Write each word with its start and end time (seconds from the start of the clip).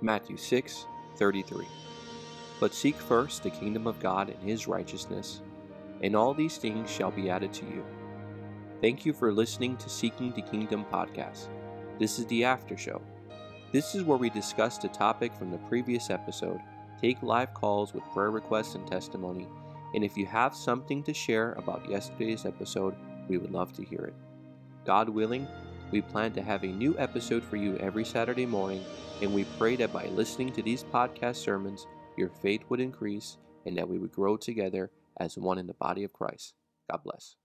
Matthew 0.00 0.36
6 0.36 0.86
33. 1.16 1.66
But 2.60 2.74
seek 2.74 2.96
first 2.96 3.42
the 3.42 3.50
kingdom 3.50 3.86
of 3.86 4.00
God 4.00 4.30
and 4.30 4.48
his 4.48 4.66
righteousness, 4.66 5.42
and 6.02 6.14
all 6.14 6.34
these 6.34 6.56
things 6.56 6.90
shall 6.90 7.10
be 7.10 7.30
added 7.30 7.52
to 7.54 7.64
you. 7.66 7.84
Thank 8.80 9.04
you 9.04 9.12
for 9.12 9.32
listening 9.32 9.76
to 9.78 9.88
Seeking 9.88 10.32
the 10.32 10.42
Kingdom 10.42 10.84
podcast. 10.92 11.48
This 11.98 12.18
is 12.18 12.26
the 12.26 12.44
after 12.44 12.76
show. 12.76 13.02
This 13.72 13.94
is 13.94 14.04
where 14.04 14.18
we 14.18 14.30
discuss 14.30 14.78
the 14.78 14.88
topic 14.88 15.34
from 15.34 15.50
the 15.50 15.58
previous 15.58 16.10
episode, 16.10 16.60
take 17.00 17.22
live 17.22 17.52
calls 17.54 17.92
with 17.92 18.04
prayer 18.12 18.30
requests 18.30 18.76
and 18.76 18.86
testimony, 18.86 19.48
and 19.94 20.04
if 20.04 20.16
you 20.16 20.26
have 20.26 20.54
something 20.54 21.02
to 21.02 21.14
share 21.14 21.52
about 21.54 21.88
yesterday's 21.88 22.46
episode, 22.46 22.94
we 23.28 23.38
would 23.38 23.50
love 23.50 23.72
to 23.74 23.84
hear 23.84 24.04
it. 24.04 24.14
God 24.84 25.08
willing, 25.08 25.46
we 25.90 26.00
plan 26.00 26.32
to 26.32 26.42
have 26.42 26.64
a 26.64 26.68
new 26.68 26.94
episode 26.98 27.42
for 27.42 27.56
you 27.56 27.76
every 27.78 28.04
Saturday 28.04 28.46
morning, 28.46 28.84
and 29.22 29.34
we 29.34 29.44
pray 29.58 29.76
that 29.76 29.92
by 29.92 30.06
listening 30.06 30.52
to 30.52 30.62
these 30.62 30.84
podcast 30.84 31.36
sermons, 31.36 31.86
your 32.16 32.28
faith 32.28 32.62
would 32.68 32.80
increase 32.80 33.38
and 33.66 33.76
that 33.76 33.88
we 33.88 33.98
would 33.98 34.12
grow 34.12 34.36
together 34.36 34.90
as 35.18 35.36
one 35.36 35.58
in 35.58 35.66
the 35.66 35.74
body 35.74 36.04
of 36.04 36.12
Christ. 36.12 36.54
God 36.90 37.00
bless. 37.04 37.36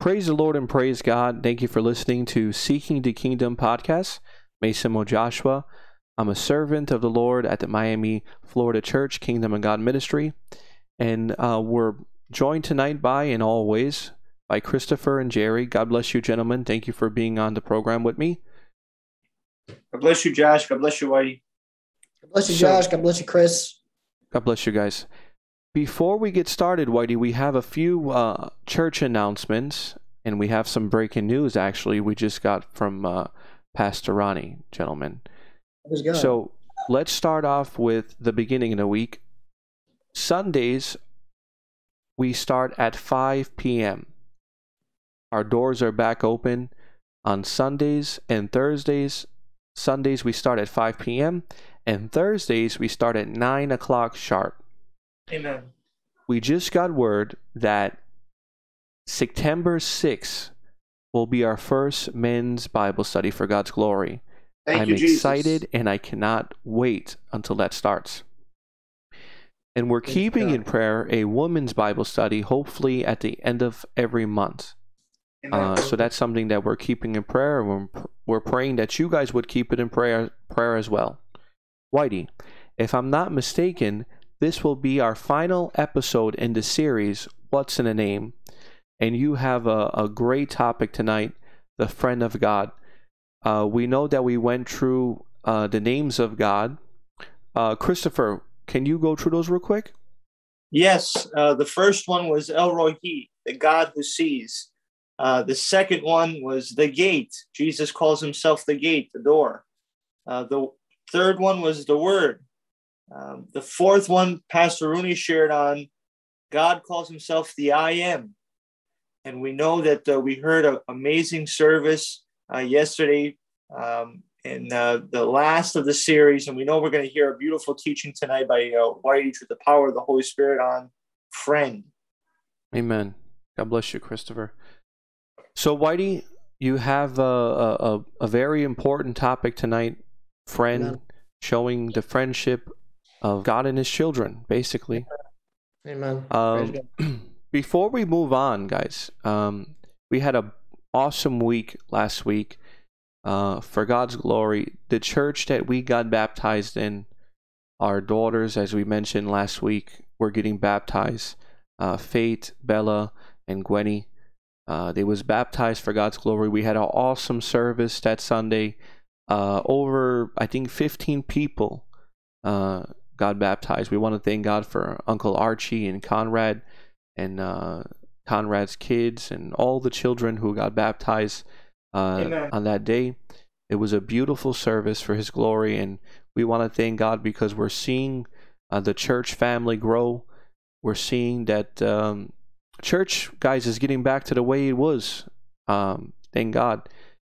Praise 0.00 0.26
the 0.26 0.34
Lord 0.34 0.56
and 0.56 0.68
praise 0.68 1.02
God. 1.02 1.42
Thank 1.42 1.60
you 1.60 1.68
for 1.68 1.82
listening 1.82 2.24
to 2.26 2.52
Seeking 2.52 3.02
the 3.02 3.12
Kingdom 3.12 3.56
podcast. 3.56 4.20
Mason 4.60 4.92
Mo 4.92 5.04
Joshua. 5.04 5.64
I'm 6.16 6.28
a 6.28 6.34
servant 6.34 6.90
of 6.90 7.00
the 7.00 7.10
Lord 7.10 7.46
at 7.46 7.60
the 7.60 7.68
Miami, 7.68 8.24
Florida 8.44 8.80
Church, 8.80 9.20
Kingdom 9.20 9.54
and 9.54 9.62
God 9.62 9.80
Ministry. 9.80 10.32
And 10.98 11.34
uh, 11.38 11.60
we're 11.64 11.94
joined 12.30 12.64
tonight 12.64 13.00
by, 13.00 13.24
in 13.24 13.40
all 13.40 13.66
ways, 13.68 14.10
by 14.48 14.60
Christopher 14.60 15.20
and 15.20 15.30
Jerry. 15.30 15.66
God 15.66 15.90
bless 15.90 16.14
you, 16.14 16.20
gentlemen. 16.20 16.64
Thank 16.64 16.86
you 16.86 16.92
for 16.92 17.10
being 17.10 17.38
on 17.38 17.54
the 17.54 17.60
program 17.60 18.02
with 18.02 18.18
me. 18.18 18.40
God 19.92 20.00
bless 20.00 20.24
you, 20.24 20.32
Josh. 20.32 20.66
God 20.66 20.80
bless 20.80 21.00
you, 21.00 21.08
Whitey. 21.08 21.42
God 22.22 22.32
bless 22.32 22.48
you, 22.48 22.56
So- 22.56 22.66
Josh. 22.66 22.86
God 22.88 23.02
bless 23.02 23.20
you, 23.20 23.26
Chris. 23.26 23.74
God 24.32 24.44
bless 24.44 24.66
you 24.66 24.72
guys. 24.72 25.06
Before 25.74 26.16
we 26.18 26.30
get 26.30 26.48
started, 26.48 26.88
Whitey, 26.88 27.16
we 27.16 27.32
have 27.32 27.54
a 27.54 27.62
few 27.62 28.10
uh, 28.10 28.48
church 28.66 29.00
announcements, 29.02 29.94
and 30.24 30.38
we 30.38 30.48
have 30.48 30.66
some 30.66 30.88
breaking 30.88 31.26
news. 31.26 31.56
Actually, 31.56 32.00
we 32.00 32.14
just 32.14 32.42
got 32.42 32.64
from 32.74 33.06
uh, 33.06 33.26
Pastor 33.74 34.14
Ronnie, 34.14 34.58
gentlemen. 34.72 35.20
So 36.14 36.50
let's 36.88 37.12
start 37.12 37.44
off 37.44 37.78
with 37.78 38.14
the 38.20 38.32
beginning 38.32 38.72
of 38.72 38.78
the 38.78 38.86
week. 38.86 39.20
Sundays, 40.14 40.96
we 42.16 42.32
start 42.32 42.74
at 42.76 42.96
5 42.96 43.56
p.m. 43.56 44.06
Our 45.30 45.44
doors 45.44 45.82
are 45.82 45.92
back 45.92 46.24
open 46.24 46.70
on 47.24 47.44
Sundays 47.44 48.20
and 48.28 48.50
Thursdays. 48.50 49.26
Sundays, 49.76 50.24
we 50.24 50.32
start 50.32 50.58
at 50.58 50.68
5 50.68 50.98
p.m., 50.98 51.44
and 51.86 52.12
Thursdays, 52.12 52.78
we 52.78 52.88
start 52.88 53.16
at 53.16 53.28
9 53.28 53.70
o'clock 53.72 54.14
sharp. 54.16 54.62
Amen. 55.32 55.62
We 56.26 56.40
just 56.40 56.72
got 56.72 56.92
word 56.92 57.36
that 57.54 57.98
September 59.06 59.78
6th 59.78 60.50
will 61.14 61.26
be 61.26 61.42
our 61.44 61.56
first 61.56 62.14
men's 62.14 62.66
Bible 62.66 63.04
study 63.04 63.30
for 63.30 63.46
God's 63.46 63.70
glory. 63.70 64.20
Thank 64.66 64.82
I'm 64.82 64.88
you, 64.90 64.96
Jesus. 64.96 65.16
excited 65.16 65.68
and 65.72 65.88
I 65.88 65.96
cannot 65.96 66.52
wait 66.64 67.16
until 67.32 67.56
that 67.56 67.72
starts. 67.72 68.22
And 69.74 69.88
we're 69.88 70.02
Praise 70.02 70.14
keeping 70.14 70.48
God. 70.48 70.54
in 70.54 70.64
prayer 70.64 71.08
a 71.10 71.24
women's 71.24 71.72
Bible 71.72 72.04
study, 72.04 72.42
hopefully 72.42 73.04
at 73.04 73.20
the 73.20 73.42
end 73.42 73.62
of 73.62 73.86
every 73.96 74.26
month. 74.26 74.74
Amen. 75.46 75.60
Uh, 75.60 75.76
so 75.76 75.96
that's 75.96 76.16
something 76.16 76.48
that 76.48 76.64
we're 76.64 76.76
keeping 76.76 77.14
in 77.14 77.22
prayer. 77.22 77.62
We're, 77.64 77.88
we're 78.26 78.40
praying 78.40 78.76
that 78.76 78.98
you 78.98 79.08
guys 79.08 79.32
would 79.32 79.48
keep 79.48 79.72
it 79.72 79.80
in 79.80 79.88
prayer, 79.88 80.30
prayer 80.50 80.76
as 80.76 80.90
well. 80.90 81.20
Whitey, 81.94 82.28
if 82.76 82.92
I'm 82.94 83.10
not 83.10 83.32
mistaken, 83.32 84.04
this 84.40 84.62
will 84.62 84.76
be 84.76 85.00
our 85.00 85.14
final 85.14 85.70
episode 85.74 86.34
in 86.34 86.52
the 86.52 86.62
series, 86.62 87.28
What's 87.50 87.78
in 87.78 87.86
a 87.86 87.94
Name? 87.94 88.34
And 89.00 89.16
you 89.16 89.36
have 89.36 89.66
a, 89.66 89.90
a 89.94 90.08
great 90.08 90.50
topic 90.50 90.92
tonight, 90.92 91.32
the 91.76 91.88
friend 91.88 92.22
of 92.22 92.38
God. 92.40 92.72
Uh, 93.44 93.66
we 93.70 93.86
know 93.86 94.08
that 94.08 94.24
we 94.24 94.36
went 94.36 94.68
through 94.68 95.24
uh, 95.44 95.68
the 95.68 95.80
names 95.80 96.18
of 96.18 96.36
God. 96.36 96.78
Uh, 97.54 97.74
Christopher, 97.76 98.42
can 98.66 98.86
you 98.86 98.98
go 98.98 99.16
through 99.16 99.32
those 99.32 99.48
real 99.48 99.60
quick? 99.60 99.92
yes, 100.70 101.26
uh, 101.36 101.54
the 101.54 101.64
first 101.64 102.08
one 102.08 102.28
was 102.28 102.50
El 102.50 102.74
Roi, 102.74 102.96
the 103.02 103.56
God 103.56 103.92
who 103.94 104.02
sees. 104.02 104.68
Uh, 105.18 105.42
the 105.42 105.54
second 105.54 106.02
one 106.02 106.42
was 106.42 106.70
the 106.70 106.88
gate. 106.88 107.34
Jesus 107.54 107.90
calls 107.90 108.20
himself 108.20 108.64
the 108.64 108.76
gate, 108.76 109.10
the 109.12 109.22
door. 109.22 109.64
Uh, 110.26 110.44
the 110.44 110.68
third 111.10 111.40
one 111.40 111.60
was 111.60 111.84
the 111.84 111.98
word. 111.98 112.44
Um, 113.14 113.46
the 113.52 113.62
fourth 113.62 114.08
one, 114.08 114.42
Pastor 114.50 114.88
Rooney 114.88 115.14
shared 115.14 115.50
on 115.50 115.88
God 116.50 116.82
calls 116.86 117.08
himself 117.08 117.54
the 117.56 117.72
I 117.72 117.92
am. 117.92 118.34
And 119.24 119.40
we 119.40 119.52
know 119.52 119.80
that 119.82 120.08
uh, 120.08 120.20
we 120.20 120.36
heard 120.36 120.64
an 120.64 120.78
amazing 120.88 121.46
service 121.46 122.24
uh, 122.52 122.58
yesterday 122.58 123.36
um, 123.76 124.22
in 124.44 124.72
uh, 124.72 125.00
the 125.10 125.26
last 125.26 125.76
of 125.76 125.84
the 125.84 125.92
series. 125.92 126.48
And 126.48 126.56
we 126.56 126.64
know 126.64 126.80
we're 126.80 126.90
going 126.90 127.04
to 127.04 127.10
hear 127.10 127.32
a 127.32 127.36
beautiful 127.36 127.74
teaching 127.74 128.14
tonight 128.18 128.48
by 128.48 128.70
uh, 128.70 128.94
Whitey 129.04 129.36
through 129.36 129.48
the 129.50 129.58
power 129.64 129.88
of 129.88 129.94
the 129.94 130.00
Holy 130.00 130.22
Spirit 130.22 130.60
on 130.60 130.90
friend. 131.30 131.84
Amen. 132.74 133.14
God 133.56 133.68
bless 133.68 133.92
you, 133.92 134.00
Christopher. 134.00 134.52
So, 135.58 135.76
Whitey, 135.76 136.22
you 136.60 136.76
have 136.76 137.18
a, 137.18 137.22
a, 137.22 138.04
a- 138.20 138.28
very 138.28 138.62
important 138.62 139.16
topic 139.16 139.56
tonight 139.56 139.96
friend, 140.46 140.84
Amen. 140.84 141.00
showing 141.42 141.86
the 141.88 142.00
friendship 142.00 142.70
of 143.22 143.42
God 143.42 143.66
and 143.66 143.76
His 143.76 143.90
children, 143.90 144.44
basically. 144.46 145.04
Amen. 145.84 146.24
Um, 146.30 146.76
before 147.50 147.90
we 147.90 148.04
move 148.04 148.32
on, 148.32 148.68
guys, 148.68 149.10
um, 149.24 149.74
we 150.12 150.20
had 150.20 150.36
a 150.36 150.52
awesome 150.94 151.40
week 151.40 151.76
last 151.90 152.24
week. 152.24 152.58
Uh, 153.24 153.60
for 153.60 153.84
God's 153.84 154.14
glory, 154.14 154.74
the 154.90 155.00
church 155.00 155.46
that 155.46 155.66
we 155.66 155.82
got 155.82 156.08
baptized 156.08 156.76
in, 156.76 157.06
our 157.80 158.00
daughters, 158.00 158.56
as 158.56 158.74
we 158.74 158.84
mentioned 158.84 159.28
last 159.28 159.60
week, 159.60 160.02
were 160.20 160.30
getting 160.30 160.58
baptized. 160.58 161.34
Uh, 161.80 161.96
Faith, 161.96 162.52
Bella, 162.62 163.10
and 163.48 163.64
Gwenny. 163.64 164.06
Uh, 164.68 164.92
they 164.92 165.02
was 165.02 165.22
baptized 165.22 165.82
for 165.82 165.94
God's 165.94 166.18
glory. 166.18 166.48
We 166.48 166.62
had 166.62 166.76
an 166.76 166.82
awesome 166.82 167.40
service 167.40 167.98
that 168.00 168.20
Sunday. 168.20 168.76
Uh, 169.26 169.62
over, 169.64 170.30
I 170.36 170.46
think, 170.46 170.68
15 170.70 171.22
people 171.22 171.86
uh, 172.44 172.84
got 173.16 173.38
baptized. 173.38 173.90
We 173.90 173.96
want 173.96 174.14
to 174.14 174.18
thank 174.18 174.44
God 174.44 174.66
for 174.66 175.00
Uncle 175.06 175.34
Archie 175.36 175.88
and 175.88 176.02
Conrad 176.02 176.60
and 177.16 177.40
uh, 177.40 177.84
Conrad's 178.26 178.76
kids 178.76 179.30
and 179.30 179.54
all 179.54 179.80
the 179.80 179.90
children 179.90 180.36
who 180.36 180.54
got 180.54 180.74
baptized 180.74 181.44
uh, 181.94 182.48
on 182.52 182.64
that 182.64 182.84
day. 182.84 183.16
It 183.70 183.76
was 183.76 183.94
a 183.94 184.00
beautiful 184.00 184.52
service 184.52 185.00
for 185.00 185.14
His 185.14 185.30
glory, 185.30 185.78
and 185.78 185.98
we 186.36 186.44
want 186.44 186.62
to 186.62 186.74
thank 186.74 186.98
God 186.98 187.22
because 187.22 187.54
we're 187.54 187.68
seeing 187.68 188.26
uh, 188.70 188.80
the 188.80 188.94
church 188.94 189.34
family 189.34 189.76
grow. 189.76 190.24
We're 190.82 190.94
seeing 190.94 191.46
that 191.46 191.82
um, 191.82 192.32
church, 192.82 193.30
guys, 193.40 193.66
is 193.66 193.78
getting 193.78 194.02
back 194.02 194.24
to 194.24 194.34
the 194.34 194.42
way 194.42 194.68
it 194.68 194.76
was. 194.76 195.24
Um, 195.66 196.12
thank 196.32 196.54
God. 196.54 196.88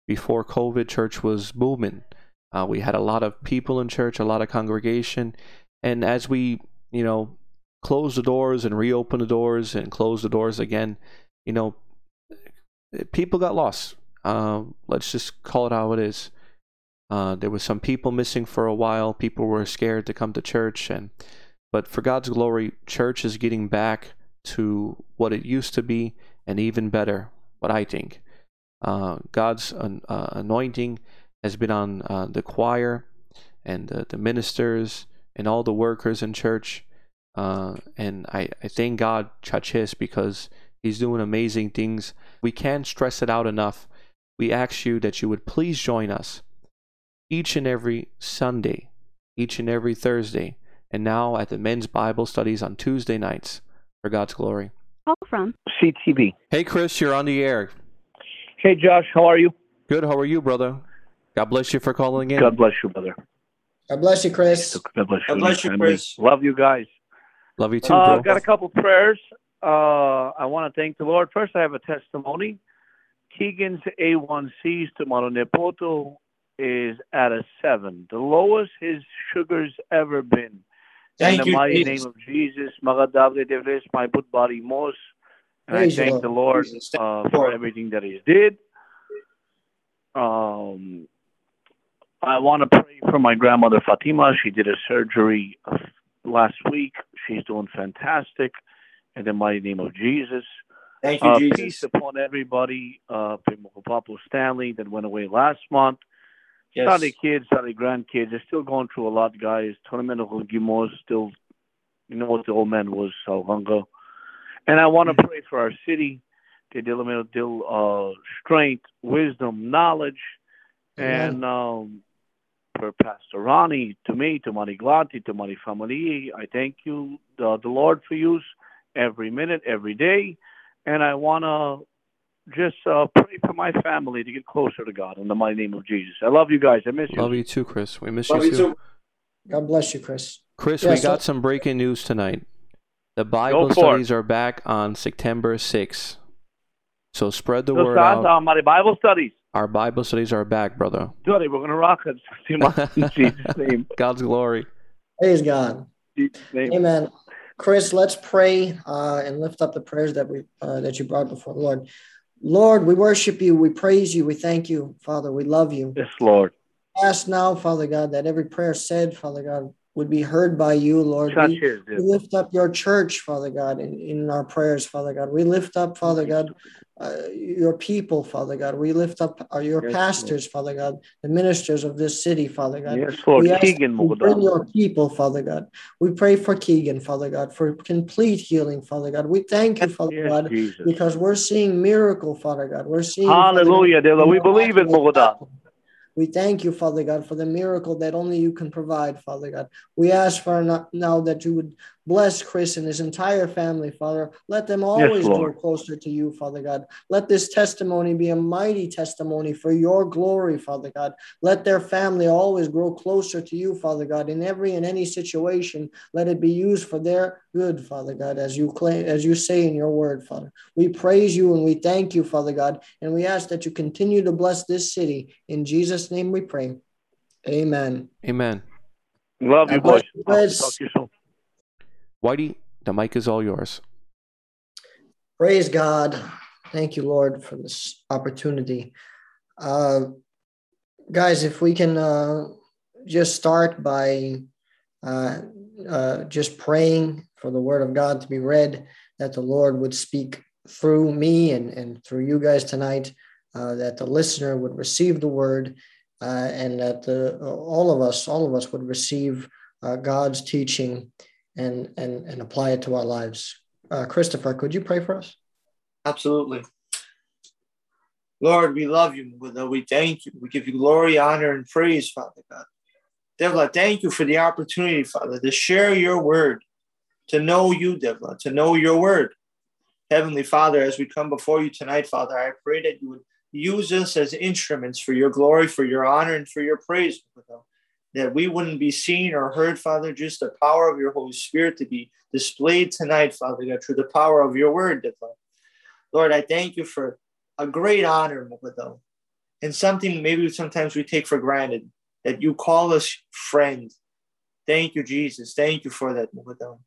Before 0.06 0.44
COVID, 0.44 0.88
church 0.88 1.22
was 1.22 1.52
booming. 1.52 2.04
Uh, 2.52 2.66
we 2.68 2.80
had 2.80 2.94
a 2.94 3.00
lot 3.00 3.22
of 3.22 3.42
people 3.42 3.80
in 3.80 3.88
church, 3.88 4.18
a 4.18 4.24
lot 4.24 4.40
of 4.40 4.48
congregation, 4.48 5.34
and 5.82 6.04
as 6.04 6.28
we, 6.28 6.60
you 6.90 7.02
know, 7.02 7.36
close 7.82 8.16
the 8.16 8.22
doors 8.22 8.64
and 8.64 8.76
reopen 8.78 9.20
the 9.20 9.26
doors 9.26 9.74
and 9.74 9.90
close 9.90 10.22
the 10.22 10.28
doors 10.28 10.58
again, 10.58 10.96
you 11.44 11.52
know, 11.52 11.74
people 13.12 13.38
got 13.38 13.54
lost. 13.54 13.96
Uh, 14.24 14.62
let's 14.88 15.12
just 15.12 15.42
call 15.42 15.66
it 15.66 15.72
how 15.72 15.92
it 15.92 15.98
is. 15.98 16.30
Uh, 17.10 17.34
there 17.36 17.50
was 17.50 17.62
some 17.62 17.78
people 17.78 18.10
missing 18.10 18.44
for 18.44 18.66
a 18.66 18.74
while. 18.74 19.14
People 19.14 19.46
were 19.46 19.66
scared 19.66 20.06
to 20.06 20.14
come 20.14 20.32
to 20.32 20.42
church, 20.42 20.90
and 20.90 21.10
but 21.72 21.86
for 21.86 22.02
God's 22.02 22.28
glory, 22.28 22.72
church 22.86 23.24
is 23.24 23.36
getting 23.36 23.68
back 23.68 24.14
to 24.46 25.02
what 25.16 25.32
it 25.32 25.44
used 25.44 25.74
to 25.74 25.82
be, 25.82 26.14
and 26.46 26.58
even 26.58 26.88
better. 26.88 27.30
What 27.58 27.70
I 27.70 27.84
think, 27.84 28.20
uh, 28.82 29.18
God's 29.32 29.72
uh, 29.72 29.98
anointing 30.08 30.98
has 31.42 31.56
been 31.56 31.70
on 31.70 32.02
uh, 32.02 32.26
the 32.30 32.42
choir 32.42 33.06
and 33.64 33.88
the, 33.88 34.06
the 34.08 34.18
ministers 34.18 35.06
and 35.34 35.48
all 35.48 35.62
the 35.62 35.72
workers 35.72 36.22
in 36.22 36.32
church. 36.32 36.84
Uh, 37.34 37.76
and 37.96 38.26
I, 38.32 38.48
I 38.62 38.68
thank 38.68 38.98
God, 38.98 39.30
Chachis, 39.42 39.96
because 39.98 40.48
He's 40.82 40.98
doing 40.98 41.20
amazing 41.20 41.70
things. 41.70 42.14
We 42.40 42.52
can't 42.52 42.86
stress 42.86 43.22
it 43.22 43.28
out 43.28 43.46
enough. 43.46 43.88
We 44.38 44.52
ask 44.52 44.84
you 44.84 45.00
that 45.00 45.20
you 45.20 45.28
would 45.28 45.46
please 45.46 45.80
join 45.80 46.10
us 46.10 46.42
each 47.28 47.56
and 47.56 47.66
every 47.66 48.08
Sunday, 48.18 48.90
each 49.36 49.58
and 49.58 49.68
every 49.68 49.94
Thursday, 49.94 50.56
and 50.90 51.02
now 51.02 51.36
at 51.36 51.48
the 51.48 51.58
men's 51.58 51.86
Bible 51.86 52.26
studies 52.26 52.62
on 52.62 52.76
Tuesday 52.76 53.18
nights 53.18 53.60
for 54.06 54.10
God's 54.10 54.34
glory. 54.34 54.70
Call 55.04 55.16
from 55.28 55.52
CTV. 55.82 56.32
Hey, 56.50 56.62
Chris, 56.62 57.00
you're 57.00 57.12
on 57.12 57.24
the 57.24 57.42
air. 57.42 57.70
Hey, 58.58 58.76
Josh, 58.76 59.04
how 59.12 59.24
are 59.26 59.36
you? 59.36 59.50
Good. 59.88 60.04
How 60.04 60.16
are 60.16 60.24
you, 60.24 60.40
brother? 60.40 60.76
God 61.34 61.46
bless 61.46 61.74
you 61.74 61.80
for 61.80 61.92
calling 61.92 62.30
in. 62.30 62.38
God 62.38 62.56
bless 62.56 62.72
you, 62.84 62.88
brother. 62.90 63.16
God 63.88 64.00
bless 64.00 64.24
you, 64.24 64.30
Chris. 64.30 64.78
God 64.94 65.08
bless 65.08 65.22
you, 65.28 65.34
God 65.34 65.40
bless 65.40 65.64
you. 65.64 65.76
Chris. 65.76 66.16
Love 66.18 66.44
you 66.44 66.54
guys. 66.54 66.86
Love 67.58 67.74
you 67.74 67.80
too, 67.80 67.94
Uh, 67.94 68.14
bro. 68.14 68.22
got 68.22 68.36
a 68.36 68.40
couple 68.40 68.68
prayers. 68.68 69.18
Uh, 69.60 70.30
I 70.38 70.46
want 70.46 70.72
to 70.72 70.80
thank 70.80 70.98
the 70.98 71.04
Lord. 71.04 71.28
First, 71.34 71.56
I 71.56 71.62
have 71.62 71.74
a 71.74 71.80
testimony. 71.80 72.58
Keegan's 73.36 73.80
A1C's 74.00 74.88
tomorrow 74.96 75.30
Nepoto 75.30 76.14
is 76.60 76.96
at 77.12 77.32
a 77.32 77.44
seven, 77.60 78.06
the 78.10 78.18
lowest 78.18 78.70
his 78.80 79.02
sugar's 79.34 79.74
ever 79.90 80.22
been. 80.22 80.60
Thank 81.18 81.40
In 81.40 81.44
the 81.44 81.50
you, 81.50 81.52
mighty 81.56 81.84
Jesus. 81.84 82.02
name 82.02 82.06
of 82.06 82.14
Jesus, 82.26 82.72
my 82.82 84.06
good 84.06 84.30
body 84.30 84.60
mos. 84.60 84.94
And 85.68 85.76
Praise 85.76 85.98
I 85.98 86.04
thank 86.04 86.10
Lord. 86.12 86.22
the 86.22 86.28
Lord 86.28 86.64
Jesus, 86.66 86.88
thank 86.90 87.00
uh, 87.02 87.28
for 87.30 87.38
Lord. 87.38 87.54
everything 87.54 87.90
that 87.90 88.02
He 88.02 88.20
did. 88.26 88.58
Um, 90.14 91.08
I 92.22 92.38
want 92.38 92.62
to 92.62 92.68
pray 92.82 93.00
for 93.10 93.18
my 93.18 93.34
grandmother 93.34 93.80
Fatima. 93.84 94.32
She 94.42 94.50
did 94.50 94.68
a 94.68 94.76
surgery 94.88 95.58
uh, 95.64 95.78
last 96.24 96.56
week. 96.70 96.94
She's 97.26 97.44
doing 97.44 97.68
fantastic. 97.74 98.52
In 99.16 99.24
the 99.24 99.32
mighty 99.32 99.60
name 99.60 99.80
of 99.80 99.94
Jesus. 99.94 100.44
Thank 101.02 101.22
you, 101.22 101.30
Uh, 101.30 101.38
Jesus. 101.38 101.56
peace 101.58 101.82
upon 101.82 102.18
everybody. 102.18 103.00
Uh, 103.08 103.38
Papa 103.86 104.12
Stanley 104.26 104.72
that 104.72 104.88
went 104.88 105.06
away 105.06 105.26
last 105.26 105.60
month. 105.70 105.98
Yes. 106.76 106.88
Sorry 106.88 107.16
kids, 107.20 107.46
not 107.50 107.60
sorry 107.60 107.74
grandkids. 107.74 108.30
They're 108.30 108.42
still 108.46 108.62
going 108.62 108.88
through 108.94 109.08
a 109.08 109.10
lot, 109.10 109.38
guys. 109.40 109.72
Tournament 109.88 110.20
of 110.20 110.28
Gimos 110.28 110.90
still, 111.02 111.32
you 112.08 112.16
know 112.16 112.26
what 112.26 112.44
the 112.46 112.52
old 112.52 112.68
man 112.68 112.90
was, 112.90 113.12
Salvanga. 113.26 113.84
And 114.66 114.78
I 114.78 114.86
want 114.86 115.08
to 115.08 115.14
Mm-hmm. 115.14 115.26
pray 115.26 115.42
for 115.48 115.58
our 115.58 115.72
city. 115.88 116.20
They 116.74 116.82
deal 116.82 117.00
uh, 117.68 118.20
strength, 118.44 118.84
wisdom, 119.02 119.70
knowledge, 119.70 120.20
and 120.98 121.44
um, 121.44 122.02
for 122.78 122.92
Pastor 122.92 123.38
Ronnie, 123.38 123.96
to 124.06 124.14
me, 124.14 124.38
to 124.40 124.52
Mari 124.52 124.76
Glati, 124.76 125.20
to 125.24 125.32
Mari 125.32 125.56
family. 125.64 126.30
I 126.36 126.46
thank 126.52 126.76
you, 126.84 127.18
the, 127.38 127.58
the 127.62 127.68
Lord, 127.70 128.02
for 128.06 128.14
you 128.14 128.40
every 128.94 129.30
minute, 129.30 129.62
every 129.66 129.94
day. 129.94 130.36
And 130.84 131.02
I 131.02 131.14
want 131.14 131.44
to 131.44 131.86
just 132.54 132.76
uh, 132.86 133.06
pray 133.14 133.38
for 133.44 133.52
my 133.52 133.72
family 133.72 134.22
to 134.24 134.32
get 134.32 134.46
closer 134.46 134.84
to 134.84 134.92
God 134.92 135.18
in 135.18 135.28
the 135.28 135.34
mighty 135.34 135.56
name 135.56 135.74
of 135.74 135.86
Jesus. 135.86 136.14
I 136.22 136.28
love 136.28 136.50
you 136.50 136.58
guys. 136.60 136.82
I 136.86 136.90
miss 136.92 137.10
you. 137.10 137.20
Love 137.20 137.34
you 137.34 137.44
too, 137.44 137.64
Chris. 137.64 138.00
We 138.00 138.10
miss 138.10 138.30
Love 138.30 138.44
you 138.44 138.50
you 138.50 138.56
too. 138.56 138.56
too. 138.70 138.76
God 139.50 139.66
bless 139.66 139.94
you, 139.94 140.00
Chris. 140.00 140.40
Chris, 140.56 140.82
Yeah, 140.82 140.90
we 140.90 140.96
so- 140.96 141.08
got 141.08 141.22
some 141.22 141.40
breaking 141.40 141.76
news 141.78 142.02
tonight. 142.04 142.44
The 143.16 143.24
Bible 143.24 143.66
for 143.68 143.72
it. 143.72 143.74
studies 143.74 144.10
are 144.10 144.22
back 144.22 144.60
on 144.66 144.94
September 144.94 145.56
6th. 145.56 146.16
So 147.14 147.30
spread 147.30 147.64
the 147.66 147.74
So, 147.74 147.82
word 147.84 147.96
Santa, 147.96 148.28
out. 148.28 148.42
my 148.42 148.60
Bible 148.60 148.94
studies. 148.98 149.32
Our 149.54 149.66
Bible 149.66 150.04
studies 150.04 150.34
are 150.34 150.44
back, 150.44 150.76
brother. 150.76 151.10
Study, 151.22 151.48
we're 151.48 151.58
going 151.60 151.70
to 151.70 151.76
rock 151.76 152.00
it. 152.04 152.16
In 152.96 153.08
Jesus' 153.14 153.56
name. 153.56 153.86
God's 153.96 154.20
glory. 154.20 154.66
Praise 155.18 155.40
God. 155.40 155.86
Name. 156.16 156.72
Amen. 156.74 157.08
Chris, 157.58 157.94
let's 157.94 158.16
pray 158.16 158.78
uh, 158.86 159.22
and 159.24 159.40
lift 159.40 159.62
up 159.62 159.72
the 159.72 159.80
prayers 159.80 160.12
that 160.12 160.28
we 160.28 160.42
uh, 160.60 160.80
that 160.80 160.98
you 160.98 161.06
brought 161.06 161.30
before 161.30 161.54
the 161.54 161.60
Lord. 161.60 161.88
Lord, 162.42 162.86
we 162.86 162.94
worship 162.94 163.40
you, 163.40 163.56
we 163.56 163.70
praise 163.70 164.14
you, 164.14 164.24
we 164.24 164.34
thank 164.34 164.68
you, 164.68 164.94
Father. 165.02 165.32
We 165.32 165.44
love 165.44 165.72
you. 165.72 165.94
Yes, 165.96 166.08
Lord. 166.20 166.52
Ask 167.02 167.28
now, 167.28 167.54
Father 167.54 167.86
God, 167.86 168.12
that 168.12 168.26
every 168.26 168.46
prayer 168.46 168.74
said, 168.74 169.16
Father 169.16 169.42
God, 169.42 169.74
would 169.94 170.10
be 170.10 170.22
heard 170.22 170.56
by 170.58 170.74
you, 170.74 171.02
Lord. 171.02 171.34
We, 171.36 171.60
we 171.88 171.98
lift 171.98 172.34
up 172.34 172.52
your 172.52 172.68
church, 172.68 173.20
Father 173.20 173.50
God, 173.50 173.80
in, 173.80 173.98
in 173.98 174.30
our 174.30 174.44
prayers, 174.44 174.86
Father 174.86 175.12
God. 175.14 175.30
We 175.30 175.44
lift 175.44 175.76
up, 175.76 175.98
Father 175.98 176.24
God, 176.24 176.54
uh, 176.98 177.28
your 177.34 177.76
people, 177.76 178.24
Father 178.24 178.56
God. 178.56 178.74
We 178.74 178.92
lift 178.92 179.20
up 179.20 179.46
uh, 179.54 179.58
your 179.58 179.82
Yes, 179.82 179.92
pastors, 179.92 180.46
Father 180.46 180.74
God, 180.74 180.96
the 181.22 181.28
ministers 181.28 181.84
of 181.84 181.98
this 181.98 182.22
city, 182.22 182.48
Father 182.48 182.80
God. 182.80 182.98
Yes, 182.98 183.16
Lord. 183.26 183.44
We 183.44 183.58
Keegan 183.58 183.98
you 183.98 184.14
bring 184.16 184.40
your 184.40 184.64
people, 184.64 185.10
Father 185.10 185.42
God. 185.42 185.68
We 186.00 186.12
pray 186.12 186.36
for 186.36 186.54
Keegan, 186.54 187.00
Father 187.00 187.28
God, 187.28 187.54
for 187.54 187.74
complete 187.74 188.36
healing, 188.40 188.80
Father 188.80 189.10
God. 189.10 189.26
We 189.26 189.42
thank 189.42 189.80
you, 189.80 189.88
Father 189.88 190.12
Yes, 190.14 190.30
God, 190.30 190.48
Jesus. 190.50 190.84
because 190.84 191.16
we're 191.16 191.34
seeing 191.34 191.82
miracle, 191.82 192.34
Father 192.34 192.66
God. 192.66 192.86
We're 192.86 193.02
seeing 193.02 193.28
Father 193.28 193.64
God, 193.64 193.66
Hallelujah. 193.66 194.02
dear 194.02 194.16
Lord. 194.16 194.30
We 194.30 194.38
believe 194.40 194.76
miraculous 194.76 194.92
Mogadam. 194.92 195.14
happen. 195.14 195.48
We 196.16 196.24
thank 196.24 196.64
you, 196.64 196.72
Father 196.72 197.04
God, 197.04 197.26
for 197.26 197.34
the 197.34 197.44
miracle 197.44 197.98
that 197.98 198.14
only 198.14 198.38
you 198.38 198.52
can 198.52 198.70
provide, 198.70 199.22
Father 199.22 199.50
God. 199.50 199.68
We 199.96 200.12
ask 200.12 200.42
for 200.42 200.86
now 200.94 201.20
that 201.20 201.44
you 201.44 201.52
would 201.54 201.76
bless 202.06 202.42
Chris 202.42 202.76
and 202.76 202.86
his 202.86 203.00
entire 203.00 203.48
family, 203.48 203.90
Father. 203.90 204.30
Let 204.48 204.66
them 204.66 204.84
always 204.84 205.24
grow 205.24 205.52
closer 205.52 205.96
to 205.96 206.10
you, 206.10 206.32
Father 206.32 206.62
God. 206.62 206.84
Let 207.10 207.28
this 207.28 207.48
testimony 207.48 208.14
be 208.14 208.30
a 208.30 208.36
mighty 208.36 208.88
testimony 208.88 209.52
for 209.52 209.72
your 209.72 210.04
glory, 210.04 210.58
Father 210.58 210.90
God. 210.90 211.14
Let 211.42 211.64
their 211.64 211.80
family 211.80 212.28
always 212.28 212.68
grow 212.68 212.94
closer 212.94 213.40
to 213.40 213.56
you, 213.56 213.74
Father 213.74 214.04
God. 214.04 214.30
In 214.30 214.42
every 214.42 214.74
and 214.74 214.86
any 214.86 215.04
situation, 215.04 215.90
let 216.12 216.28
it 216.28 216.40
be 216.40 216.50
used 216.50 216.88
for 216.88 216.98
their 216.98 217.42
good, 217.54 217.84
Father 217.84 218.14
God, 218.14 218.38
as 218.38 218.56
you 218.56 218.72
claim, 218.72 219.04
as 219.06 219.24
you 219.24 219.34
say 219.34 219.66
in 219.66 219.74
your 219.74 219.90
word, 219.90 220.24
Father. 220.26 220.52
We 220.76 220.88
praise 220.88 221.36
you 221.36 221.54
and 221.54 221.64
we 221.64 221.74
thank 221.74 222.14
you, 222.14 222.22
Father 222.22 222.52
God, 222.52 222.82
and 223.02 223.12
we 223.12 223.26
ask 223.26 223.48
that 223.48 223.64
you 223.64 223.72
continue 223.72 224.22
to 224.22 224.32
bless 224.32 224.64
this 224.64 224.94
city. 224.94 225.34
In 225.48 225.64
Jesus' 225.64 226.10
name 226.10 226.30
we 226.30 226.42
pray. 226.42 226.76
Amen. 227.48 228.08
Amen. 228.24 228.62
Love 229.40 229.70
you, 229.70 229.76
God 229.76 229.82
bless 229.82 230.02
boys. 230.02 230.10
you, 230.14 230.24
I'll 230.26 230.34
Chris. 230.34 230.58
talk 230.58 230.74
to 230.74 230.84
you 230.84 230.90
soon. 230.94 231.10
Whitey, 232.26 232.56
the 232.84 232.92
mic 232.92 233.14
is 233.14 233.28
all 233.28 233.40
yours. 233.40 233.80
Praise 235.38 235.68
God. 235.68 236.20
Thank 236.72 236.96
you, 236.96 237.04
Lord, 237.04 237.44
for 237.44 237.54
this 237.54 238.02
opportunity. 238.10 238.92
Uh, 239.56 240.06
guys, 241.12 241.44
if 241.44 241.62
we 241.62 241.72
can 241.72 241.96
uh, 241.96 242.48
just 243.06 243.36
start 243.36 243.80
by 243.80 244.42
uh, 245.06 245.38
uh, 245.88 246.24
just 246.24 246.58
praying 246.58 247.28
for 247.36 247.52
the 247.52 247.60
word 247.60 247.82
of 247.82 247.94
God 247.94 248.20
to 248.22 248.26
be 248.26 248.40
read, 248.40 248.88
that 249.20 249.32
the 249.32 249.40
Lord 249.40 249.78
would 249.78 249.94
speak 249.94 250.42
through 250.68 251.12
me 251.14 251.52
and, 251.52 251.70
and 251.70 252.02
through 252.02 252.26
you 252.26 252.40
guys 252.40 252.64
tonight, 252.64 253.14
uh, 253.54 253.76
that 253.76 253.98
the 253.98 254.06
listener 254.06 254.56
would 254.56 254.76
receive 254.76 255.20
the 255.20 255.28
word, 255.28 255.76
uh, 256.20 256.48
and 256.52 256.80
that 256.80 257.04
the, 257.04 257.38
all 257.38 257.92
of 257.92 258.00
us, 258.00 258.26
all 258.26 258.44
of 258.44 258.54
us 258.56 258.72
would 258.72 258.82
receive 258.82 259.48
uh, 259.84 259.94
God's 259.94 260.42
teaching 260.42 261.12
and, 261.56 261.90
and, 261.96 262.26
and 262.26 262.40
apply 262.40 262.70
it 262.70 262.82
to 262.82 262.94
our 262.94 263.04
lives. 263.04 263.60
Uh, 263.90 264.06
Christopher, 264.06 264.54
could 264.54 264.74
you 264.74 264.80
pray 264.80 265.00
for 265.00 265.16
us? 265.16 265.36
Absolutely. 266.04 266.62
Lord, 268.40 268.74
we 268.74 268.86
love 268.86 269.16
you. 269.16 269.32
We 269.38 269.82
thank 269.82 270.26
you. 270.26 270.32
We 270.40 270.48
give 270.48 270.66
you 270.66 270.74
glory, 270.74 271.18
honor, 271.18 271.52
and 271.52 271.66
praise, 271.66 272.10
Father 272.10 272.42
God. 272.50 272.64
Devla, 273.40 273.72
thank 273.72 274.02
you 274.02 274.10
for 274.10 274.24
the 274.24 274.38
opportunity, 274.38 275.02
Father, 275.04 275.38
to 275.38 275.50
share 275.50 275.94
your 275.94 276.22
word, 276.22 276.62
to 277.28 277.40
know 277.40 277.70
you, 277.70 277.96
Devla, 277.96 278.38
to 278.40 278.50
know 278.50 278.74
your 278.74 278.98
word. 278.98 279.34
Heavenly 280.10 280.42
Father, 280.42 280.80
as 280.80 280.98
we 280.98 281.06
come 281.06 281.30
before 281.30 281.62
you 281.62 281.70
tonight, 281.70 282.06
Father, 282.06 282.38
I 282.38 282.52
pray 282.62 282.82
that 282.82 283.02
you 283.02 283.10
would 283.10 283.24
use 283.52 283.90
us 283.92 284.16
as 284.16 284.34
instruments 284.34 285.00
for 285.00 285.12
your 285.12 285.30
glory, 285.30 285.66
for 285.66 285.84
your 285.84 286.04
honor, 286.04 286.34
and 286.34 286.48
for 286.48 286.62
your 286.62 286.76
praise, 286.76 287.20
Father. 287.34 287.62
That 288.16 288.34
we 288.34 288.48
wouldn't 288.48 288.80
be 288.80 288.90
seen 288.90 289.34
or 289.34 289.52
heard, 289.52 289.78
Father, 289.78 290.12
just 290.12 290.40
the 290.40 290.52
power 290.60 290.90
of 290.90 290.98
your 290.98 291.12
Holy 291.12 291.32
Spirit 291.32 291.76
to 291.76 291.86
be 291.86 292.10
displayed 292.32 292.90
tonight, 292.90 293.34
Father 293.34 293.64
God, 293.64 293.84
through 293.84 293.96
the 293.96 294.04
power 294.04 294.40
of 294.40 294.56
your 294.56 294.72
word. 294.72 295.06
Lord, 296.12 296.32
I 296.32 296.40
thank 296.40 296.76
you 296.76 296.84
for 296.84 297.18
a 297.58 297.66
great 297.66 298.04
honor, 298.04 298.48
Mogadam, 298.50 298.98
and 299.62 299.74
something 299.74 300.22
maybe 300.22 300.48
sometimes 300.48 300.96
we 300.96 301.04
take 301.04 301.26
for 301.26 301.38
granted 301.38 301.90
that 302.24 302.42
you 302.42 302.54
call 302.54 302.92
us 302.92 303.16
friend. 303.30 303.92
Thank 304.66 304.94
you, 304.94 305.04
Jesus. 305.04 305.54
Thank 305.54 305.84
you 305.84 305.90
for 305.90 306.14
that, 306.14 306.34
Mogadam. 306.34 306.78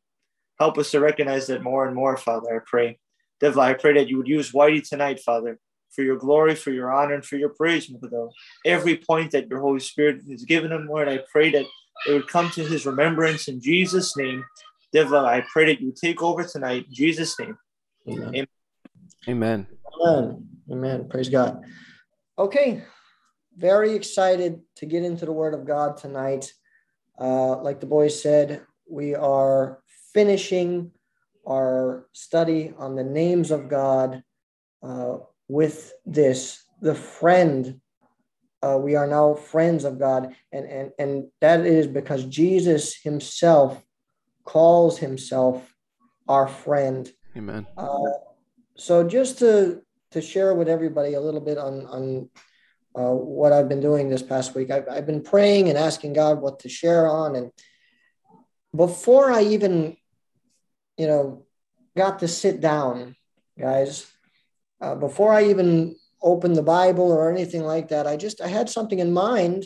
Help 0.60 0.78
us 0.78 0.92
to 0.92 1.00
recognize 1.00 1.48
that 1.48 1.64
more 1.64 1.86
and 1.86 1.96
more, 1.96 2.18
Father, 2.18 2.56
I 2.56 2.60
pray. 2.66 3.00
Devla, 3.42 3.62
I 3.62 3.74
pray 3.74 3.94
that 3.94 4.10
you 4.10 4.18
would 4.18 4.28
use 4.28 4.52
Whitey 4.52 4.88
tonight, 4.88 5.22
Father, 5.22 5.60
for 5.92 6.04
your 6.04 6.18
glory, 6.18 6.56
for 6.56 6.72
your 6.72 6.92
honor, 6.92 7.16
and 7.16 7.26
for 7.26 7.38
your 7.38 7.50
praise, 7.50 7.90
Mogadam. 7.90 8.32
Every 8.66 8.98
point 8.98 9.32
that 9.32 9.50
your 9.50 9.60
Holy 9.60 9.80
Spirit 9.80 10.22
has 10.30 10.44
given 10.44 10.72
him, 10.72 10.88
Lord, 10.88 11.08
I 11.08 11.20
pray 11.32 11.52
that 11.52 11.66
it 12.08 12.14
would 12.14 12.28
come 12.28 12.50
to 12.52 12.64
his 12.64 12.86
remembrance 12.86 13.48
in 13.48 13.60
Jesus' 13.60 14.16
name. 14.16 14.44
Devla, 14.96 15.26
I 15.26 15.44
pray 15.52 15.66
that 15.66 15.82
you 15.82 15.94
take 15.94 16.22
over 16.22 16.44
tonight 16.44 16.86
in 16.88 16.94
Jesus' 16.94 17.38
name. 17.40 17.58
Amen. 18.08 18.48
Amen. 19.28 19.68
Amen. 20.02 20.48
Amen. 20.72 21.10
Praise 21.10 21.30
God. 21.30 21.64
Okay. 22.38 22.84
Very 23.58 23.94
excited 23.94 24.62
to 24.78 24.86
get 24.86 25.04
into 25.04 25.26
the 25.26 25.34
Word 25.34 25.54
of 25.54 25.66
God 25.66 25.98
tonight. 25.98 26.54
Uh, 27.20 27.58
like 27.62 27.80
the 27.80 27.86
boys 27.86 28.20
said, 28.22 28.62
we 28.90 29.14
are 29.14 29.82
finishing 30.14 30.92
our 31.48 32.08
study 32.14 32.74
on 32.78 32.96
the 32.96 33.04
names 33.04 33.52
of 33.52 33.68
God 33.68 34.24
uh, 34.82 35.18
with 35.50 35.92
this, 36.06 36.64
the 36.82 36.96
friend. 36.96 37.82
Uh, 38.64 38.78
we 38.82 38.96
are 38.96 39.08
now 39.08 39.34
friends 39.34 39.84
of 39.84 40.00
God, 40.00 40.34
and, 40.54 40.66
and, 40.66 40.92
and 40.98 41.28
that 41.42 41.66
is 41.66 41.88
because 41.88 42.24
Jesus 42.26 42.96
himself 42.96 43.82
calls 44.46 44.98
himself 44.98 45.74
our 46.28 46.48
friend. 46.48 47.12
Amen. 47.36 47.68
Uh, 47.78 48.12
so 48.76 49.06
just 49.08 49.40
to 49.40 49.82
to 50.12 50.22
share 50.22 50.56
with 50.56 50.68
everybody 50.68 51.14
a 51.14 51.22
little 51.22 51.42
bit 51.42 51.58
on 51.58 51.86
on 51.86 52.30
uh, 52.96 53.12
what 53.14 53.54
I've 53.54 53.70
been 53.70 53.82
doing 53.82 54.10
this 54.10 54.24
past 54.24 54.56
week. 54.56 54.72
I've, 54.72 54.88
I've 54.90 55.06
been 55.06 55.22
praying 55.22 55.70
and 55.70 55.78
asking 55.78 56.14
God 56.14 56.42
what 56.42 56.60
to 56.60 56.70
share 56.70 57.08
on. 57.08 57.36
And 57.36 57.52
before 58.76 59.32
I 59.32 59.44
even, 59.44 59.96
you 60.98 61.08
know, 61.08 61.46
got 61.96 62.20
to 62.20 62.28
sit 62.28 62.60
down, 62.60 63.16
guys, 63.58 64.12
uh, 64.82 64.96
before 64.96 65.34
I 65.34 65.46
even 65.46 65.96
opened 66.22 66.56
the 66.56 66.64
Bible 66.64 67.12
or 67.12 67.32
anything 67.32 67.64
like 67.64 67.90
that, 67.90 68.08
I 68.08 68.18
just, 68.18 68.42
I 68.42 68.48
had 68.48 68.70
something 68.70 69.00
in 69.00 69.14
mind 69.14 69.66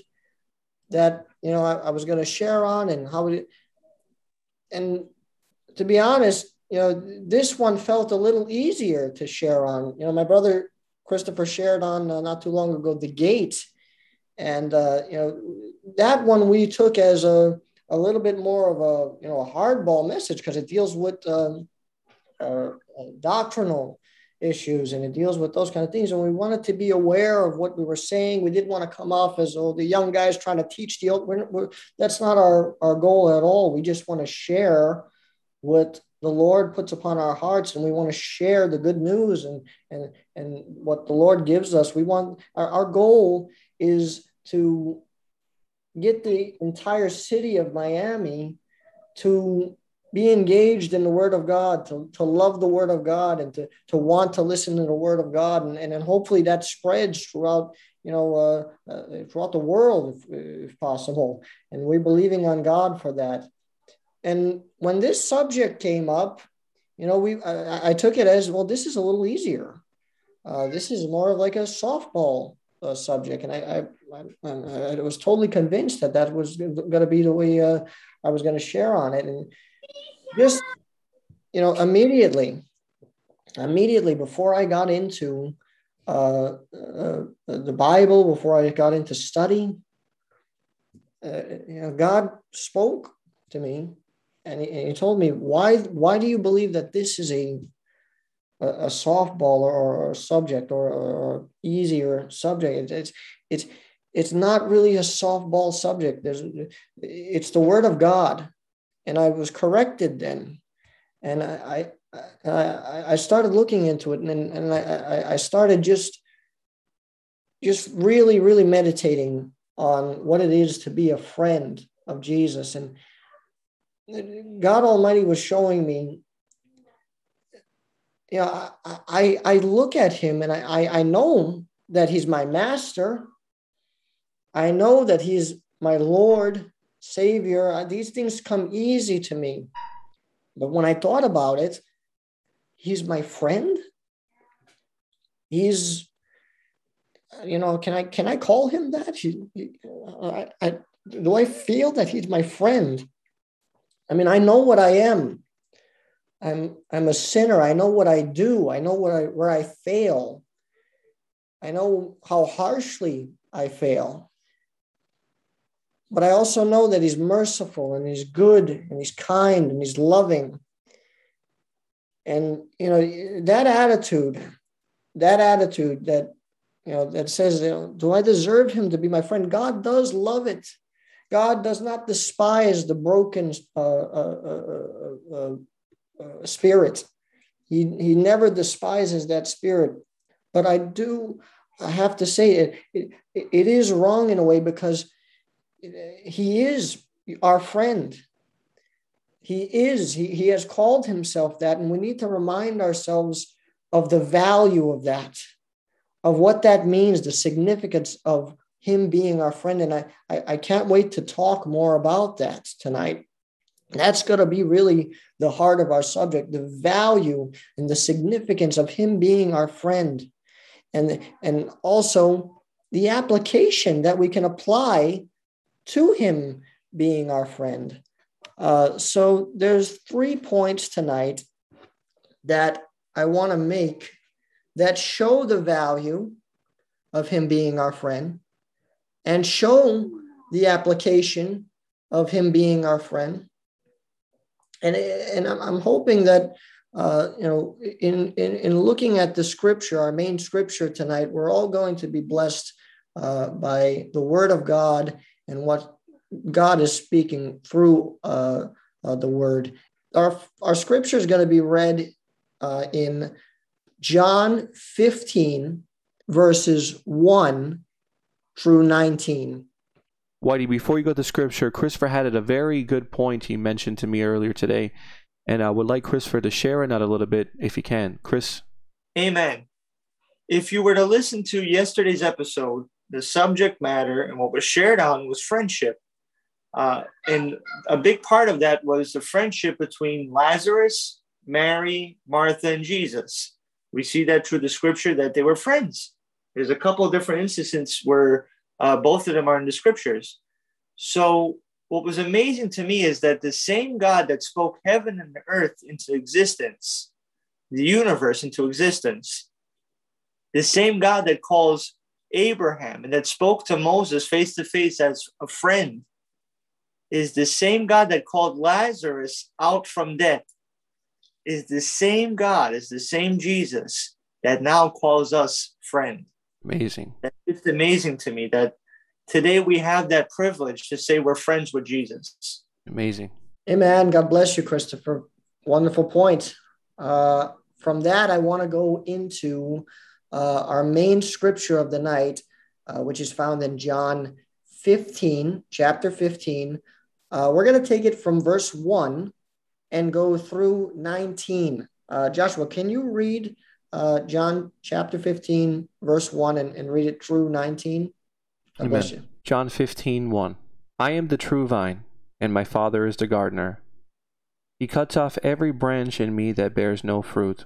that, 0.90 1.28
you 1.42 1.52
know, 1.52 1.64
I, 1.64 1.76
I 1.76 1.90
was 1.90 2.06
going 2.06 2.20
to 2.20 2.26
share 2.26 2.66
on 2.66 2.90
and 2.90 3.08
how 3.08 3.24
would 3.24 3.34
it, 3.34 3.48
and 4.72 5.06
to 5.76 5.86
be 5.86 6.00
honest, 6.00 6.48
you 6.70 6.80
know, 6.80 7.02
this 7.28 7.60
one 7.60 7.78
felt 7.78 8.12
a 8.12 8.16
little 8.16 8.50
easier 8.50 9.12
to 9.12 9.28
share 9.28 9.66
on. 9.66 9.96
You 10.00 10.06
know, 10.06 10.12
my 10.12 10.24
brother 10.24 10.72
Christopher 11.06 11.46
shared 11.46 11.84
on 11.84 12.10
uh, 12.10 12.22
not 12.22 12.42
too 12.42 12.50
long 12.50 12.74
ago, 12.74 12.96
The 12.96 13.12
Gate. 13.12 13.66
And, 14.38 14.74
uh, 14.74 15.02
you 15.10 15.18
know, 15.18 15.42
that 15.98 16.24
one 16.24 16.50
we 16.50 16.66
took 16.66 16.98
as 16.98 17.24
a, 17.24 17.60
a 17.90 17.98
little 17.98 18.22
bit 18.22 18.40
more 18.40 18.72
of 18.72 18.82
a, 18.82 19.22
you 19.22 19.28
know, 19.28 19.42
a 19.42 19.52
hardball 19.52 20.08
message 20.08 20.38
because 20.38 20.58
it 20.58 20.68
deals 20.68 20.96
with 20.96 21.26
um, 21.28 21.68
uh, 22.40 22.70
doctrinal 23.20 24.00
issues 24.44 24.94
and 24.94 25.04
it 25.06 25.14
deals 25.14 25.38
with 25.38 25.54
those 25.54 25.72
kind 25.72 25.86
of 25.86 25.92
things. 25.92 26.12
And 26.12 26.22
we 26.22 26.30
wanted 26.30 26.64
to 26.66 26.74
be 26.74 26.90
aware 26.90 27.46
of 27.46 27.58
what 27.58 27.78
we 27.78 27.84
were 27.84 27.96
saying. 27.96 28.42
We 28.42 28.52
didn't 28.52 28.70
want 28.70 28.84
to 28.90 28.96
come 28.96 29.12
off 29.12 29.40
as, 29.40 29.56
oh, 29.58 29.74
the 29.74 29.86
young 29.86 30.12
guys 30.12 30.38
trying 30.38 30.58
to 30.58 30.68
teach 30.70 31.00
the 31.00 31.10
old. 31.10 31.28
We're, 31.28 31.46
we're, 31.46 31.70
that's 31.98 32.20
not 32.20 32.38
our, 32.38 32.76
our 32.82 32.96
goal 32.96 33.36
at 33.36 33.44
all. 33.44 33.74
We 33.74 33.82
just 33.82 34.08
want 34.08 34.22
to 34.22 34.28
share 34.28 35.06
what 35.62 36.02
the 36.22 36.30
Lord 36.30 36.74
puts 36.74 36.94
upon 36.94 37.18
our 37.18 37.36
hearts, 37.36 37.76
and 37.76 37.84
we 37.84 37.92
want 37.92 38.10
to 38.10 38.18
share 38.18 38.70
the 38.70 38.78
good 38.78 38.98
news 38.98 39.44
and 39.44 39.68
and 39.92 40.14
and 40.38 40.64
what 40.66 41.06
the 41.06 41.14
Lord 41.14 41.46
gives 41.46 41.76
us. 41.76 41.94
We 41.94 42.04
want 42.04 42.40
our, 42.56 42.70
our 42.70 42.86
goal 42.86 43.50
is 43.78 44.26
to 44.46 45.02
get 46.00 46.24
the 46.24 46.54
entire 46.62 47.10
city 47.10 47.58
of 47.58 47.74
Miami 47.74 48.58
to 49.18 49.78
be 50.14 50.32
engaged 50.32 50.94
in 50.94 51.04
the 51.04 51.10
word 51.10 51.34
of 51.34 51.48
God, 51.48 51.88
to, 51.88 52.10
to 52.14 52.24
love 52.24 52.60
the 52.60 52.68
word 52.68 52.92
of 52.92 53.04
God 53.04 53.42
and 53.42 53.54
to, 53.56 53.68
to 53.88 53.98
want 53.98 54.34
to 54.34 54.44
listen 54.44 54.76
to 54.78 54.84
the 54.84 54.94
word 54.94 55.20
of 55.20 55.34
God. 55.34 55.66
And, 55.66 55.78
and 55.78 55.92
then 55.92 56.02
hopefully 56.02 56.44
that 56.44 56.64
spreads 56.64 57.26
throughout, 57.26 57.76
you 58.04 58.12
know, 58.12 58.36
uh, 58.36 58.92
uh, 58.92 59.26
throughout 59.26 59.52
the 59.52 59.60
world 59.60 60.24
if, 60.30 60.70
if 60.70 60.80
possible. 60.80 61.44
And 61.72 61.82
we're 61.82 62.00
believing 62.00 62.46
on 62.46 62.62
God 62.62 63.02
for 63.02 63.14
that. 63.14 63.50
And 64.24 64.62
when 64.78 65.00
this 65.00 65.28
subject 65.28 65.82
came 65.82 66.10
up, 66.10 66.42
you 66.98 67.08
know, 67.08 67.18
we 67.18 67.42
I, 67.42 67.90
I 67.90 67.94
took 67.94 68.18
it 68.18 68.28
as 68.28 68.52
well. 68.52 68.66
This 68.66 68.86
is 68.86 68.96
a 68.96 69.02
little 69.02 69.26
easier. 69.26 69.82
Uh, 70.46 70.68
this 70.68 70.92
is 70.92 71.08
more 71.08 71.32
of 71.32 71.40
like 71.40 71.56
a 71.56 71.64
softball 71.64 72.58
uh, 72.82 72.94
subject, 72.94 73.44
and 73.44 73.52
I, 73.52 73.86
I, 74.14 74.24
I, 74.44 74.98
I 74.98 75.02
was 75.02 75.18
totally 75.18 75.48
convinced 75.48 76.02
that 76.02 76.14
that 76.14 76.34
was 76.34 76.58
going 76.58 76.92
to 76.92 77.08
be 77.08 77.24
the 77.24 77.32
way 77.32 77.62
uh, 77.62 77.80
I 78.24 78.30
was 78.30 78.42
going 78.42 78.56
to 78.56 78.64
share 78.64 78.94
on 78.96 79.14
it, 79.14 79.26
and 79.26 79.52
just 80.38 80.64
you 81.54 81.62
know, 81.62 81.76
immediately, 81.76 82.64
immediately 83.56 84.16
before 84.16 84.56
I 84.56 84.66
got 84.66 84.90
into 84.90 85.54
uh, 86.08 86.58
uh, 86.74 87.24
the 87.48 87.74
Bible, 87.74 88.36
before 88.36 88.58
I 88.58 88.70
got 88.70 88.94
into 88.94 89.14
study, 89.14 89.76
uh, 91.24 91.42
you 91.68 91.82
know, 91.82 91.92
God 91.92 92.32
spoke 92.52 93.12
to 93.52 93.60
me 93.60 93.92
and 94.44 94.60
he, 94.60 94.70
and 94.70 94.88
he, 94.90 94.94
told 94.94 95.20
me 95.20 95.32
why 95.32 95.78
why 95.78 96.18
do 96.18 96.28
you 96.28 96.38
believe 96.38 96.74
that 96.74 96.92
this 96.92 97.20
is 97.20 97.32
a 97.32 97.60
a, 98.60 98.88
softball 98.88 99.60
or, 99.60 100.12
a 100.12 100.16
subject 100.16 100.72
or, 100.72 100.90
or 100.90 101.48
easier 101.62 102.30
subject? 102.30 102.92
It's 102.92 103.14
it's 103.50 103.66
it's 104.14 104.34
not 104.34 104.70
really 104.70 104.98
a 104.98 105.02
softball 105.02 105.72
subject. 105.72 106.24
There's 106.24 106.44
it's 106.98 107.52
the 107.52 107.62
word 107.62 107.86
of 107.86 108.00
god 108.00 108.50
and 109.06 109.18
i 109.18 109.30
was 109.30 109.52
corrected 109.52 110.20
then. 110.20 110.60
And 111.22 111.44
i 111.44 111.92
i 112.14 112.20
i, 112.50 113.14
I 113.14 113.16
started 113.16 113.54
looking 113.54 113.86
into 113.86 114.14
it. 114.14 114.20
And 114.20 114.30
and 114.30 114.74
i 114.74 115.34
i 115.34 115.36
started 115.38 115.82
just 115.82 116.20
just 117.64 117.90
really 117.94 118.40
really 118.40 118.64
meditating 118.64 119.52
on 119.78 120.26
what 120.26 120.42
it 120.42 120.52
is 120.52 120.80
to 120.80 120.90
be 120.90 121.10
a 121.10 121.18
friend 121.18 121.84
of 122.08 122.22
jesus. 122.22 122.76
And 122.76 122.96
God 124.60 124.84
Almighty 124.84 125.24
was 125.24 125.40
showing 125.40 125.86
me, 125.86 126.22
you 128.30 128.40
know, 128.40 128.72
I, 128.84 129.00
I, 129.08 129.38
I 129.46 129.58
look 129.58 129.96
at 129.96 130.12
him 130.12 130.42
and 130.42 130.52
I, 130.52 130.88
I 130.88 131.04
know 131.04 131.66
that 131.90 132.10
he's 132.10 132.28
my 132.28 132.46
master. 132.46 133.28
I 134.54 134.72
know 134.72 135.06
that 135.06 135.22
he's 135.22 135.56
my 135.80 135.98
Lord, 135.98 136.73
Savior. 137.04 137.70
Uh, 137.70 137.84
these 137.84 138.12
things 138.12 138.40
come 138.40 138.70
easy 138.72 139.20
to 139.20 139.36
me. 139.36 139.68
But 140.56 140.72
when 140.72 140.86
I 140.86 140.94
thought 140.94 141.26
about 141.26 141.60
it, 141.60 141.82
he's 142.78 143.04
my 143.04 143.22
friend. 143.22 143.78
He's, 145.50 146.10
you 147.44 147.60
know, 147.60 147.78
can 147.78 147.94
I 147.94 148.04
can 148.04 148.28
I 148.28 148.38
call 148.38 148.70
him 148.70 148.92
that? 148.92 149.18
He, 149.18 149.44
I, 150.22 150.48
I, 150.62 150.78
do 151.10 151.36
I 151.36 151.44
feel 151.44 151.92
that 151.92 152.08
he's 152.08 152.30
my 152.30 152.42
friend? 152.42 153.06
I 154.10 154.14
mean, 154.14 154.30
I 154.30 154.38
know 154.38 154.60
what 154.60 154.80
I 154.80 154.92
am. 155.12 155.44
I'm 156.42 156.78
I'm 156.90 157.10
a 157.10 157.14
sinner. 157.14 157.62
I 157.62 157.74
know 157.74 157.88
what 157.88 158.08
I 158.08 158.22
do. 158.22 158.70
I 158.70 158.80
know 158.80 158.94
what 158.94 159.12
I 159.12 159.24
where 159.24 159.50
I 159.50 159.64
fail. 159.64 160.42
I 161.62 161.72
know 161.72 162.18
how 162.26 162.46
harshly 162.46 163.32
I 163.52 163.68
fail. 163.68 164.32
But 166.14 166.24
I 166.24 166.30
also 166.30 166.64
know 166.64 166.88
that 166.90 167.02
he's 167.02 167.18
merciful 167.18 167.96
and 167.96 168.08
he's 168.08 168.24
good 168.24 168.70
and 168.70 169.00
he's 169.00 169.12
kind 169.12 169.72
and 169.72 169.82
he's 169.82 169.98
loving. 169.98 170.60
And 172.24 172.66
you 172.78 172.90
know, 172.90 173.42
that 173.42 173.66
attitude, 173.66 174.40
that 175.16 175.40
attitude 175.40 176.06
that 176.06 176.34
you 176.86 176.94
know 176.94 177.10
that 177.10 177.32
says, 177.32 177.62
do 177.62 178.14
I 178.14 178.22
deserve 178.22 178.72
him 178.72 178.92
to 178.92 178.98
be 179.00 179.08
my 179.08 179.24
friend? 179.24 179.50
God 179.50 179.84
does 179.84 180.14
love 180.14 180.46
it. 180.46 180.68
God 181.32 181.64
does 181.64 181.82
not 181.82 182.06
despise 182.06 182.86
the 182.86 182.94
broken 182.94 183.52
uh, 183.76 183.80
uh, 183.80 184.86
uh, 185.34 185.56
spirit. 186.46 187.06
He, 187.66 187.86
he 188.00 188.14
never 188.14 188.52
despises 188.52 189.28
that 189.28 189.48
spirit. 189.48 189.96
But 190.54 190.68
I 190.68 190.78
do 190.78 191.42
I 191.82 191.90
have 191.90 192.18
to 192.18 192.28
say 192.28 192.52
it, 192.52 192.80
it, 192.94 193.10
it 193.34 193.68
is 193.68 193.92
wrong 193.92 194.30
in 194.30 194.38
a 194.38 194.44
way 194.44 194.60
because 194.60 195.12
he 195.84 196.64
is 196.64 197.04
our 197.42 197.60
friend. 197.60 198.18
He 199.42 199.64
is, 199.64 200.14
he, 200.14 200.28
he 200.28 200.48
has 200.50 200.64
called 200.64 201.06
himself 201.06 201.60
that, 201.60 201.78
and 201.78 201.92
we 201.92 201.98
need 201.98 202.20
to 202.20 202.28
remind 202.28 202.82
ourselves 202.82 203.56
of 203.92 204.10
the 204.10 204.20
value 204.20 204.90
of 204.92 205.04
that, 205.04 205.38
of 206.24 206.40
what 206.40 206.62
that 206.62 206.88
means, 206.88 207.22
the 207.22 207.32
significance 207.32 208.18
of 208.24 208.56
him 208.80 209.10
being 209.10 209.42
our 209.42 209.52
friend. 209.52 209.82
And 209.82 209.94
I, 209.94 210.06
I, 210.30 210.44
I 210.48 210.58
can't 210.58 210.88
wait 210.88 211.12
to 211.14 211.22
talk 211.22 211.68
more 211.68 211.96
about 211.96 212.38
that 212.38 212.66
tonight. 212.80 213.26
That's 213.92 214.24
going 214.24 214.40
to 214.40 214.46
be 214.46 214.64
really 214.64 215.16
the 215.40 215.52
heart 215.52 215.82
of 215.82 215.92
our 215.92 216.02
subject 216.02 216.52
the 216.52 216.68
value 216.82 217.52
and 217.78 217.90
the 217.90 217.96
significance 217.96 218.78
of 218.78 218.90
him 218.90 219.20
being 219.20 219.54
our 219.54 219.68
friend. 219.68 220.24
And, 220.94 221.22
and 221.42 221.70
also 221.82 222.62
the 222.92 223.10
application 223.10 224.04
that 224.04 224.18
we 224.18 224.30
can 224.30 224.46
apply 224.46 225.26
to 225.88 226.14
him 226.14 226.62
being 226.96 227.32
our 227.32 227.46
friend. 227.46 228.02
Uh, 228.58 228.98
so 228.98 229.52
there's 229.56 230.00
three 230.04 230.36
points 230.36 230.90
tonight 230.90 231.44
that 232.44 232.84
I 233.16 233.26
want 233.26 233.52
to 233.52 233.58
make 233.58 234.12
that 234.76 234.98
show 234.98 235.46
the 235.46 235.62
value 235.62 236.32
of 237.14 237.30
him 237.30 237.48
being 237.48 237.80
our 237.80 237.92
friend 237.92 238.40
and 239.26 239.46
show 239.46 240.10
the 240.52 240.68
application 240.68 241.70
of 242.12 242.30
him 242.30 242.52
being 242.52 242.86
our 242.86 243.00
friend. 243.00 243.48
And, 244.82 244.96
and 244.96 245.48
I'm 245.48 245.80
hoping 245.80 246.26
that, 246.26 246.56
uh, 246.94 247.30
you 247.38 247.44
know, 247.44 247.78
in, 248.02 248.34
in, 248.34 248.56
in 248.58 248.80
looking 248.80 249.18
at 249.18 249.34
the 249.34 249.44
scripture, 249.44 250.00
our 250.00 250.12
main 250.12 250.38
scripture 250.38 250.90
tonight, 250.90 251.32
we're 251.32 251.52
all 251.52 251.70
going 251.70 251.96
to 251.98 252.08
be 252.08 252.22
blessed 252.22 252.74
uh, 253.16 253.50
by 253.50 254.08
the 254.14 254.22
word 254.22 254.52
of 254.52 254.66
God 254.66 255.20
and 255.48 255.64
what 255.64 255.98
God 256.50 256.82
is 256.82 256.94
speaking 256.94 257.60
through 257.66 258.18
uh, 258.24 258.66
uh 259.04 259.16
the 259.16 259.28
word. 259.28 259.74
Our, 260.16 260.40
our 260.62 260.76
scripture 260.76 261.18
is 261.18 261.26
going 261.26 261.42
to 261.42 261.48
be 261.48 261.62
read 261.62 262.12
uh, 262.62 262.86
in 262.94 263.36
John 264.00 264.70
15, 264.74 265.84
verses 266.28 267.02
1 267.06 267.84
through 268.58 268.84
19. 268.84 269.66
Whitey, 270.44 270.70
before 270.70 270.98
you 270.98 271.06
go 271.06 271.14
to 271.14 271.24
scripture, 271.24 271.72
Christopher 271.72 272.08
had 272.08 272.26
a 272.26 272.42
very 272.42 272.84
good 272.84 273.12
point 273.12 273.46
he 273.46 273.56
mentioned 273.56 273.98
to 274.00 274.08
me 274.08 274.24
earlier 274.24 274.54
today, 274.54 274.92
and 275.48 275.64
I 275.64 275.70
would 275.70 275.88
like 275.88 276.04
Christopher 276.04 276.42
to 276.42 276.52
share 276.52 276.84
in 276.84 276.90
that 276.90 277.02
a 277.02 277.06
little 277.06 277.28
bit 277.28 277.50
if 277.60 277.76
he 277.76 277.82
can. 277.82 278.20
Chris? 278.24 278.62
Amen. 279.18 279.68
If 280.50 280.74
you 280.74 280.84
were 280.84 280.96
to 280.96 281.06
listen 281.06 281.44
to 281.46 281.64
yesterday's 281.64 282.22
episode, 282.22 282.88
the 283.10 283.22
subject 283.22 283.82
matter 283.82 284.24
and 284.24 284.38
what 284.38 284.52
was 284.52 284.64
shared 284.64 285.00
on 285.00 285.28
was 285.28 285.42
friendship. 285.42 286.00
Uh, 286.74 287.04
and 287.28 287.58
a 287.88 287.98
big 287.98 288.22
part 288.24 288.50
of 288.50 288.60
that 288.60 288.84
was 288.84 289.14
the 289.14 289.22
friendship 289.22 289.78
between 289.78 290.32
Lazarus, 290.32 291.22
Mary, 291.46 292.18
Martha, 292.28 292.74
and 292.74 292.84
Jesus. 292.84 293.56
We 293.92 294.04
see 294.04 294.24
that 294.26 294.48
through 294.48 294.60
the 294.60 294.70
scripture 294.70 295.14
that 295.16 295.36
they 295.36 295.44
were 295.44 295.56
friends. 295.56 296.14
There's 296.56 296.72
a 296.72 296.76
couple 296.76 297.06
of 297.06 297.12
different 297.12 297.42
instances 297.42 298.02
where 298.04 298.48
uh, 298.80 298.98
both 298.98 299.28
of 299.28 299.36
them 299.36 299.48
are 299.48 299.60
in 299.60 299.66
the 299.66 299.72
scriptures. 299.72 300.40
So, 300.96 301.58
what 301.90 302.04
was 302.04 302.18
amazing 302.18 302.70
to 302.72 302.84
me 302.84 303.04
is 303.04 303.20
that 303.20 303.42
the 303.42 303.52
same 303.52 304.00
God 304.00 304.28
that 304.28 304.42
spoke 304.42 304.80
heaven 304.84 305.20
and 305.20 305.38
earth 305.48 305.76
into 305.84 306.14
existence, 306.14 307.12
the 307.70 307.84
universe 307.84 308.44
into 308.44 308.66
existence, 308.66 309.50
the 310.54 310.64
same 310.64 311.00
God 311.00 311.26
that 311.26 311.44
calls 311.44 311.94
Abraham 312.34 313.04
and 313.04 313.14
that 313.14 313.28
spoke 313.28 313.66
to 313.66 313.78
Moses 313.78 314.28
face 314.28 314.56
to 314.56 314.64
face 314.64 315.00
as 315.00 315.26
a 315.42 315.48
friend, 315.48 316.04
is 317.12 317.34
the 317.34 317.46
same 317.46 317.86
God 317.86 318.10
that 318.10 318.26
called 318.26 318.58
Lazarus 318.58 319.52
out 319.62 319.86
from 319.86 320.18
death, 320.18 320.44
is 321.46 321.68
the 321.68 321.82
same 321.82 322.36
God, 322.36 322.74
is 322.74 322.90
the 322.90 323.00
same 323.00 323.38
Jesus 323.38 324.16
that 324.42 324.62
now 324.62 324.90
calls 324.90 325.32
us 325.32 325.76
friend. 325.82 326.26
Amazing. 326.64 327.14
It's 327.46 327.68
amazing 327.68 328.18
to 328.18 328.32
me 328.32 328.48
that 328.48 328.78
today 329.28 329.60
we 329.60 329.80
have 329.80 330.10
that 330.10 330.30
privilege 330.30 330.90
to 330.90 330.98
say 330.98 331.20
we're 331.20 331.36
friends 331.36 331.74
with 331.74 331.86
Jesus. 331.86 332.64
Amazing. 332.88 333.32
Amen. 333.70 334.10
God 334.10 334.30
bless 334.30 334.58
you, 334.58 334.64
Christopher. 334.64 335.24
Wonderful 335.66 336.06
point. 336.06 336.56
Uh, 336.98 337.50
from 337.80 338.02
that, 338.02 338.30
I 338.32 338.38
want 338.38 338.62
to 338.62 338.68
go 338.68 339.04
into 339.06 339.86
uh, 340.34 340.66
our 340.68 340.84
main 340.84 341.22
scripture 341.22 341.78
of 341.78 341.92
the 341.92 342.00
night, 342.00 342.42
uh, 342.88 343.02
which 343.02 343.22
is 343.22 343.32
found 343.32 343.62
in 343.62 343.78
John 343.78 344.36
15, 344.82 345.64
chapter 345.70 346.10
15. 346.10 346.80
Uh, 347.32 347.52
we're 347.54 347.64
going 347.64 347.80
to 347.80 347.88
take 347.88 348.04
it 348.04 348.20
from 348.20 348.42
verse 348.42 348.74
1 348.74 349.32
and 349.92 350.12
go 350.12 350.38
through 350.38 350.92
19. 350.96 351.88
Uh, 352.10 352.30
Joshua, 352.30 352.66
can 352.66 352.90
you 352.90 353.12
read 353.12 353.56
uh, 353.94 354.22
John 354.22 354.72
chapter 354.82 355.20
15, 355.20 355.88
verse 356.02 356.34
1, 356.34 356.58
and, 356.58 356.76
and 356.76 356.92
read 356.92 357.06
it 357.06 357.24
through 357.24 357.50
19? 357.50 358.12
God 358.80 358.90
bless. 358.90 359.14
John 359.44 359.70
15, 359.70 360.32
1. 360.32 360.56
I 360.98 361.12
am 361.12 361.28
the 361.28 361.38
true 361.38 361.68
vine, 361.68 362.04
and 362.42 362.52
my 362.52 362.64
Father 362.64 363.06
is 363.06 363.18
the 363.18 363.28
gardener. 363.28 363.82
He 364.80 364.88
cuts 364.88 365.16
off 365.16 365.38
every 365.44 365.72
branch 365.72 366.20
in 366.20 366.36
me 366.36 366.52
that 366.54 366.74
bears 366.74 367.04
no 367.04 367.22
fruit, 367.22 367.66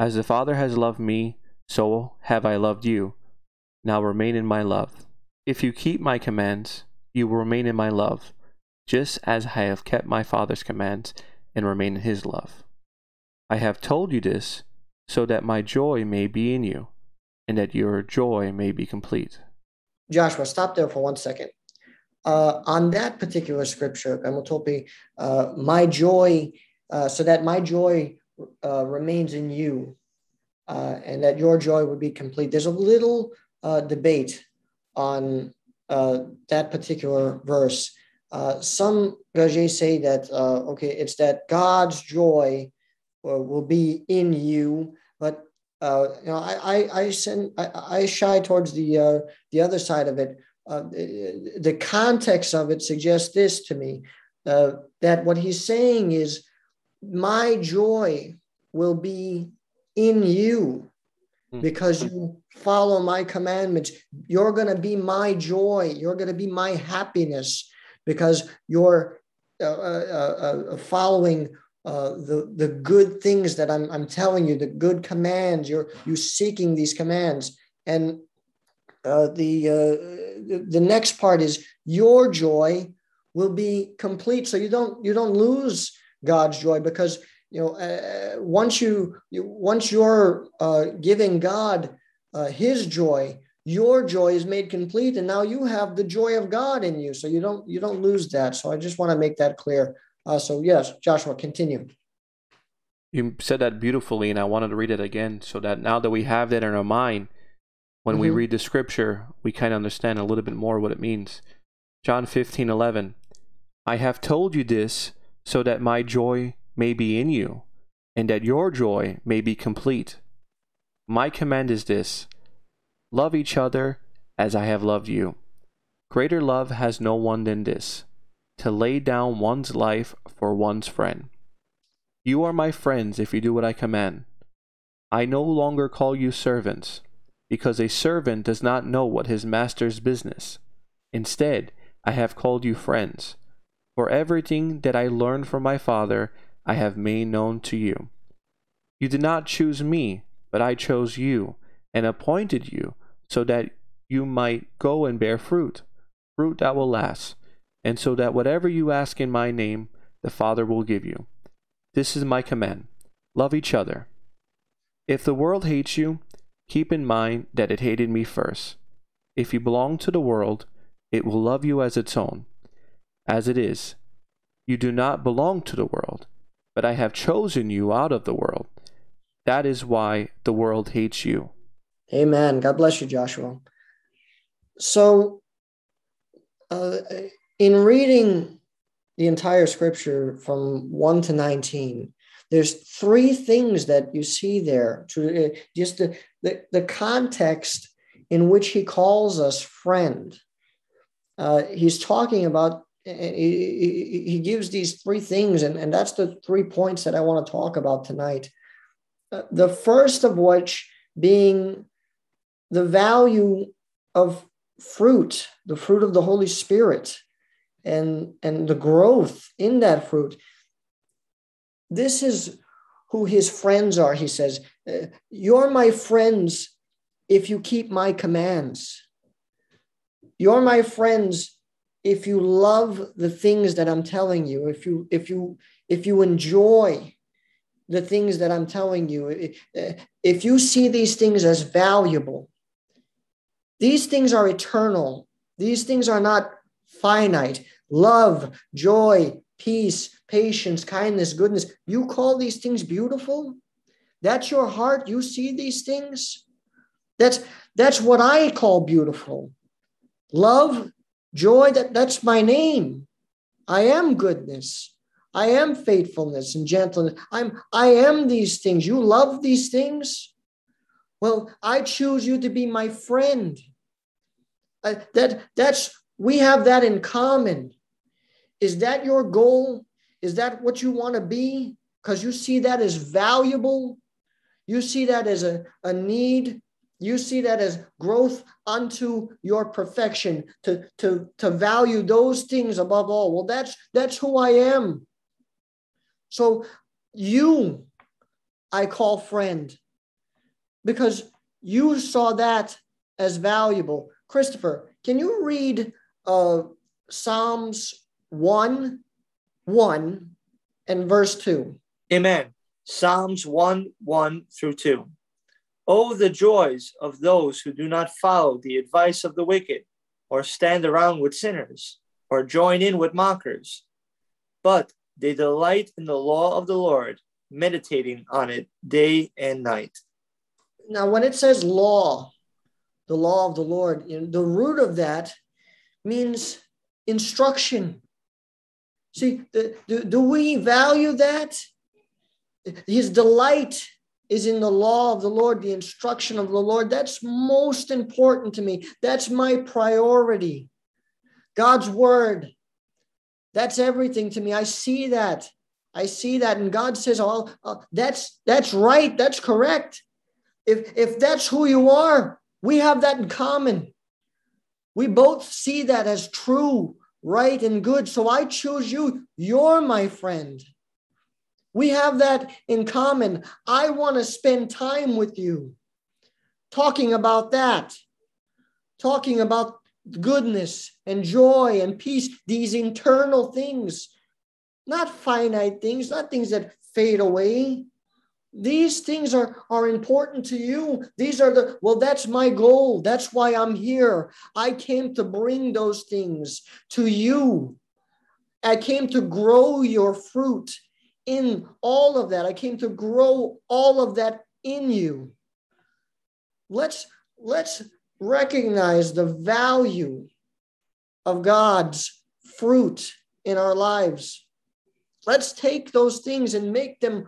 As 0.00 0.14
the 0.14 0.22
Father 0.22 0.54
has 0.54 0.78
loved 0.78 0.98
me, 0.98 1.36
so 1.68 2.14
have 2.20 2.46
I 2.46 2.56
loved 2.56 2.86
you. 2.86 3.12
Now 3.84 4.02
remain 4.02 4.34
in 4.34 4.46
my 4.46 4.62
love. 4.62 5.06
If 5.44 5.62
you 5.62 5.74
keep 5.74 6.00
my 6.00 6.18
commands, 6.18 6.84
you 7.12 7.28
will 7.28 7.36
remain 7.36 7.66
in 7.66 7.76
my 7.76 7.90
love, 7.90 8.32
just 8.86 9.18
as 9.24 9.44
I 9.44 9.64
have 9.64 9.84
kept 9.84 10.06
my 10.06 10.22
Father's 10.22 10.62
commands 10.62 11.12
and 11.54 11.66
remain 11.66 11.96
in 11.96 12.02
his 12.02 12.24
love. 12.24 12.64
I 13.50 13.56
have 13.56 13.82
told 13.82 14.10
you 14.10 14.22
this 14.22 14.62
so 15.06 15.26
that 15.26 15.44
my 15.44 15.60
joy 15.60 16.06
may 16.06 16.26
be 16.26 16.54
in 16.54 16.64
you, 16.64 16.88
and 17.46 17.58
that 17.58 17.74
your 17.74 18.00
joy 18.00 18.52
may 18.52 18.72
be 18.72 18.86
complete. 18.86 19.38
Joshua, 20.10 20.46
stop 20.46 20.76
there 20.76 20.88
for 20.88 21.02
one 21.02 21.16
second. 21.16 21.50
Uh, 22.24 22.62
on 22.64 22.90
that 22.92 23.18
particular 23.18 23.66
scripture, 23.66 24.16
Kamutopi, 24.16 24.88
uh, 25.18 25.52
my 25.58 25.84
joy, 25.84 26.50
uh, 26.90 27.06
so 27.06 27.22
that 27.22 27.44
my 27.44 27.60
joy 27.60 28.16
uh, 28.64 28.84
remains 28.86 29.34
in 29.34 29.50
you, 29.50 29.96
uh, 30.68 30.96
and 31.04 31.22
that 31.24 31.38
your 31.38 31.58
joy 31.58 31.84
would 31.84 32.00
be 32.00 32.10
complete. 32.10 32.50
There's 32.50 32.66
a 32.66 32.70
little 32.70 33.32
uh, 33.62 33.80
debate 33.82 34.44
on 34.96 35.52
that 35.88 36.70
particular 36.70 37.40
verse. 37.44 37.92
some 38.60 39.16
Gages 39.34 39.78
say 39.78 39.98
that 39.98 40.30
okay, 40.30 40.88
it's 40.88 41.16
that 41.16 41.48
God's 41.48 42.00
joy 42.00 42.70
will 43.22 43.62
be 43.62 44.04
in 44.08 44.32
you, 44.32 44.94
but 45.18 45.44
uh, 45.80 46.08
you 46.20 46.26
know, 46.26 46.36
I 46.36 46.54
I 46.62 47.00
I, 47.00 47.10
send, 47.10 47.52
I, 47.56 47.70
I 47.74 48.06
shy 48.06 48.40
towards 48.40 48.72
the 48.72 48.98
uh, 48.98 49.18
the 49.52 49.60
other 49.60 49.78
side 49.78 50.08
of 50.08 50.18
it. 50.18 50.38
Uh, 50.66 50.82
the 50.82 51.76
context 51.80 52.54
of 52.54 52.70
it 52.70 52.82
suggests 52.82 53.34
this 53.34 53.64
to 53.64 53.74
me 53.74 54.02
uh, 54.46 54.72
that 55.00 55.24
what 55.24 55.36
he's 55.36 55.64
saying 55.64 56.12
is, 56.12 56.44
my 57.02 57.56
joy 57.56 58.36
will 58.72 58.94
be 58.94 59.50
in 59.96 60.22
you 60.22 60.90
hmm. 61.50 61.60
because 61.60 62.02
you 62.02 62.36
follow 62.56 63.02
my 63.02 63.24
commandments. 63.24 63.90
You're 64.26 64.52
going 64.52 64.68
to 64.74 64.80
be 64.80 64.96
my 64.96 65.34
joy. 65.34 65.94
You're 65.96 66.16
going 66.16 66.28
to 66.28 66.34
be 66.34 66.46
my 66.46 66.70
happiness 66.70 67.70
because 68.06 68.48
you're 68.68 69.20
uh, 69.60 69.64
uh, 69.64 70.64
uh, 70.72 70.76
following 70.76 71.48
uh, 71.84 72.10
the 72.10 72.52
the 72.56 72.68
good 72.68 73.22
things 73.22 73.56
that 73.56 73.70
I'm 73.70 73.90
I'm 73.90 74.06
telling 74.06 74.46
you, 74.46 74.56
the 74.56 74.66
good 74.66 75.02
commands. 75.02 75.68
You're 75.68 75.88
you 76.04 76.16
seeking 76.16 76.74
these 76.74 76.92
commands, 76.92 77.58
and 77.86 78.20
uh, 79.04 79.28
the, 79.28 79.68
uh, 79.68 79.74
the 80.46 80.66
the 80.68 80.80
next 80.80 81.18
part 81.18 81.40
is 81.40 81.64
your 81.86 82.30
joy 82.30 82.92
will 83.32 83.52
be 83.52 83.92
complete. 83.98 84.46
So 84.46 84.56
you 84.56 84.68
don't 84.68 85.02
you 85.04 85.14
don't 85.14 85.32
lose 85.32 85.96
God's 86.24 86.58
joy 86.58 86.80
because 86.80 87.18
you 87.50 87.60
know 87.60 87.76
uh, 87.76 88.40
once 88.40 88.80
you, 88.80 89.16
you 89.30 89.44
once 89.44 89.90
you're 89.90 90.48
uh, 90.60 90.86
giving 91.00 91.40
God 91.40 91.96
uh, 92.34 92.46
His 92.46 92.86
joy, 92.86 93.38
your 93.64 94.06
joy 94.06 94.34
is 94.34 94.46
made 94.46 94.70
complete, 94.70 95.16
and 95.16 95.26
now 95.26 95.42
you 95.42 95.64
have 95.64 95.96
the 95.96 96.04
joy 96.04 96.38
of 96.38 96.50
God 96.50 96.84
in 96.84 97.00
you. 97.00 97.14
So 97.14 97.26
you 97.26 97.40
don't 97.40 97.68
you 97.68 97.80
don't 97.80 98.02
lose 98.02 98.28
that. 98.30 98.54
So 98.56 98.72
I 98.72 98.76
just 98.76 98.98
want 98.98 99.12
to 99.12 99.18
make 99.18 99.36
that 99.36 99.56
clear. 99.56 99.96
Uh, 100.26 100.38
so 100.38 100.62
yes, 100.62 100.92
Joshua, 100.98 101.34
continue. 101.34 101.88
You 103.12 103.34
said 103.40 103.60
that 103.60 103.80
beautifully, 103.80 104.30
and 104.30 104.38
I 104.38 104.44
wanted 104.44 104.68
to 104.68 104.76
read 104.76 104.90
it 104.90 105.00
again 105.00 105.40
so 105.40 105.58
that 105.60 105.80
now 105.80 105.98
that 105.98 106.10
we 106.10 106.24
have 106.24 106.50
that 106.50 106.62
in 106.62 106.74
our 106.74 106.84
mind, 106.84 107.28
when 108.04 108.14
mm-hmm. 108.14 108.22
we 108.22 108.30
read 108.30 108.50
the 108.50 108.58
scripture, 108.58 109.26
we 109.42 109.50
kind 109.50 109.72
of 109.72 109.76
understand 109.76 110.18
a 110.18 110.24
little 110.24 110.44
bit 110.44 110.54
more 110.54 110.78
what 110.78 110.92
it 110.92 111.00
means. 111.00 111.42
John 112.04 112.24
15, 112.24 112.70
11. 112.70 113.14
I 113.84 113.96
have 113.96 114.20
told 114.20 114.54
you 114.54 114.62
this 114.62 115.12
so 115.44 115.62
that 115.62 115.80
my 115.80 116.02
joy 116.02 116.54
may 116.76 116.92
be 116.92 117.20
in 117.20 117.28
you, 117.28 117.62
and 118.16 118.28
that 118.30 118.44
your 118.44 118.70
joy 118.70 119.18
may 119.24 119.40
be 119.40 119.54
complete. 119.54 120.16
My 121.08 121.30
command 121.30 121.70
is 121.70 121.84
this 121.84 122.26
love 123.12 123.34
each 123.34 123.56
other 123.56 123.98
as 124.38 124.54
I 124.54 124.64
have 124.64 124.82
loved 124.82 125.08
you. 125.08 125.34
Greater 126.10 126.40
love 126.40 126.70
has 126.70 127.00
no 127.00 127.14
one 127.14 127.44
than 127.44 127.64
this 127.64 128.04
to 128.58 128.70
lay 128.70 129.00
down 129.00 129.38
one's 129.38 129.74
life 129.74 130.14
for 130.28 130.54
one's 130.54 130.86
friend. 130.86 131.30
You 132.24 132.42
are 132.44 132.52
my 132.52 132.70
friends 132.70 133.18
if 133.18 133.32
you 133.32 133.40
do 133.40 133.54
what 133.54 133.64
I 133.64 133.72
command. 133.72 134.24
I 135.10 135.24
no 135.24 135.42
longer 135.42 135.88
call 135.88 136.14
you 136.14 136.30
servants, 136.30 137.00
because 137.48 137.80
a 137.80 137.88
servant 137.88 138.44
does 138.44 138.62
not 138.62 138.86
know 138.86 139.06
what 139.06 139.26
his 139.26 139.46
master's 139.46 139.98
business. 139.98 140.58
Instead, 141.12 141.72
I 142.04 142.12
have 142.12 142.36
called 142.36 142.64
you 142.64 142.74
friends. 142.74 143.36
For 144.00 144.08
everything 144.08 144.80
that 144.80 144.96
I 144.96 145.08
learned 145.08 145.46
from 145.46 145.62
my 145.62 145.76
Father, 145.76 146.32
I 146.64 146.72
have 146.72 146.96
made 146.96 147.26
known 147.26 147.60
to 147.60 147.76
you. 147.76 148.08
You 148.98 149.10
did 149.10 149.20
not 149.20 149.44
choose 149.44 149.84
me, 149.84 150.22
but 150.50 150.62
I 150.62 150.74
chose 150.74 151.18
you, 151.18 151.56
and 151.92 152.06
appointed 152.06 152.72
you, 152.72 152.94
so 153.28 153.44
that 153.44 153.72
you 154.08 154.24
might 154.24 154.66
go 154.78 155.04
and 155.04 155.20
bear 155.20 155.36
fruit, 155.36 155.82
fruit 156.34 156.56
that 156.60 156.74
will 156.74 156.88
last, 156.88 157.34
and 157.84 157.98
so 157.98 158.14
that 158.14 158.32
whatever 158.32 158.70
you 158.70 158.90
ask 158.90 159.20
in 159.20 159.30
my 159.30 159.50
name, 159.50 159.90
the 160.22 160.30
Father 160.30 160.64
will 160.64 160.82
give 160.82 161.04
you. 161.04 161.26
This 161.92 162.16
is 162.16 162.24
my 162.24 162.40
command 162.40 162.86
love 163.34 163.52
each 163.52 163.74
other. 163.74 164.08
If 165.06 165.24
the 165.24 165.34
world 165.34 165.66
hates 165.66 165.98
you, 165.98 166.20
keep 166.70 166.90
in 166.90 167.04
mind 167.04 167.48
that 167.52 167.70
it 167.70 167.80
hated 167.80 168.08
me 168.08 168.24
first. 168.24 168.76
If 169.36 169.52
you 169.52 169.60
belong 169.60 169.98
to 169.98 170.10
the 170.10 170.22
world, 170.22 170.64
it 171.12 171.26
will 171.26 171.42
love 171.42 171.66
you 171.66 171.82
as 171.82 171.98
its 171.98 172.16
own. 172.16 172.46
As 173.26 173.48
it 173.48 173.58
is, 173.58 173.94
you 174.66 174.76
do 174.76 174.92
not 174.92 175.24
belong 175.24 175.62
to 175.62 175.76
the 175.76 175.86
world, 175.86 176.26
but 176.74 176.84
I 176.84 176.92
have 176.92 177.12
chosen 177.12 177.70
you 177.70 177.92
out 177.92 178.12
of 178.12 178.24
the 178.24 178.34
world. 178.34 178.66
That 179.46 179.66
is 179.66 179.84
why 179.84 180.28
the 180.44 180.52
world 180.52 180.90
hates 180.90 181.24
you. 181.24 181.50
Amen. 182.12 182.60
God 182.60 182.76
bless 182.76 183.00
you, 183.00 183.06
Joshua. 183.06 183.58
So, 184.78 185.42
uh, 186.70 186.98
in 187.58 187.76
reading 187.76 188.58
the 189.16 189.26
entire 189.26 189.66
scripture 189.66 190.38
from 190.38 190.90
1 190.90 191.22
to 191.22 191.32
19, 191.32 192.12
there's 192.50 192.74
three 192.74 193.34
things 193.34 193.86
that 193.86 194.14
you 194.14 194.22
see 194.22 194.60
there. 194.60 195.06
To, 195.10 195.46
uh, 195.46 195.48
just 195.76 195.98
the, 195.98 196.16
the, 196.42 196.64
the 196.72 196.82
context 196.82 197.88
in 198.28 198.48
which 198.48 198.68
he 198.68 198.84
calls 198.84 199.40
us 199.40 199.60
friend. 199.60 200.38
Uh, 201.38 201.62
he's 201.64 201.98
talking 201.98 202.44
about, 202.44 202.84
he, 203.04 204.24
he 204.26 204.40
gives 204.40 204.70
these 204.70 205.02
three 205.02 205.20
things, 205.20 205.62
and, 205.62 205.76
and 205.76 205.92
that's 205.92 206.12
the 206.12 206.38
three 206.46 206.64
points 206.64 207.04
that 207.04 207.14
I 207.14 207.20
want 207.20 207.46
to 207.46 207.52
talk 207.52 207.76
about 207.76 208.04
tonight. 208.04 208.50
Uh, 209.32 209.42
the 209.50 209.68
first 209.68 210.24
of 210.24 210.36
which 210.36 210.90
being 211.18 211.86
the 212.70 212.84
value 212.84 213.66
of 214.14 214.44
fruit, 214.80 215.48
the 215.66 215.76
fruit 215.76 216.02
of 216.02 216.14
the 216.14 216.22
Holy 216.22 216.46
Spirit, 216.46 217.18
and, 217.84 218.34
and 218.42 218.68
the 218.68 218.74
growth 218.74 219.48
in 219.58 219.80
that 219.80 220.08
fruit. 220.08 220.36
This 221.88 222.22
is 222.22 222.58
who 223.08 223.24
his 223.24 223.50
friends 223.50 223.98
are, 223.98 224.14
he 224.14 224.28
says. 224.28 224.60
Uh, 224.88 225.06
you're 225.30 225.70
my 225.70 225.90
friends 225.90 226.76
if 227.28 227.48
you 227.48 227.60
keep 227.60 227.90
my 227.90 228.12
commands. 228.12 229.02
You're 230.38 230.60
my 230.60 230.82
friends 230.82 231.56
if 232.02 232.26
you 232.26 232.40
love 232.40 233.12
the 233.16 233.30
things 233.30 233.74
that 233.74 233.88
I'm 233.88 234.02
telling 234.02 234.46
you, 234.46 234.68
if 234.68 234.86
you 234.86 235.06
if 235.10 235.28
you 235.28 235.58
if 235.88 236.06
you 236.06 236.22
enjoy 236.22 237.14
the 237.88 238.00
things 238.00 238.38
that 238.38 238.52
I'm 238.52 238.66
telling 238.66 239.08
you, 239.08 239.52
if 240.22 240.44
you 240.44 240.58
see 240.58 240.88
these 240.88 241.16
things 241.16 241.44
as 241.44 241.62
valuable, 241.62 242.48
these 243.80 244.06
things 244.06 244.32
are 244.32 244.48
eternal. 244.48 245.26
These 245.58 245.84
things 245.84 246.08
are 246.08 246.20
not 246.20 246.52
finite. 247.02 247.64
Love, 247.90 248.58
joy, 248.74 249.40
peace, 249.58 250.20
patience, 250.28 250.84
kindness, 250.84 251.32
goodness. 251.32 251.66
You 251.86 252.06
call 252.06 252.38
these 252.38 252.58
things 252.58 252.82
beautiful? 252.82 253.56
That's 254.22 254.50
your 254.50 254.68
heart. 254.68 255.08
You 255.08 255.22
see 255.22 255.56
these 255.56 255.82
things? 255.82 256.44
That's 257.18 257.40
that's 257.74 258.00
what 258.00 258.20
I 258.20 258.50
call 258.50 258.82
beautiful. 258.82 259.52
Love, 260.32 260.92
joy, 261.34 261.70
that, 261.72 261.94
that's 261.94 262.22
my 262.22 262.42
name. 262.42 263.06
I 263.68 263.82
am 263.82 264.16
goodness. 264.16 264.94
I 265.32 265.46
am 265.46 265.74
faithfulness 265.74 266.54
and 266.54 266.66
gentleness. 266.66 267.20
I'm 267.30 267.60
I 267.72 267.88
am 267.88 268.26
these 268.26 268.60
things. 268.60 268.86
You 268.86 269.00
love 269.00 269.42
these 269.42 269.68
things? 269.68 270.34
Well, 271.20 271.50
I 271.62 271.82
choose 271.82 272.26
you 272.26 272.40
to 272.40 272.48
be 272.48 272.66
my 272.66 272.88
friend. 272.88 273.58
Uh, 274.82 274.94
that 275.14 275.42
that's 275.56 275.90
we 276.18 276.38
have 276.38 276.64
that 276.64 276.82
in 276.82 277.00
common. 277.00 277.72
Is 278.60 278.78
that 278.78 279.04
your 279.04 279.22
goal? 279.22 279.86
Is 280.20 280.34
that 280.34 280.62
what 280.62 280.82
you 280.82 280.90
want 280.90 281.14
to 281.14 281.20
be? 281.20 281.76
Because 282.02 282.24
you 282.24 282.32
see 282.32 282.60
that 282.60 282.80
as 282.80 282.96
valuable. 282.96 283.98
You 284.66 284.82
see 284.82 285.06
that 285.06 285.26
as 285.26 285.42
a, 285.42 285.64
a 285.84 285.92
need. 285.92 286.60
You 287.00 287.16
see 287.16 287.40
that 287.40 287.60
as 287.60 287.80
growth 287.98 288.44
unto 288.66 289.30
your 289.42 289.64
perfection, 289.64 290.44
to, 290.64 290.84
to, 290.98 291.30
to 291.38 291.50
value 291.50 292.02
those 292.02 292.44
things 292.44 292.76
above 292.78 293.08
all. 293.08 293.34
Well, 293.34 293.44
that's 293.44 293.74
that's 293.94 294.18
who 294.18 294.36
I 294.36 294.50
am. 294.50 295.06
So 296.28 296.66
you, 297.14 297.86
I 298.70 298.84
call 298.84 299.18
friend, 299.18 299.74
because 300.84 301.30
you 301.62 301.98
saw 301.98 302.34
that 302.34 302.76
as 303.18 303.38
valuable. 303.38 304.10
Christopher, 304.28 304.92
can 305.02 305.18
you 305.18 305.42
read 305.42 305.92
uh, 306.26 306.62
Psalms 307.10 307.94
1 308.28 309.00
1 309.64 310.30
and 310.86 311.08
verse 311.08 311.34
2? 311.36 311.78
Amen. 312.12 312.46
Psalms 312.84 313.46
1 313.46 313.92
1 314.04 314.42
through 314.52 314.74
2. 314.74 315.08
Oh, 315.92 316.14
the 316.14 316.30
joys 316.30 316.92
of 317.00 317.18
those 317.18 317.60
who 317.60 317.72
do 317.72 317.88
not 317.88 318.10
follow 318.10 318.58
the 318.58 318.76
advice 318.76 319.24
of 319.24 319.34
the 319.34 319.44
wicked, 319.44 319.82
or 320.28 320.44
stand 320.44 320.84
around 320.84 321.18
with 321.18 321.34
sinners, 321.34 321.98
or 322.30 322.44
join 322.44 322.80
in 322.80 322.96
with 322.96 323.12
mockers. 323.12 323.84
But 324.62 324.92
they 325.18 325.34
delight 325.34 325.90
in 325.98 326.04
the 326.04 326.22
law 326.32 326.56
of 326.56 326.68
the 326.68 326.78
Lord, 326.78 327.18
meditating 327.50 328.24
on 328.30 328.50
it 328.50 328.68
day 328.86 329.32
and 329.36 329.64
night. 329.64 329.98
Now, 330.88 331.10
when 331.10 331.24
it 331.24 331.34
says 331.34 331.64
law, 331.64 332.30
the 333.08 333.16
law 333.16 333.48
of 333.48 333.56
the 333.56 333.68
Lord. 333.76 334.04
You 334.06 334.20
know, 334.20 334.26
the 334.28 334.44
root 334.44 334.78
of 334.78 334.94
that 334.94 335.34
means 336.04 336.60
instruction. 337.08 338.00
See, 339.10 339.42
do, 339.88 340.04
do 340.04 340.20
we 340.20 340.54
value 340.54 341.14
that? 341.14 341.60
His 342.86 343.10
delight 343.10 343.88
is 344.30 344.46
in 344.46 344.60
the 344.60 344.70
law 344.70 345.12
of 345.12 345.20
the 345.20 345.28
Lord, 345.28 345.60
the 345.60 345.72
instruction 345.72 346.38
of 346.38 346.48
the 346.48 346.58
Lord. 346.58 346.88
That's 346.88 347.22
most 347.22 347.90
important 347.90 348.54
to 348.54 348.62
me. 348.62 348.86
That's 349.02 349.28
my 349.28 349.56
priority. 349.56 350.70
God's 351.56 351.90
word. 351.90 352.52
That's 353.52 353.80
everything 353.80 354.30
to 354.30 354.40
me. 354.40 354.52
I 354.52 354.62
see 354.62 355.08
that. 355.08 355.50
I 355.92 356.06
see 356.06 356.38
that. 356.38 356.58
And 356.58 356.70
God 356.70 356.96
says, 356.96 357.18
oh, 357.20 357.50
uh, 357.64 357.76
that's, 357.90 358.40
that's 358.46 358.72
right. 358.72 359.18
That's 359.18 359.40
correct. 359.40 360.04
If, 360.64 360.96
if 360.96 361.18
that's 361.18 361.48
who 361.48 361.66
you 361.66 361.90
are, 361.90 362.40
we 362.62 362.78
have 362.78 363.00
that 363.00 363.18
in 363.18 363.28
common. 363.28 363.92
We 364.94 365.08
both 365.08 365.42
see 365.42 365.84
that 365.84 366.06
as 366.06 366.30
true, 366.30 366.94
right, 367.24 367.60
and 367.60 367.82
good. 367.82 368.08
So 368.08 368.28
I 368.28 368.44
choose 368.44 368.92
you. 368.92 369.26
You're 369.36 369.80
my 369.80 370.06
friend. 370.06 370.62
We 371.72 371.90
have 371.90 372.18
that 372.18 372.50
in 372.66 372.84
common. 372.84 373.44
I 373.66 373.90
want 373.90 374.16
to 374.16 374.24
spend 374.24 374.70
time 374.70 375.16
with 375.16 375.38
you 375.38 375.74
talking 376.70 377.12
about 377.12 377.52
that, 377.52 377.94
talking 378.98 379.40
about 379.40 379.78
goodness 380.20 380.92
and 381.06 381.22
joy 381.24 381.80
and 381.80 381.98
peace, 381.98 382.40
these 382.46 382.74
internal 382.74 383.52
things, 383.52 384.08
not 384.86 385.14
finite 385.14 385.80
things, 385.80 386.10
not 386.10 386.30
things 386.30 386.50
that 386.50 386.72
fade 386.94 387.20
away. 387.20 387.84
These 388.52 389.00
things 389.00 389.32
are, 389.32 389.62
are 389.70 389.88
important 389.88 390.44
to 390.46 390.56
you. 390.56 391.04
These 391.16 391.40
are 391.40 391.54
the, 391.54 391.78
well, 391.82 392.00
that's 392.00 392.26
my 392.26 392.50
goal. 392.50 393.00
That's 393.00 393.32
why 393.32 393.54
I'm 393.54 393.76
here. 393.76 394.32
I 394.56 394.72
came 394.72 395.14
to 395.14 395.22
bring 395.22 395.72
those 395.72 396.02
things 396.04 396.62
to 396.90 397.06
you. 397.06 397.76
I 398.64 398.74
came 398.76 399.06
to 399.08 399.20
grow 399.20 399.82
your 399.82 400.14
fruit 400.14 400.72
in 401.26 401.66
all 401.80 402.18
of 402.18 402.30
that. 402.30 402.46
I 402.46 402.52
came 402.52 402.78
to 402.78 402.88
grow 402.88 403.58
all 403.68 404.02
of 404.02 404.16
that 404.16 404.40
in 404.62 404.90
you. 404.90 405.32
Let's, 406.68 407.06
let's 407.38 407.82
recognize 408.18 409.12
the 409.12 409.26
value 409.26 410.28
of 411.26 411.42
God's 411.42 412.22
fruit 412.58 413.12
in 413.44 413.58
our 413.58 413.74
lives. 413.74 414.46
Let's 415.26 415.52
take 415.52 415.92
those 415.92 416.20
things 416.20 416.54
and 416.54 416.72
make 416.72 417.00
them 417.00 417.26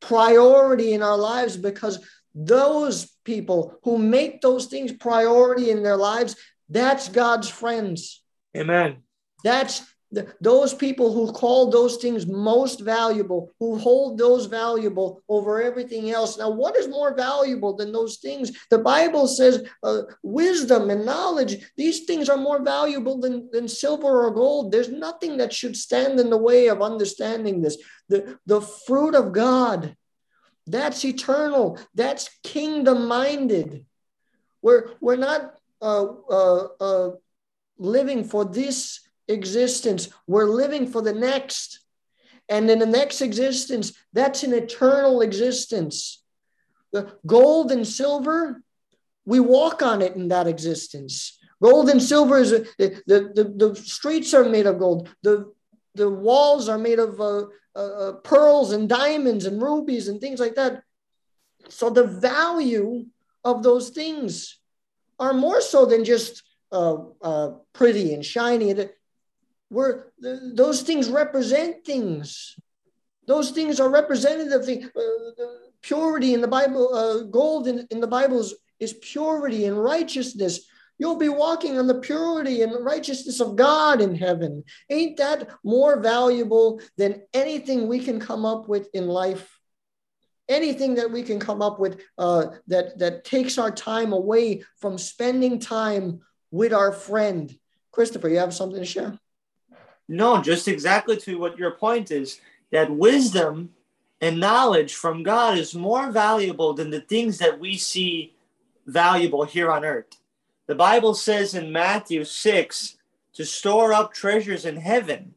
priority 0.00 0.92
in 0.92 1.02
our 1.02 1.16
lives 1.16 1.56
because 1.56 2.04
those 2.34 3.10
people 3.24 3.78
who 3.82 3.98
make 3.98 4.40
those 4.40 4.66
things 4.66 4.92
priority 4.92 5.70
in 5.70 5.82
their 5.82 5.96
lives, 5.96 6.36
that's 6.68 7.08
God's 7.08 7.48
friends. 7.48 8.22
Amen. 8.56 8.98
That's 9.44 9.82
those 10.40 10.74
people 10.74 11.12
who 11.12 11.32
call 11.32 11.70
those 11.70 11.96
things 11.96 12.26
most 12.26 12.80
valuable, 12.80 13.52
who 13.60 13.78
hold 13.78 14.18
those 14.18 14.46
valuable 14.46 15.22
over 15.28 15.62
everything 15.62 16.10
else. 16.10 16.36
Now, 16.36 16.50
what 16.50 16.76
is 16.76 16.88
more 16.88 17.14
valuable 17.14 17.76
than 17.76 17.92
those 17.92 18.16
things? 18.16 18.50
The 18.70 18.78
Bible 18.78 19.28
says 19.28 19.64
uh, 19.82 20.02
wisdom 20.22 20.90
and 20.90 21.04
knowledge, 21.04 21.64
these 21.76 22.04
things 22.06 22.28
are 22.28 22.36
more 22.36 22.62
valuable 22.62 23.20
than, 23.20 23.50
than 23.52 23.68
silver 23.68 24.26
or 24.26 24.32
gold. 24.32 24.72
There's 24.72 24.88
nothing 24.88 25.36
that 25.36 25.52
should 25.52 25.76
stand 25.76 26.18
in 26.18 26.28
the 26.28 26.36
way 26.36 26.66
of 26.68 26.82
understanding 26.82 27.62
this. 27.62 27.78
The, 28.08 28.38
the 28.46 28.60
fruit 28.60 29.14
of 29.14 29.32
God, 29.32 29.96
that's 30.66 31.04
eternal, 31.04 31.78
that's 31.94 32.30
kingdom 32.42 33.06
minded. 33.06 33.86
We're, 34.60 34.90
we're 35.00 35.16
not 35.16 35.54
uh, 35.80 36.06
uh, 36.28 36.66
uh, 36.80 37.10
living 37.78 38.24
for 38.24 38.44
this 38.44 39.00
existence. 39.30 40.08
We're 40.26 40.46
living 40.46 40.86
for 40.86 41.02
the 41.02 41.12
next. 41.12 41.80
And 42.48 42.68
in 42.68 42.78
the 42.78 42.86
next 42.86 43.20
existence, 43.20 43.92
that's 44.12 44.42
an 44.42 44.52
eternal 44.52 45.20
existence. 45.20 46.22
The 46.92 47.16
gold 47.26 47.70
and 47.70 47.86
silver, 47.86 48.62
we 49.24 49.38
walk 49.38 49.82
on 49.82 50.02
it 50.02 50.16
in 50.16 50.28
that 50.28 50.48
existence. 50.48 51.38
Gold 51.62 51.88
and 51.90 52.02
silver 52.02 52.38
is 52.38 52.50
the, 52.50 53.02
the, 53.06 53.54
the, 53.56 53.74
streets 53.76 54.34
are 54.34 54.48
made 54.48 54.66
of 54.66 54.78
gold. 54.78 55.08
The, 55.22 55.52
the 55.94 56.08
walls 56.08 56.68
are 56.68 56.78
made 56.78 56.98
of 56.98 57.20
uh, 57.20 57.44
uh, 57.76 57.78
uh, 57.78 58.12
pearls 58.14 58.72
and 58.72 58.88
diamonds 58.88 59.46
and 59.46 59.62
rubies 59.62 60.08
and 60.08 60.20
things 60.20 60.40
like 60.40 60.56
that. 60.56 60.82
So 61.68 61.90
the 61.90 62.04
value 62.04 63.06
of 63.44 63.62
those 63.62 63.90
things 63.90 64.58
are 65.18 65.32
more 65.32 65.60
so 65.60 65.86
than 65.86 66.04
just 66.04 66.42
uh, 66.72 66.96
uh, 67.22 67.50
pretty 67.72 68.14
and 68.14 68.24
shiny. 68.24 68.74
Where 69.70 70.12
those 70.18 70.82
things 70.82 71.08
represent 71.08 71.84
things. 71.84 72.56
Those 73.26 73.50
things 73.52 73.80
are 73.80 73.88
representative 73.88 74.64
things. 74.64 74.90
Uh, 74.94 75.42
purity 75.80 76.34
in 76.34 76.40
the 76.40 76.48
Bible, 76.48 76.94
uh, 76.94 77.22
gold 77.22 77.66
in, 77.66 77.86
in 77.90 78.00
the 78.00 78.06
Bible 78.06 78.40
is, 78.40 78.54
is 78.78 78.92
purity 78.94 79.64
and 79.64 79.82
righteousness. 79.82 80.66
You'll 80.98 81.16
be 81.16 81.30
walking 81.30 81.78
on 81.78 81.86
the 81.86 82.00
purity 82.00 82.60
and 82.62 82.84
righteousness 82.84 83.40
of 83.40 83.56
God 83.56 84.02
in 84.02 84.14
heaven. 84.14 84.64
Ain't 84.90 85.16
that 85.16 85.48
more 85.64 86.00
valuable 86.00 86.82
than 86.98 87.22
anything 87.32 87.88
we 87.88 88.00
can 88.00 88.20
come 88.20 88.44
up 88.44 88.68
with 88.68 88.88
in 88.92 89.06
life? 89.06 89.48
anything 90.50 90.96
that 90.96 91.10
we 91.10 91.22
can 91.22 91.38
come 91.38 91.62
up 91.62 91.78
with 91.78 92.02
uh, 92.18 92.48
that 92.66 92.98
that 92.98 93.24
takes 93.24 93.56
our 93.56 93.70
time 93.70 94.12
away 94.12 94.62
from 94.80 94.98
spending 94.98 95.58
time 95.58 96.20
with 96.50 96.74
our 96.74 96.92
friend. 96.92 97.56
Christopher, 97.92 98.28
you 98.28 98.38
have 98.38 98.52
something 98.52 98.80
to 98.80 98.84
share? 98.84 99.18
No, 100.10 100.42
just 100.42 100.66
exactly 100.66 101.16
to 101.18 101.38
what 101.38 101.56
your 101.56 101.70
point 101.70 102.10
is 102.10 102.40
that 102.72 102.90
wisdom 102.90 103.70
and 104.20 104.40
knowledge 104.40 104.92
from 104.92 105.22
God 105.22 105.56
is 105.56 105.72
more 105.72 106.10
valuable 106.10 106.74
than 106.74 106.90
the 106.90 107.00
things 107.00 107.38
that 107.38 107.60
we 107.60 107.76
see 107.76 108.34
valuable 108.86 109.44
here 109.44 109.70
on 109.70 109.84
earth. 109.84 110.16
The 110.66 110.74
Bible 110.74 111.14
says 111.14 111.54
in 111.54 111.70
Matthew 111.70 112.24
6 112.24 112.96
to 113.34 113.44
store 113.44 113.92
up 113.92 114.12
treasures 114.12 114.64
in 114.64 114.78
heaven. 114.78 115.34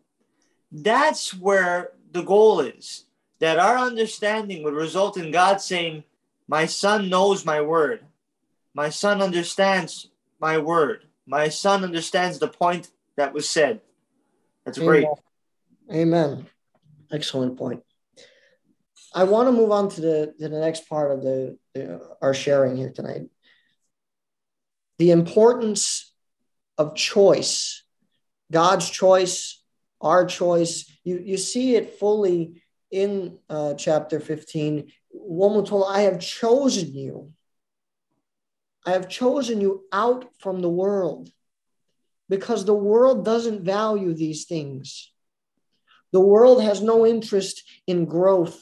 That's 0.71 1.35
where 1.35 1.91
the 2.11 2.23
goal 2.23 2.59
is 2.59 3.05
that 3.37 3.59
our 3.59 3.77
understanding 3.77 4.63
would 4.63 4.73
result 4.73 5.17
in 5.17 5.29
God 5.29 5.61
saying, 5.61 6.03
My 6.47 6.65
son 6.65 7.09
knows 7.09 7.45
my 7.45 7.61
word. 7.61 8.05
My 8.73 8.89
son 8.89 9.21
understands 9.21 10.09
my 10.39 10.57
word. 10.57 11.05
My 11.27 11.49
son 11.49 11.83
understands 11.83 12.39
the 12.39 12.47
point 12.47 12.89
that 13.17 13.35
was 13.35 13.47
said. 13.47 13.79
That's 14.65 14.77
Amen. 14.77 14.87
great. 14.87 15.07
Amen. 15.91 16.47
Excellent 17.11 17.57
point. 17.57 17.83
I 19.13 19.25
want 19.25 19.47
to 19.47 19.51
move 19.51 19.71
on 19.71 19.89
to 19.89 20.01
the, 20.01 20.33
to 20.39 20.49
the 20.49 20.59
next 20.59 20.89
part 20.89 21.11
of 21.11 21.21
the, 21.21 21.57
the 21.73 21.99
our 22.21 22.33
sharing 22.33 22.75
here 22.75 22.91
tonight. 22.91 23.23
The 24.97 25.11
importance 25.11 26.13
of 26.77 26.95
choice, 26.95 27.83
God's 28.51 28.89
choice, 28.89 29.61
our 30.01 30.25
choice. 30.25 30.89
You, 31.03 31.21
you 31.23 31.37
see 31.37 31.75
it 31.75 31.99
fully 31.99 32.63
in 32.91 33.39
uh, 33.49 33.73
chapter 33.73 34.19
15, 34.19 34.91
woman 35.11 35.65
told, 35.65 35.87
I 35.89 36.01
have 36.01 36.19
chosen 36.19 36.93
you. 36.93 37.33
I 38.85 38.91
have 38.91 39.09
chosen 39.09 39.61
you 39.61 39.85
out 39.91 40.25
from 40.39 40.61
the 40.61 40.69
world 40.69 41.29
because 42.29 42.65
the 42.65 42.73
world 42.73 43.25
doesn't 43.25 43.63
value 43.63 44.13
these 44.13 44.45
things. 44.45 45.11
The 46.11 46.21
world 46.21 46.61
has 46.63 46.81
no 46.81 47.05
interest 47.05 47.63
in 47.87 48.05
growth, 48.05 48.61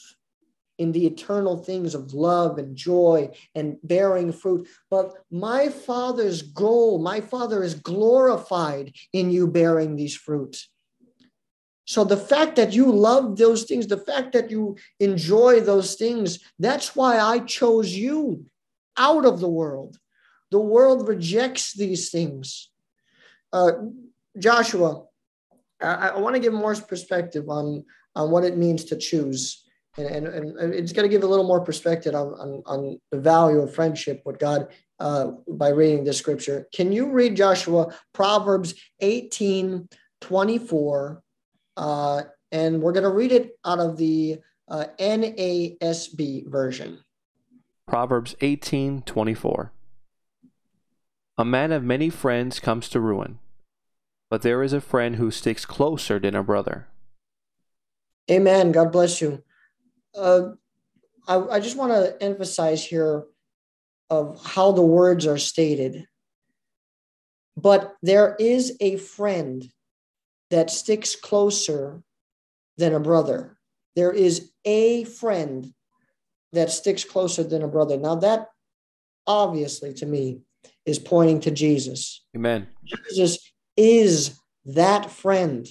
in 0.77 0.93
the 0.93 1.05
eternal 1.05 1.57
things 1.57 1.93
of 1.93 2.13
love 2.13 2.57
and 2.57 2.75
joy 2.75 3.29
and 3.53 3.77
bearing 3.83 4.31
fruit. 4.31 4.67
But 4.89 5.13
my 5.29 5.69
Father's 5.69 6.41
goal, 6.41 6.97
my 6.97 7.21
Father 7.21 7.61
is 7.61 7.75
glorified 7.75 8.93
in 9.13 9.29
you 9.29 9.47
bearing 9.47 9.95
these 9.95 10.15
fruits. 10.15 10.69
So 11.85 12.03
the 12.03 12.17
fact 12.17 12.55
that 12.55 12.73
you 12.73 12.91
love 12.91 13.37
those 13.37 13.65
things, 13.65 13.85
the 13.85 13.97
fact 13.97 14.31
that 14.31 14.49
you 14.49 14.77
enjoy 14.99 15.59
those 15.59 15.95
things, 15.95 16.39
that's 16.57 16.95
why 16.95 17.19
I 17.19 17.39
chose 17.39 17.93
you 17.93 18.45
out 18.97 19.25
of 19.25 19.39
the 19.39 19.49
world. 19.49 19.99
The 20.51 20.59
world 20.59 21.07
rejects 21.07 21.73
these 21.73 22.09
things. 22.09 22.70
Uh, 23.53 23.71
Joshua, 24.37 25.03
I, 25.81 26.09
I 26.09 26.19
want 26.19 26.35
to 26.35 26.41
give 26.41 26.53
more 26.53 26.75
perspective 26.75 27.49
on, 27.49 27.83
on 28.15 28.31
what 28.31 28.43
it 28.43 28.57
means 28.57 28.85
to 28.85 28.95
choose. 28.95 29.63
And, 29.97 30.25
and, 30.25 30.57
and 30.57 30.73
it's 30.73 30.93
going 30.93 31.07
to 31.07 31.13
give 31.13 31.23
a 31.23 31.27
little 31.27 31.47
more 31.47 31.61
perspective 31.61 32.15
on, 32.15 32.27
on, 32.35 32.63
on 32.65 32.99
the 33.11 33.19
value 33.19 33.59
of 33.59 33.73
friendship 33.73 34.21
with 34.25 34.39
God 34.39 34.67
uh, 34.99 35.31
by 35.49 35.69
reading 35.69 36.05
this 36.05 36.17
scripture. 36.17 36.67
Can 36.73 36.91
you 36.93 37.11
read 37.11 37.35
Joshua, 37.35 37.93
Proverbs 38.13 38.73
18 39.01 39.89
24 40.21 41.23
uh, 41.77 42.21
and 42.51 42.81
we're 42.81 42.91
going 42.91 43.03
to 43.03 43.09
read 43.09 43.31
it 43.31 43.57
out 43.65 43.79
of 43.79 43.97
the 43.97 44.39
uh, 44.67 44.85
NASB 44.99 46.47
version. 46.47 46.99
Proverbs 47.87 48.35
18 48.41 49.01
24. 49.01 49.71
A 51.37 51.45
man 51.45 51.71
of 51.71 51.83
many 51.83 52.09
friends 52.09 52.59
comes 52.59 52.89
to 52.89 52.99
ruin, 52.99 53.39
but 54.29 54.41
there 54.41 54.61
is 54.63 54.73
a 54.73 54.81
friend 54.81 55.15
who 55.15 55.31
sticks 55.31 55.65
closer 55.65 56.19
than 56.19 56.35
a 56.35 56.43
brother. 56.43 56.87
Amen. 58.29 58.71
God 58.71 58.91
bless 58.91 59.21
you. 59.21 59.43
Uh, 60.15 60.51
I, 61.27 61.37
I 61.37 61.59
just 61.59 61.77
want 61.77 61.91
to 61.93 62.21
emphasize 62.21 62.85
here 62.85 63.23
of 64.09 64.41
how 64.45 64.71
the 64.71 64.81
words 64.81 65.25
are 65.25 65.37
stated. 65.37 66.05
But 67.55 67.95
there 68.01 68.35
is 68.39 68.77
a 68.79 68.97
friend 68.97 69.69
that 70.49 70.69
sticks 70.69 71.15
closer 71.15 72.03
than 72.77 72.93
a 72.93 72.99
brother. 72.99 73.57
There 73.95 74.11
is 74.11 74.51
a 74.65 75.05
friend 75.05 75.73
that 76.51 76.71
sticks 76.71 77.03
closer 77.03 77.43
than 77.43 77.61
a 77.61 77.67
brother. 77.67 77.97
Now, 77.97 78.15
that 78.15 78.47
obviously 79.25 79.93
to 79.95 80.05
me 80.05 80.41
is 80.85 80.99
pointing 80.99 81.39
to 81.41 81.51
Jesus. 81.51 82.23
Amen. 82.35 82.67
Jesus 82.85 83.39
is 83.77 84.39
that 84.65 85.09
friend. 85.09 85.67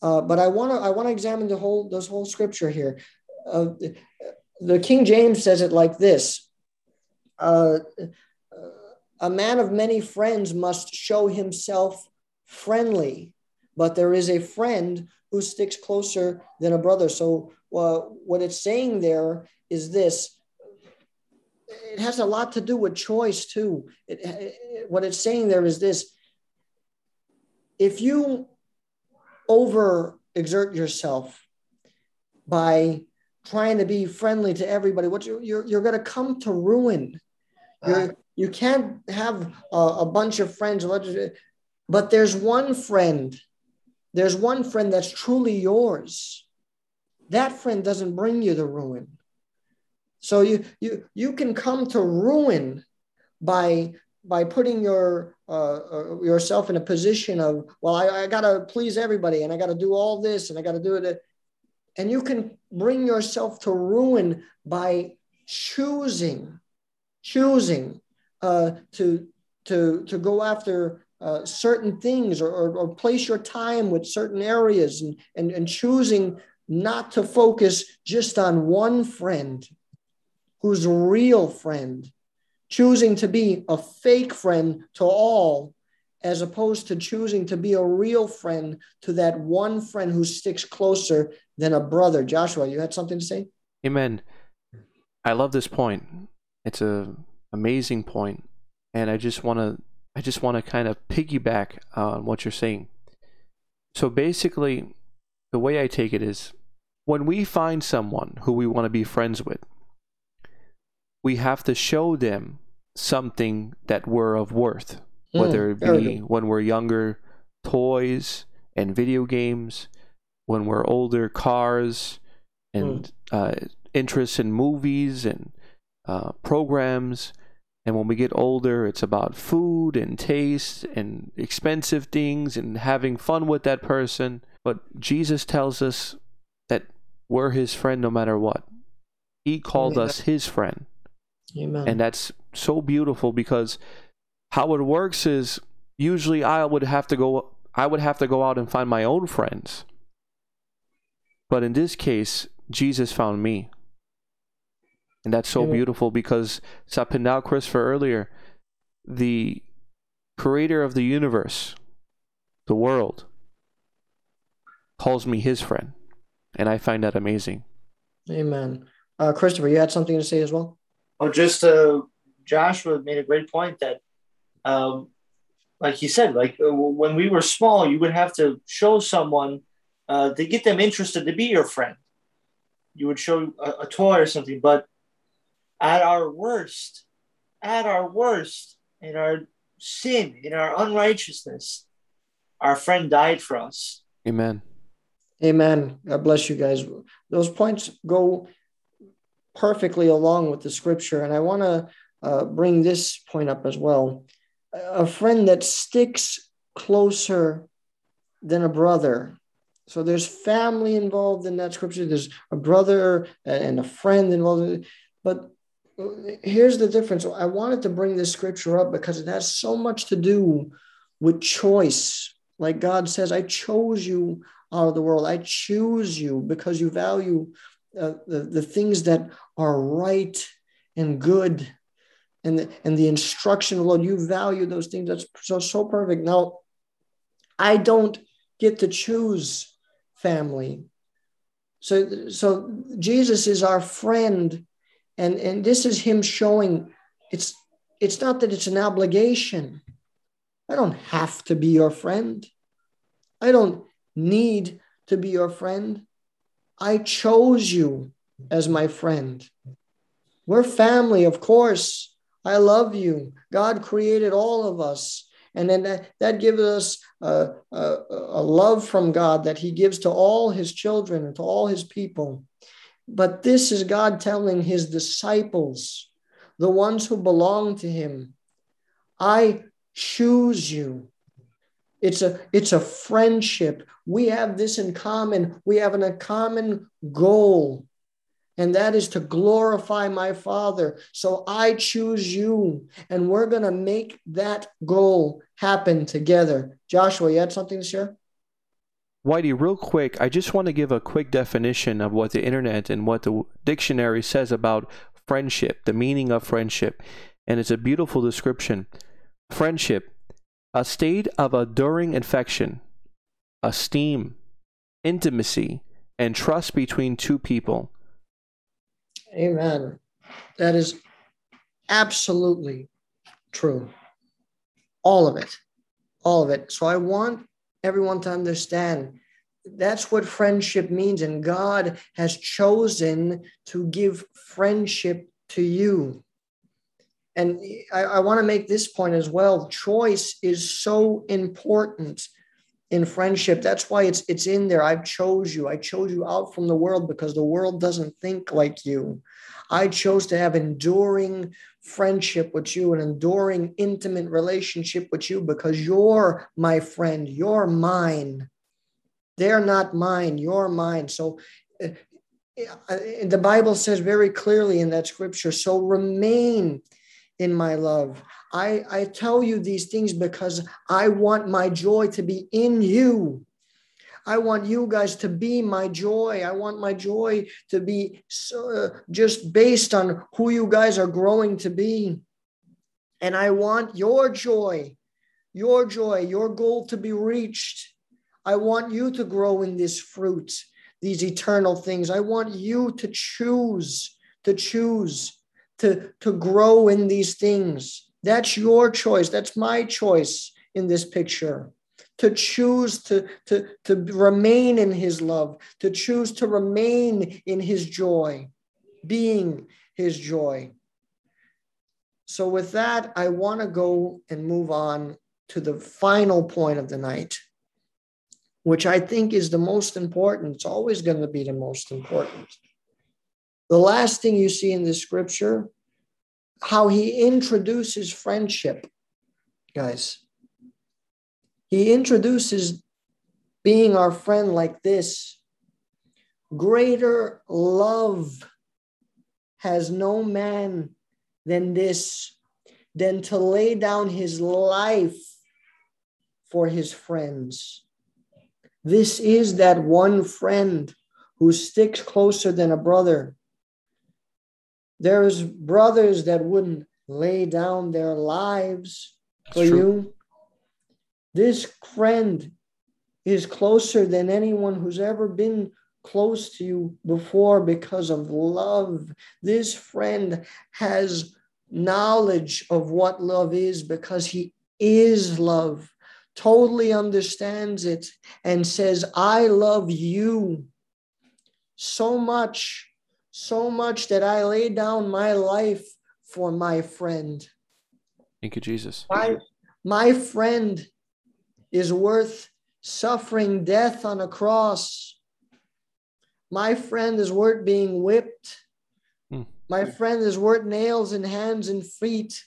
Uh, 0.00 0.20
but 0.20 0.38
I 0.38 0.48
want 0.48 0.72
to 0.72 0.78
I 0.78 0.90
want 0.90 1.08
to 1.08 1.12
examine 1.12 1.48
the 1.48 1.56
whole 1.56 1.88
this 1.88 2.08
whole 2.08 2.24
scripture 2.24 2.70
here. 2.70 2.98
Uh, 3.46 3.66
the 4.60 4.78
King 4.78 5.04
James 5.04 5.42
says 5.42 5.60
it 5.60 5.72
like 5.72 5.98
this: 5.98 6.48
uh, 7.38 7.78
A 9.20 9.30
man 9.30 9.60
of 9.60 9.70
many 9.70 10.00
friends 10.00 10.52
must 10.52 10.92
show 10.92 11.28
himself 11.28 12.04
friendly 12.46 13.32
but 13.76 13.94
there 13.94 14.12
is 14.12 14.28
a 14.28 14.40
friend 14.40 15.08
who 15.30 15.40
sticks 15.40 15.76
closer 15.76 16.42
than 16.60 16.72
a 16.72 16.78
brother. 16.78 17.08
So, 17.08 17.52
uh, 17.74 18.00
what 18.00 18.42
it's 18.42 18.62
saying 18.62 19.00
there 19.00 19.46
is 19.70 19.90
this 19.90 20.36
it 21.92 21.98
has 21.98 22.18
a 22.18 22.24
lot 22.24 22.52
to 22.52 22.60
do 22.60 22.76
with 22.76 22.94
choice, 22.94 23.46
too. 23.46 23.88
It, 24.06 24.20
it, 24.24 24.90
what 24.90 25.04
it's 25.04 25.18
saying 25.18 25.48
there 25.48 25.64
is 25.64 25.78
this 25.78 26.12
if 27.78 28.00
you 28.00 28.46
over 29.48 30.18
exert 30.34 30.74
yourself 30.74 31.46
by 32.46 33.02
trying 33.46 33.78
to 33.78 33.84
be 33.84 34.06
friendly 34.06 34.54
to 34.54 34.68
everybody, 34.68 35.08
what 35.08 35.26
you, 35.26 35.40
you're, 35.42 35.66
you're 35.66 35.80
going 35.80 35.98
to 35.98 35.98
come 35.98 36.40
to 36.40 36.52
ruin. 36.52 37.18
You're, 37.86 37.96
uh-huh. 37.96 38.12
you 38.36 38.48
can't 38.48 38.98
have 39.10 39.52
a, 39.72 39.76
a 39.76 40.06
bunch 40.06 40.38
of 40.38 40.56
friends, 40.56 40.86
but 41.88 42.10
there's 42.10 42.36
one 42.36 42.74
friend 42.74 43.36
there's 44.14 44.36
one 44.36 44.62
friend 44.64 44.92
that's 44.92 45.10
truly 45.10 45.58
yours. 45.58 46.46
That 47.30 47.52
friend 47.52 47.82
doesn't 47.82 48.14
bring 48.14 48.42
you 48.42 48.54
the 48.54 48.66
ruin. 48.66 49.18
So 50.22 50.40
you 50.40 50.64
you 50.80 51.04
you 51.14 51.32
can 51.32 51.52
come 51.52 51.86
to 51.88 52.00
ruin 52.00 52.84
by 53.40 53.94
by 54.24 54.44
putting 54.44 54.82
your 54.82 55.34
uh, 55.48 55.80
uh, 55.92 56.22
yourself 56.22 56.70
in 56.70 56.76
a 56.76 56.80
position 56.80 57.40
of 57.40 57.66
well 57.82 57.96
I, 57.96 58.22
I 58.22 58.26
gotta 58.28 58.60
please 58.68 58.96
everybody 58.96 59.42
and 59.42 59.52
I 59.52 59.56
gotta 59.56 59.74
do 59.74 59.94
all 59.94 60.22
this 60.22 60.48
and 60.48 60.58
I 60.58 60.62
gotta 60.62 60.80
do 60.80 60.94
it. 60.94 61.20
And 61.98 62.10
you 62.10 62.22
can 62.22 62.56
bring 62.70 63.04
yourself 63.06 63.58
to 63.60 63.72
ruin 63.72 64.44
by 64.64 65.16
choosing 65.46 66.60
choosing 67.22 68.00
uh, 68.40 68.72
to 68.92 69.26
to 69.64 70.04
to 70.04 70.18
go 70.18 70.42
after 70.42 71.04
uh, 71.20 71.44
certain 71.44 72.00
things 72.00 72.40
or, 72.40 72.48
or, 72.48 72.76
or, 72.78 72.96
place 72.96 73.28
your 73.28 73.38
time 73.38 73.90
with 73.90 74.04
certain 74.04 74.42
areas 74.42 75.02
and, 75.02 75.16
and, 75.36 75.52
and 75.52 75.68
choosing 75.68 76.40
not 76.66 77.12
to 77.12 77.22
focus 77.22 77.84
just 78.04 78.40
on 78.40 78.66
one 78.66 79.04
friend 79.04 79.64
who's 80.62 80.84
a 80.84 80.92
real 80.92 81.48
friend, 81.48 82.10
choosing 82.68 83.16
to 83.16 83.28
be 83.28 83.64
a 83.68 83.76
fake 83.76 84.32
friend 84.32 84.84
to 84.94 85.04
all 85.04 85.74
as 86.24 86.40
opposed 86.40 86.86
to 86.88 86.96
choosing 86.96 87.46
to 87.46 87.56
be 87.56 87.72
a 87.72 87.82
real 87.82 88.28
friend 88.28 88.78
to 89.02 89.12
that 89.12 89.38
one 89.40 89.80
friend 89.80 90.12
who 90.12 90.24
sticks 90.24 90.64
closer 90.64 91.32
than 91.58 91.72
a 91.72 91.80
brother. 91.80 92.22
Joshua, 92.22 92.66
you 92.66 92.80
had 92.80 92.94
something 92.94 93.18
to 93.18 93.24
say? 93.24 93.48
Amen. 93.84 94.22
I 95.24 95.32
love 95.32 95.52
this 95.52 95.66
point. 95.66 96.28
It's 96.64 96.80
a 96.80 97.14
amazing 97.52 98.04
point, 98.04 98.48
and 98.94 99.10
I 99.10 99.16
just 99.16 99.42
want 99.44 99.58
to 99.58 99.82
I 100.14 100.20
just 100.20 100.42
want 100.42 100.56
to 100.56 100.62
kind 100.62 100.86
of 100.86 100.96
piggyback 101.08 101.78
on 101.94 102.24
what 102.24 102.44
you're 102.44 102.52
saying. 102.52 102.88
So 103.94 104.08
basically, 104.08 104.94
the 105.50 105.58
way 105.58 105.82
I 105.82 105.86
take 105.86 106.12
it 106.12 106.22
is 106.22 106.52
when 107.04 107.26
we 107.26 107.44
find 107.44 107.82
someone 107.82 108.38
who 108.42 108.52
we 108.52 108.66
want 108.66 108.84
to 108.84 108.90
be 108.90 109.04
friends 109.04 109.44
with, 109.44 109.58
we 111.22 111.36
have 111.36 111.62
to 111.64 111.74
show 111.74 112.16
them 112.16 112.58
something 112.96 113.74
that 113.86 114.06
we're 114.06 114.36
of 114.36 114.52
worth, 114.52 115.00
mm, 115.34 115.40
whether 115.40 115.70
it 115.70 115.80
be 115.80 116.18
when 116.18 116.46
we're 116.46 116.60
younger, 116.60 117.20
toys 117.64 118.44
and 118.76 118.94
video 118.94 119.24
games, 119.24 119.88
when 120.46 120.64
we're 120.64 120.86
older, 120.86 121.28
cars 121.28 122.18
and 122.74 123.12
mm. 123.30 123.32
uh, 123.32 123.66
interests 123.94 124.38
in 124.38 124.52
movies 124.52 125.24
and 125.24 125.52
uh, 126.06 126.32
programs. 126.42 127.32
And 127.84 127.96
when 127.96 128.06
we 128.06 128.14
get 128.14 128.30
older, 128.34 128.86
it's 128.86 129.02
about 129.02 129.34
food 129.34 129.96
and 129.96 130.18
taste 130.18 130.84
and 130.94 131.32
expensive 131.36 132.06
things 132.06 132.56
and 132.56 132.78
having 132.78 133.16
fun 133.16 133.46
with 133.46 133.64
that 133.64 133.82
person. 133.82 134.42
But 134.64 135.00
Jesus 135.00 135.44
tells 135.44 135.82
us 135.82 136.14
that 136.68 136.84
we're 137.28 137.50
his 137.50 137.74
friend 137.74 138.00
no 138.00 138.10
matter 138.10 138.38
what. 138.38 138.62
He 139.44 139.58
called 139.58 139.94
Amen. 139.94 140.08
us 140.08 140.20
his 140.20 140.46
friend. 140.46 140.86
Amen. 141.58 141.88
And 141.88 142.00
that's 142.00 142.32
so 142.54 142.80
beautiful 142.80 143.32
because 143.32 143.78
how 144.52 144.74
it 144.74 144.82
works 144.82 145.26
is 145.26 145.60
usually 145.98 146.42
I 146.44 146.64
would 146.64 146.82
have 146.82 147.06
to 147.08 147.16
go 147.16 147.54
I 147.74 147.86
would 147.86 148.00
have 148.00 148.18
to 148.18 148.26
go 148.26 148.42
out 148.42 148.58
and 148.58 148.70
find 148.70 148.88
my 148.88 149.04
own 149.04 149.26
friends. 149.26 149.84
But 151.48 151.62
in 151.62 151.72
this 151.72 151.96
case, 151.96 152.46
Jesus 152.70 153.12
found 153.12 153.42
me. 153.42 153.70
And 155.24 155.32
that's 155.32 155.48
so 155.48 155.66
beautiful 155.66 156.10
because 156.10 156.60
Sapindal 156.90 157.44
Christopher 157.44 157.84
earlier, 157.84 158.28
the 159.06 159.62
creator 160.36 160.82
of 160.82 160.94
the 160.94 161.04
universe, 161.04 161.76
the 162.66 162.74
world, 162.74 163.24
calls 164.98 165.26
me 165.26 165.40
his 165.40 165.60
friend. 165.60 165.92
And 166.56 166.68
I 166.68 166.78
find 166.78 167.04
that 167.04 167.14
amazing. 167.14 167.64
Amen. 168.30 168.86
Uh, 169.18 169.32
Christopher, 169.32 169.68
you 169.68 169.78
had 169.78 169.92
something 169.92 170.18
to 170.18 170.24
say 170.24 170.40
as 170.40 170.52
well? 170.52 170.78
Oh, 171.22 171.28
just 171.28 171.62
uh, 171.62 172.02
Joshua 172.44 173.00
made 173.00 173.16
a 173.16 173.22
great 173.22 173.48
point 173.48 173.78
that, 173.78 174.00
um, 174.64 175.10
like 175.78 175.94
he 175.94 176.08
said, 176.08 176.34
like 176.34 176.58
uh, 176.58 176.74
when 176.74 177.14
we 177.14 177.28
were 177.28 177.40
small, 177.42 177.88
you 177.88 178.00
would 178.00 178.10
have 178.10 178.34
to 178.34 178.60
show 178.66 178.98
someone 178.98 179.60
uh, 180.08 180.34
to 180.34 180.44
get 180.44 180.64
them 180.64 180.80
interested 180.80 181.24
to 181.24 181.32
be 181.32 181.44
your 181.44 181.62
friend. 181.62 181.94
You 182.96 183.06
would 183.06 183.20
show 183.20 183.52
a, 183.60 183.70
a 183.82 183.86
toy 183.86 184.18
or 184.18 184.26
something, 184.26 184.58
but 184.58 184.86
at 185.80 186.02
our 186.02 186.28
worst, 186.28 187.04
at 187.62 187.86
our 187.86 188.10
worst, 188.10 188.76
in 189.00 189.14
our 189.14 189.42
sin, 189.78 190.40
in 190.42 190.52
our 190.52 190.74
unrighteousness, 190.76 191.86
our 192.60 192.74
friend 192.74 193.08
died 193.08 193.40
for 193.40 193.58
us. 193.58 194.02
Amen. 194.26 194.60
Amen. 195.44 196.00
God 196.04 196.24
bless 196.24 196.50
you 196.50 196.56
guys. 196.56 196.84
Those 197.30 197.48
points 197.48 197.92
go 198.04 198.48
perfectly 199.54 200.08
along 200.08 200.50
with 200.50 200.62
the 200.62 200.70
scripture. 200.70 201.22
And 201.22 201.32
I 201.32 201.40
want 201.40 201.62
to 201.62 201.88
uh, 202.22 202.44
bring 202.44 202.82
this 202.82 203.18
point 203.18 203.48
up 203.48 203.66
as 203.66 203.76
well. 203.76 204.24
A 204.72 205.06
friend 205.06 205.48
that 205.48 205.62
sticks 205.62 206.48
closer 206.74 207.66
than 208.42 208.62
a 208.62 208.68
brother. 208.68 209.36
So 209.88 210.02
there's 210.02 210.26
family 210.26 210.96
involved 210.96 211.46
in 211.46 211.56
that 211.56 211.74
scripture. 211.74 212.06
There's 212.06 212.30
a 212.50 212.56
brother 212.56 213.26
and 213.44 213.78
a 213.78 213.84
friend 213.84 214.32
involved. 214.32 214.86
But 215.22 215.50
here's 216.42 216.78
the 216.78 216.88
difference. 216.88 217.26
I 217.26 217.44
wanted 217.44 217.82
to 217.82 217.90
bring 217.90 218.16
this 218.16 218.32
scripture 218.32 218.78
up 218.78 218.92
because 218.92 219.20
it 219.20 219.28
has 219.28 219.54
so 219.54 219.76
much 219.76 220.06
to 220.06 220.16
do 220.16 220.72
with 221.20 221.40
choice. 221.40 222.32
Like 222.58 222.80
God 222.80 223.08
says, 223.08 223.32
I 223.32 223.42
chose 223.42 224.06
you 224.06 224.44
out 224.72 224.88
of 224.88 224.94
the 224.94 225.02
world. 225.02 225.26
I 225.26 225.38
choose 225.38 226.18
you 226.18 226.40
because 226.40 226.80
you 226.80 226.88
value 226.90 227.52
uh, 227.98 228.14
the, 228.26 228.40
the 228.40 228.62
things 228.62 229.04
that 229.04 229.30
are 229.56 229.80
right 229.80 230.46
and 230.96 231.20
good 231.20 231.68
and 232.44 232.58
the, 232.58 232.68
and 232.84 232.96
the 232.96 233.08
instruction 233.08 233.78
of 233.78 233.86
Lord. 233.86 234.02
You 234.02 234.26
value 234.26 234.66
those 234.66 234.88
things. 234.88 235.08
That's 235.08 235.26
so, 235.42 235.58
so 235.58 235.84
perfect. 235.84 236.22
Now, 236.22 236.58
I 237.58 237.76
don't 237.76 238.18
get 238.58 238.80
to 238.80 238.88
choose 238.88 239.72
family. 240.16 240.84
So, 241.80 242.28
so 242.28 242.70
Jesus 242.98 243.46
is 243.46 243.62
our 243.62 243.80
friend 243.80 244.66
and 245.18 245.34
and 245.38 245.64
this 245.64 245.84
is 245.84 246.00
him 246.00 246.22
showing 246.22 246.92
it's 247.30 247.54
it's 248.00 248.20
not 248.20 248.40
that 248.40 248.52
it's 248.52 248.66
an 248.66 248.78
obligation 248.78 249.80
i 250.68 250.74
don't 250.74 250.96
have 251.10 251.42
to 251.44 251.54
be 251.54 251.68
your 251.68 251.90
friend 251.90 252.46
i 253.40 253.52
don't 253.52 253.84
need 254.16 254.80
to 255.06 255.16
be 255.16 255.28
your 255.28 255.48
friend 255.48 256.02
i 256.80 256.98
chose 256.98 257.72
you 257.72 258.12
as 258.50 258.68
my 258.68 258.88
friend. 258.88 259.48
We're 260.46 260.64
family 260.64 261.24
of 261.24 261.40
course. 261.40 262.14
I 262.44 262.56
love 262.56 262.94
you. 262.94 263.32
God 263.52 263.82
created 263.82 264.32
all 264.32 264.66
of 264.66 264.80
us. 264.80 265.28
And 265.54 265.68
then 265.68 265.82
that, 265.84 266.10
that 266.18 266.40
gives 266.40 266.60
us 266.60 266.98
a, 267.20 267.50
a, 267.70 267.96
a 268.10 268.42
love 268.42 268.86
from 268.88 269.12
god 269.12 269.44
that 269.44 269.58
he 269.58 269.70
gives 269.70 270.00
to 270.00 270.10
all 270.10 270.50
his 270.50 270.72
children 270.72 271.26
and 271.26 271.36
to 271.36 271.42
all 271.42 271.66
his 271.66 271.84
people. 271.84 272.44
But 273.06 273.42
this 273.42 273.70
is 273.70 273.84
God 273.84 274.20
telling 274.20 274.62
his 274.62 274.88
disciples, 274.88 276.10
the 276.58 276.70
ones 276.70 277.06
who 277.06 277.16
belong 277.16 277.76
to 277.76 277.90
him, 277.90 278.34
I 279.20 279.64
choose 279.94 280.72
you. 280.72 281.11
It's 282.02 282.20
a, 282.20 282.40
it's 282.52 282.72
a 282.72 282.80
friendship. 282.80 283.86
We 284.04 284.26
have 284.26 284.58
this 284.58 284.78
in 284.78 284.92
common. 284.92 285.62
We 285.64 285.76
have 285.76 285.94
a 285.94 286.12
common 286.12 286.90
goal, 287.12 287.86
and 288.58 288.74
that 288.74 288.94
is 288.94 289.08
to 289.10 289.20
glorify 289.20 290.08
my 290.08 290.32
Father. 290.32 290.98
So 291.12 291.44
I 291.46 291.74
choose 291.74 292.34
you, 292.34 292.88
and 293.08 293.30
we're 293.30 293.46
going 293.46 293.62
to 293.62 293.70
make 293.70 294.20
that 294.26 294.66
goal 294.84 295.42
happen 295.56 296.04
together. 296.04 296.76
Joshua, 296.88 297.32
you 297.32 297.38
had 297.38 297.52
something 297.52 297.80
to 297.80 297.86
share? 297.86 298.16
Whitey, 299.24 299.58
real 299.58 299.76
quick, 299.76 300.20
I 300.20 300.28
just 300.28 300.52
want 300.52 300.66
to 300.66 300.72
give 300.72 300.90
a 300.90 300.98
quick 300.98 301.30
definition 301.30 302.00
of 302.00 302.12
what 302.12 302.32
the 302.32 302.44
internet 302.44 302.90
and 302.90 303.06
what 303.06 303.22
the 303.22 303.44
dictionary 303.64 304.20
says 304.20 304.50
about 304.50 304.90
friendship, 305.28 305.84
the 305.84 305.92
meaning 305.92 306.32
of 306.32 306.42
friendship. 306.42 307.00
And 307.46 307.60
it's 307.60 307.70
a 307.70 307.76
beautiful 307.76 308.20
description. 308.20 308.86
Friendship, 309.50 310.11
a 310.74 310.84
state 310.84 311.28
of 311.38 311.52
enduring 311.52 312.16
affection, 312.16 312.80
esteem, 313.62 314.36
intimacy, 315.04 315.82
and 316.18 316.34
trust 316.34 316.74
between 316.74 317.16
two 317.16 317.38
people. 317.38 317.90
Amen. 319.34 319.98
That 320.58 320.74
is 320.74 321.00
absolutely 321.88 322.88
true. 323.52 323.88
All 325.02 325.26
of 325.26 325.36
it. 325.36 325.56
All 326.24 326.42
of 326.42 326.50
it. 326.50 326.72
So 326.72 326.86
I 326.86 326.96
want 326.96 327.46
everyone 327.82 328.20
to 328.22 328.30
understand 328.30 329.18
that's 329.76 330.10
what 330.10 330.24
friendship 330.24 330.90
means. 330.90 331.22
And 331.22 331.42
God 331.42 331.98
has 332.14 332.36
chosen 332.36 333.42
to 333.66 333.86
give 333.88 334.24
friendship 334.32 335.28
to 335.50 335.62
you. 335.62 336.24
And 337.34 337.60
I, 337.92 338.04
I 338.04 338.18
want 338.20 338.40
to 338.40 338.46
make 338.46 338.68
this 338.68 338.88
point 338.88 339.14
as 339.14 339.30
well. 339.30 339.68
Choice 339.68 340.36
is 340.42 340.78
so 340.78 341.24
important 341.28 342.28
in 342.90 343.06
friendship. 343.06 343.62
That's 343.62 343.88
why 343.88 344.02
it's 344.04 344.22
it's 344.28 344.46
in 344.46 344.68
there. 344.68 344.82
I've 344.82 345.04
chose 345.04 345.54
you. 345.54 345.66
I 345.66 345.78
chose 345.78 346.12
you 346.12 346.26
out 346.26 346.54
from 346.54 346.68
the 346.68 346.76
world 346.76 347.08
because 347.08 347.34
the 347.34 347.42
world 347.42 347.80
doesn't 347.80 348.14
think 348.20 348.52
like 348.52 348.84
you. 348.84 349.22
I 349.70 349.88
chose 349.88 350.26
to 350.26 350.38
have 350.38 350.54
enduring 350.54 351.54
friendship 351.80 352.52
with 352.52 352.76
you, 352.76 352.92
an 352.92 353.00
enduring, 353.00 353.74
intimate 353.78 354.28
relationship 354.28 355.08
with 355.10 355.30
you 355.30 355.40
because 355.40 355.84
you're 355.84 356.50
my 356.56 356.80
friend, 356.80 357.26
you're 357.26 357.66
mine. 357.66 358.50
They're 359.38 359.64
not 359.64 359.94
mine, 359.94 360.36
you're 360.36 360.68
mine. 360.68 361.08
So 361.08 361.38
uh, 361.82 361.88
the 363.24 363.40
Bible 363.42 363.74
says 363.74 364.00
very 364.00 364.28
clearly 364.28 364.80
in 364.80 364.90
that 364.90 365.06
scripture 365.06 365.52
so 365.52 365.78
remain 365.78 366.82
in 367.42 367.54
my 367.54 367.74
love. 367.74 368.22
I, 368.52 368.84
I 368.90 369.04
tell 369.04 369.42
you 369.42 369.58
these 369.58 369.86
things 369.86 370.12
because 370.12 370.66
I 370.88 371.08
want 371.08 371.48
my 371.48 371.68
joy 371.68 372.08
to 372.08 372.22
be 372.22 372.48
in 372.52 372.82
you 372.82 373.44
I 374.24 374.38
want 374.38 374.66
you 374.66 374.86
guys 374.86 375.16
to 375.16 375.28
be 375.28 375.62
my 375.62 375.88
joy. 375.88 376.42
I 376.46 376.52
want 376.52 376.78
my 376.78 376.94
joy 376.94 377.46
to 377.70 377.80
be 377.80 378.22
so, 378.28 378.70
uh, 378.70 378.98
just 379.10 379.52
based 379.52 379.94
on 379.94 380.22
who 380.36 380.50
you 380.50 380.66
guys 380.66 380.98
are 380.98 381.08
growing 381.08 381.56
to 381.58 381.70
be. 381.70 382.18
And 383.20 383.36
I 383.36 383.50
want 383.50 383.96
your 383.96 384.28
joy, 384.30 384.96
your 385.52 385.86
joy, 385.86 386.20
your 386.20 386.48
goal 386.48 386.86
to 386.86 386.96
be 386.96 387.12
reached. 387.12 387.94
I 388.44 388.56
want 388.56 388.92
you 388.92 389.10
to 389.12 389.24
grow 389.24 389.62
in 389.62 389.76
this 389.76 390.00
fruit, 390.00 390.52
these 391.00 391.22
eternal 391.24 391.76
things. 391.76 392.10
I 392.10 392.20
want 392.20 392.54
you 392.54 392.92
to 392.92 393.08
choose, 393.08 394.16
to 394.44 394.54
choose, 394.54 395.36
to, 395.82 396.12
to 396.20 396.32
grow 396.32 396.86
in 396.86 397.08
these 397.08 397.34
things. 397.34 398.08
That's 398.22 398.56
your 398.56 398.88
choice. 398.88 399.28
That's 399.30 399.56
my 399.56 399.82
choice 399.82 400.52
in 400.76 400.86
this 400.86 401.04
picture. 401.04 401.72
To 402.18 402.30
choose 402.30 403.02
to, 403.04 403.26
to, 403.46 403.66
to 403.86 403.96
remain 403.96 404.78
in 404.78 404.92
his 404.92 405.20
love, 405.20 405.58
to 405.80 405.90
choose 405.90 406.30
to 406.34 406.46
remain 406.46 407.42
in 407.46 407.58
his 407.58 407.90
joy, 407.90 408.48
being 409.04 409.66
his 409.96 410.16
joy. 410.16 410.70
So, 412.26 412.48
with 412.48 412.70
that, 412.72 413.12
I 413.16 413.28
want 413.30 413.60
to 413.60 413.66
go 413.66 414.20
and 414.30 414.46
move 414.46 414.70
on 414.70 415.16
to 415.48 415.60
the 415.60 415.80
final 415.80 416.44
point 416.44 416.78
of 416.78 416.88
the 416.88 416.98
night, 416.98 417.38
which 418.62 418.86
I 418.86 419.00
think 419.00 419.32
is 419.32 419.50
the 419.50 419.58
most 419.58 419.96
important. 419.96 420.54
It's 420.54 420.64
always 420.64 421.02
going 421.02 421.22
to 421.22 421.26
be 421.26 421.42
the 421.42 421.52
most 421.52 421.90
important. 421.90 422.46
The 423.72 423.78
last 423.78 424.20
thing 424.20 424.36
you 424.36 424.50
see 424.50 424.70
in 424.70 424.84
the 424.84 424.92
scripture, 424.92 425.70
how 426.60 426.88
he 426.88 427.26
introduces 427.26 428.12
friendship, 428.12 428.86
guys. 429.74 430.18
He 431.68 431.90
introduces 431.94 432.82
being 433.64 433.96
our 433.96 434.12
friend 434.12 434.54
like 434.54 434.82
this. 434.82 435.38
Greater 436.54 437.40
love 437.48 438.46
has 439.56 439.90
no 439.90 440.22
man 440.22 440.90
than 441.46 441.72
this, 441.72 442.36
than 442.94 443.22
to 443.22 443.38
lay 443.38 443.74
down 443.74 444.10
his 444.10 444.38
life 444.38 445.16
for 446.50 446.68
his 446.68 446.92
friends. 446.92 447.86
This 448.84 449.18
is 449.18 449.56
that 449.56 449.82
one 449.82 450.24
friend 450.24 450.94
who 451.38 451.52
sticks 451.52 452.02
closer 452.02 452.52
than 452.52 452.70
a 452.70 452.76
brother. 452.76 453.34
There's 455.02 455.42
brothers 455.42 456.26
that 456.26 456.44
wouldn't 456.44 456.86
lay 457.08 457.44
down 457.44 457.90
their 457.90 458.14
lives 458.14 459.16
for 459.52 459.64
you. 459.64 460.14
This 461.34 461.64
friend 461.94 462.52
is 463.24 463.44
closer 463.44 464.06
than 464.06 464.30
anyone 464.30 464.76
who's 464.76 465.00
ever 465.00 465.26
been 465.26 465.72
close 466.04 466.56
to 466.58 466.64
you 466.64 466.96
before 467.04 467.60
because 467.60 468.10
of 468.10 468.30
love. 468.30 469.10
This 469.42 469.74
friend 469.74 470.46
has 470.70 471.34
knowledge 471.68 472.64
of 472.70 472.90
what 472.90 473.20
love 473.20 473.54
is 473.54 473.82
because 473.82 474.26
he 474.26 474.52
is 474.78 475.36
love, 475.40 475.92
totally 476.36 476.92
understands 476.92 477.84
it, 477.84 478.06
and 478.44 478.64
says, 478.64 479.04
I 479.16 479.48
love 479.48 479.90
you 479.90 480.66
so 481.74 482.18
much, 482.18 482.91
so 483.32 483.70
much 483.70 484.08
that 484.08 484.22
I 484.22 484.44
lay 484.44 484.68
down 484.68 485.08
my 485.10 485.32
life 485.32 485.84
for 486.22 486.52
my 486.52 486.82
friend. 486.82 487.46
Thank 488.40 488.54
you, 488.54 488.60
Jesus. 488.60 489.06
My, 489.10 489.38
my 489.84 490.12
friend 490.12 490.86
is 491.72 491.92
worth 491.92 492.50
suffering 492.82 493.64
death 493.64 494.04
on 494.04 494.20
a 494.20 494.28
cross. 494.28 495.18
My 496.50 496.74
friend 496.74 497.18
is 497.18 497.32
worth 497.32 497.64
being 497.64 498.02
whipped. 498.02 498.58
Hmm. 499.30 499.42
My 499.68 499.86
friend 499.86 500.22
is 500.22 500.36
worth 500.36 500.64
nails 500.64 501.14
in 501.14 501.24
hands 501.24 501.68
and 501.68 501.84
feet. 501.84 502.44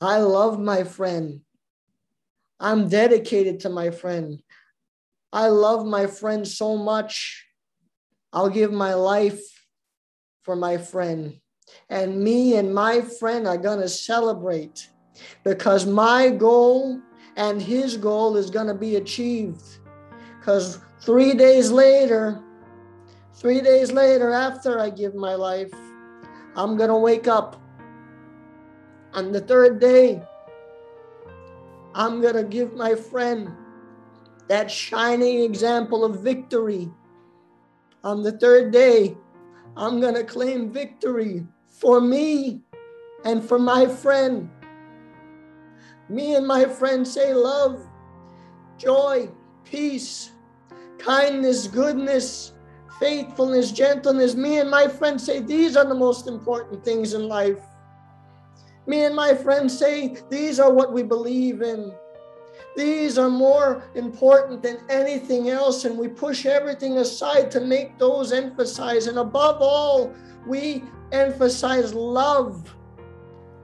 I 0.00 0.18
love 0.18 0.60
my 0.60 0.84
friend. 0.84 1.40
I'm 2.60 2.88
dedicated 2.88 3.60
to 3.60 3.70
my 3.70 3.90
friend. 3.90 4.42
I 5.32 5.48
love 5.48 5.86
my 5.86 6.06
friend 6.06 6.46
so 6.46 6.76
much. 6.76 7.47
I'll 8.32 8.50
give 8.50 8.72
my 8.72 8.94
life 8.94 9.40
for 10.42 10.56
my 10.56 10.76
friend. 10.76 11.40
And 11.88 12.22
me 12.22 12.56
and 12.56 12.74
my 12.74 13.02
friend 13.02 13.46
are 13.46 13.58
going 13.58 13.80
to 13.80 13.88
celebrate 13.88 14.88
because 15.44 15.86
my 15.86 16.30
goal 16.30 17.00
and 17.36 17.60
his 17.60 17.96
goal 17.96 18.36
is 18.36 18.50
going 18.50 18.66
to 18.66 18.74
be 18.74 18.96
achieved. 18.96 19.62
Because 20.38 20.80
three 21.00 21.34
days 21.34 21.70
later, 21.70 22.42
three 23.34 23.60
days 23.60 23.92
later, 23.92 24.32
after 24.32 24.80
I 24.80 24.90
give 24.90 25.14
my 25.14 25.34
life, 25.34 25.72
I'm 26.56 26.76
going 26.76 26.90
to 26.90 26.96
wake 26.96 27.28
up. 27.28 27.60
On 29.12 29.32
the 29.32 29.40
third 29.40 29.80
day, 29.80 30.22
I'm 31.94 32.20
going 32.20 32.34
to 32.34 32.44
give 32.44 32.74
my 32.74 32.94
friend 32.94 33.50
that 34.48 34.70
shining 34.70 35.40
example 35.42 36.04
of 36.04 36.20
victory. 36.20 36.90
On 38.04 38.22
the 38.22 38.32
third 38.32 38.72
day, 38.72 39.16
I'm 39.76 40.00
going 40.00 40.14
to 40.14 40.24
claim 40.24 40.70
victory 40.70 41.46
for 41.68 42.00
me 42.00 42.62
and 43.24 43.42
for 43.42 43.58
my 43.58 43.86
friend. 43.86 44.48
Me 46.08 46.34
and 46.36 46.46
my 46.46 46.64
friend 46.64 47.06
say 47.06 47.34
love, 47.34 47.84
joy, 48.76 49.28
peace, 49.64 50.30
kindness, 50.98 51.66
goodness, 51.66 52.52
faithfulness, 53.00 53.72
gentleness. 53.72 54.34
Me 54.34 54.58
and 54.58 54.70
my 54.70 54.86
friend 54.86 55.20
say 55.20 55.40
these 55.40 55.76
are 55.76 55.86
the 55.86 55.94
most 55.94 56.28
important 56.28 56.84
things 56.84 57.14
in 57.14 57.28
life. 57.28 57.60
Me 58.86 59.04
and 59.04 59.14
my 59.14 59.34
friend 59.34 59.70
say 59.70 60.16
these 60.30 60.58
are 60.58 60.72
what 60.72 60.92
we 60.92 61.02
believe 61.02 61.62
in. 61.62 61.92
These 62.78 63.18
are 63.18 63.28
more 63.28 63.82
important 63.96 64.62
than 64.62 64.78
anything 64.88 65.50
else, 65.50 65.84
and 65.84 65.98
we 65.98 66.06
push 66.06 66.46
everything 66.46 66.98
aside 66.98 67.50
to 67.50 67.60
make 67.60 67.98
those 67.98 68.32
emphasize. 68.32 69.08
And 69.08 69.18
above 69.18 69.60
all, 69.60 70.14
we 70.46 70.84
emphasize 71.10 71.92
love. 71.92 72.72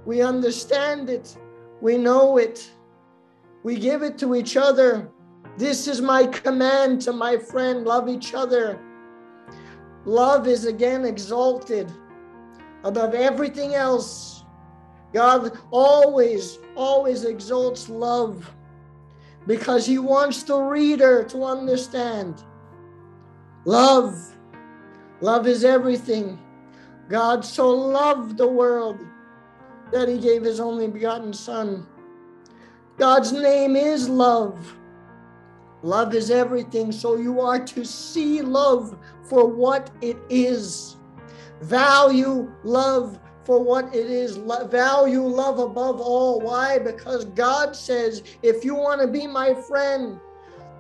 We 0.05 0.21
understand 0.21 1.11
it, 1.11 1.39
we 1.81 1.97
know 1.97 2.39
it, 2.39 2.69
we 3.63 3.77
give 3.77 4.03
it 4.03 4.19
to 4.19 4.35
each 4.35 4.57
other. 4.57 5.09
This 5.57 5.87
is 5.87 6.01
my 6.01 6.27
command 6.27 7.01
to 7.03 7.13
my 7.13 7.37
friend 7.37 7.85
love 7.85 8.09
each 8.09 8.35
other. 8.35 8.81
Love 10.07 10.49
is 10.49 10.65
again 10.65 11.05
exalted 11.05 11.89
above 12.83 13.15
everything 13.15 13.77
else. 13.77 14.43
God 15.13 15.57
always, 15.71 16.59
always 16.75 17.23
exalts 17.23 17.89
love 17.89 18.53
because 19.47 19.87
he 19.87 19.99
wants 19.99 20.43
the 20.43 20.57
reader 20.57 21.25
to 21.25 21.45
understand. 21.45 22.43
Love, 23.65 24.35
love 25.21 25.47
is 25.47 25.65
everything. 25.65 26.39
God 27.09 27.45
so 27.45 27.69
loved 27.71 28.37
the 28.39 28.49
world 28.49 29.05
that 29.93 30.09
he 30.09 30.19
gave 30.19 30.43
his 30.43 30.61
only 30.61 30.89
begotten 30.89 31.33
Son. 31.33 31.87
God's 32.97 33.33
name 33.33 33.77
is 33.77 34.09
love. 34.09 34.77
Love 35.83 36.15
is 36.15 36.31
everything, 36.31 36.91
so 36.91 37.17
you 37.17 37.41
are 37.41 37.63
to 37.63 37.85
see 37.85 38.41
love 38.41 38.97
for 39.23 39.47
what 39.47 39.91
it 40.01 40.17
is. 40.31 40.97
Value 41.61 42.51
love 42.63 43.19
for 43.45 43.63
what 43.63 43.95
it 43.95 44.11
is. 44.11 44.37
Value 44.37 45.23
love 45.23 45.59
above 45.59 46.01
all. 46.01 46.41
Why? 46.41 46.79
Because 46.79 47.27
God 47.27 47.77
says, 47.77 48.23
if 48.43 48.65
you 48.65 48.75
want 48.75 49.01
to 49.01 49.07
be 49.07 49.27
my 49.27 49.55
friend, 49.55 50.19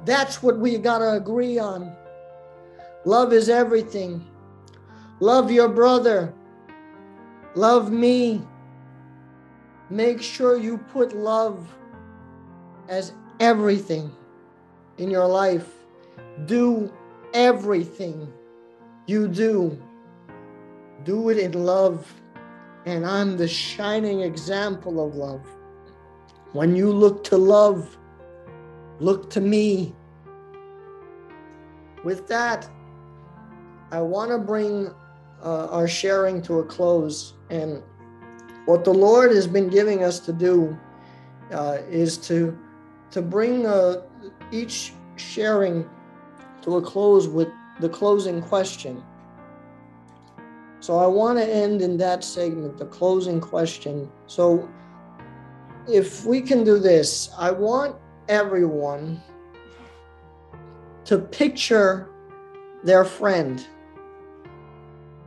that's 0.04 0.42
what 0.42 0.58
we 0.58 0.78
got 0.78 0.98
to 0.98 1.12
agree 1.12 1.58
on. 1.58 1.94
Love 3.04 3.32
is 3.32 3.48
everything. 3.48 4.24
Love 5.20 5.50
your 5.50 5.68
brother. 5.68 6.32
Love 7.54 7.92
me. 7.92 8.42
Make 9.90 10.22
sure 10.22 10.58
you 10.58 10.78
put 10.78 11.14
love 11.14 11.68
as 12.88 13.12
everything 13.40 14.10
in 14.98 15.10
your 15.10 15.26
life. 15.26 15.68
Do 16.46 16.92
everything 17.34 18.32
you 19.06 19.28
do. 19.28 19.80
Do 21.04 21.28
it 21.28 21.38
in 21.38 21.52
love 21.52 22.10
and 22.86 23.06
I'm 23.06 23.36
the 23.36 23.48
shining 23.48 24.20
example 24.20 25.06
of 25.06 25.14
love. 25.14 25.46
When 26.52 26.76
you 26.76 26.92
look 26.92 27.24
to 27.24 27.36
love, 27.36 27.96
look 29.00 29.30
to 29.30 29.40
me. 29.40 29.94
With 32.04 32.28
that, 32.28 32.68
I 33.90 34.00
want 34.00 34.30
to 34.30 34.38
bring 34.38 34.92
uh, 35.42 35.68
our 35.68 35.88
sharing 35.88 36.42
to 36.42 36.60
a 36.60 36.64
close. 36.64 37.34
And 37.50 37.82
what 38.66 38.84
the 38.84 38.92
Lord 38.92 39.30
has 39.32 39.46
been 39.46 39.68
giving 39.68 40.04
us 40.04 40.20
to 40.20 40.32
do 40.32 40.78
uh, 41.50 41.78
is 41.88 42.18
to, 42.18 42.58
to 43.12 43.22
bring 43.22 43.66
uh, 43.66 44.02
each 44.52 44.92
sharing 45.16 45.88
to 46.62 46.76
a 46.76 46.82
close 46.82 47.28
with 47.28 47.48
the 47.80 47.88
closing 47.88 48.42
question. 48.42 49.02
So 50.84 50.98
I 50.98 51.06
want 51.06 51.38
to 51.38 51.46
end 51.46 51.80
in 51.80 51.96
that 51.96 52.22
segment, 52.22 52.76
the 52.76 52.84
closing 52.84 53.40
question. 53.40 54.06
So 54.26 54.68
if 55.88 56.26
we 56.26 56.42
can 56.42 56.62
do 56.62 56.78
this, 56.78 57.30
I 57.38 57.52
want 57.52 57.96
everyone 58.28 59.22
to 61.06 61.16
picture 61.16 62.10
their 62.82 63.02
friend. 63.02 63.66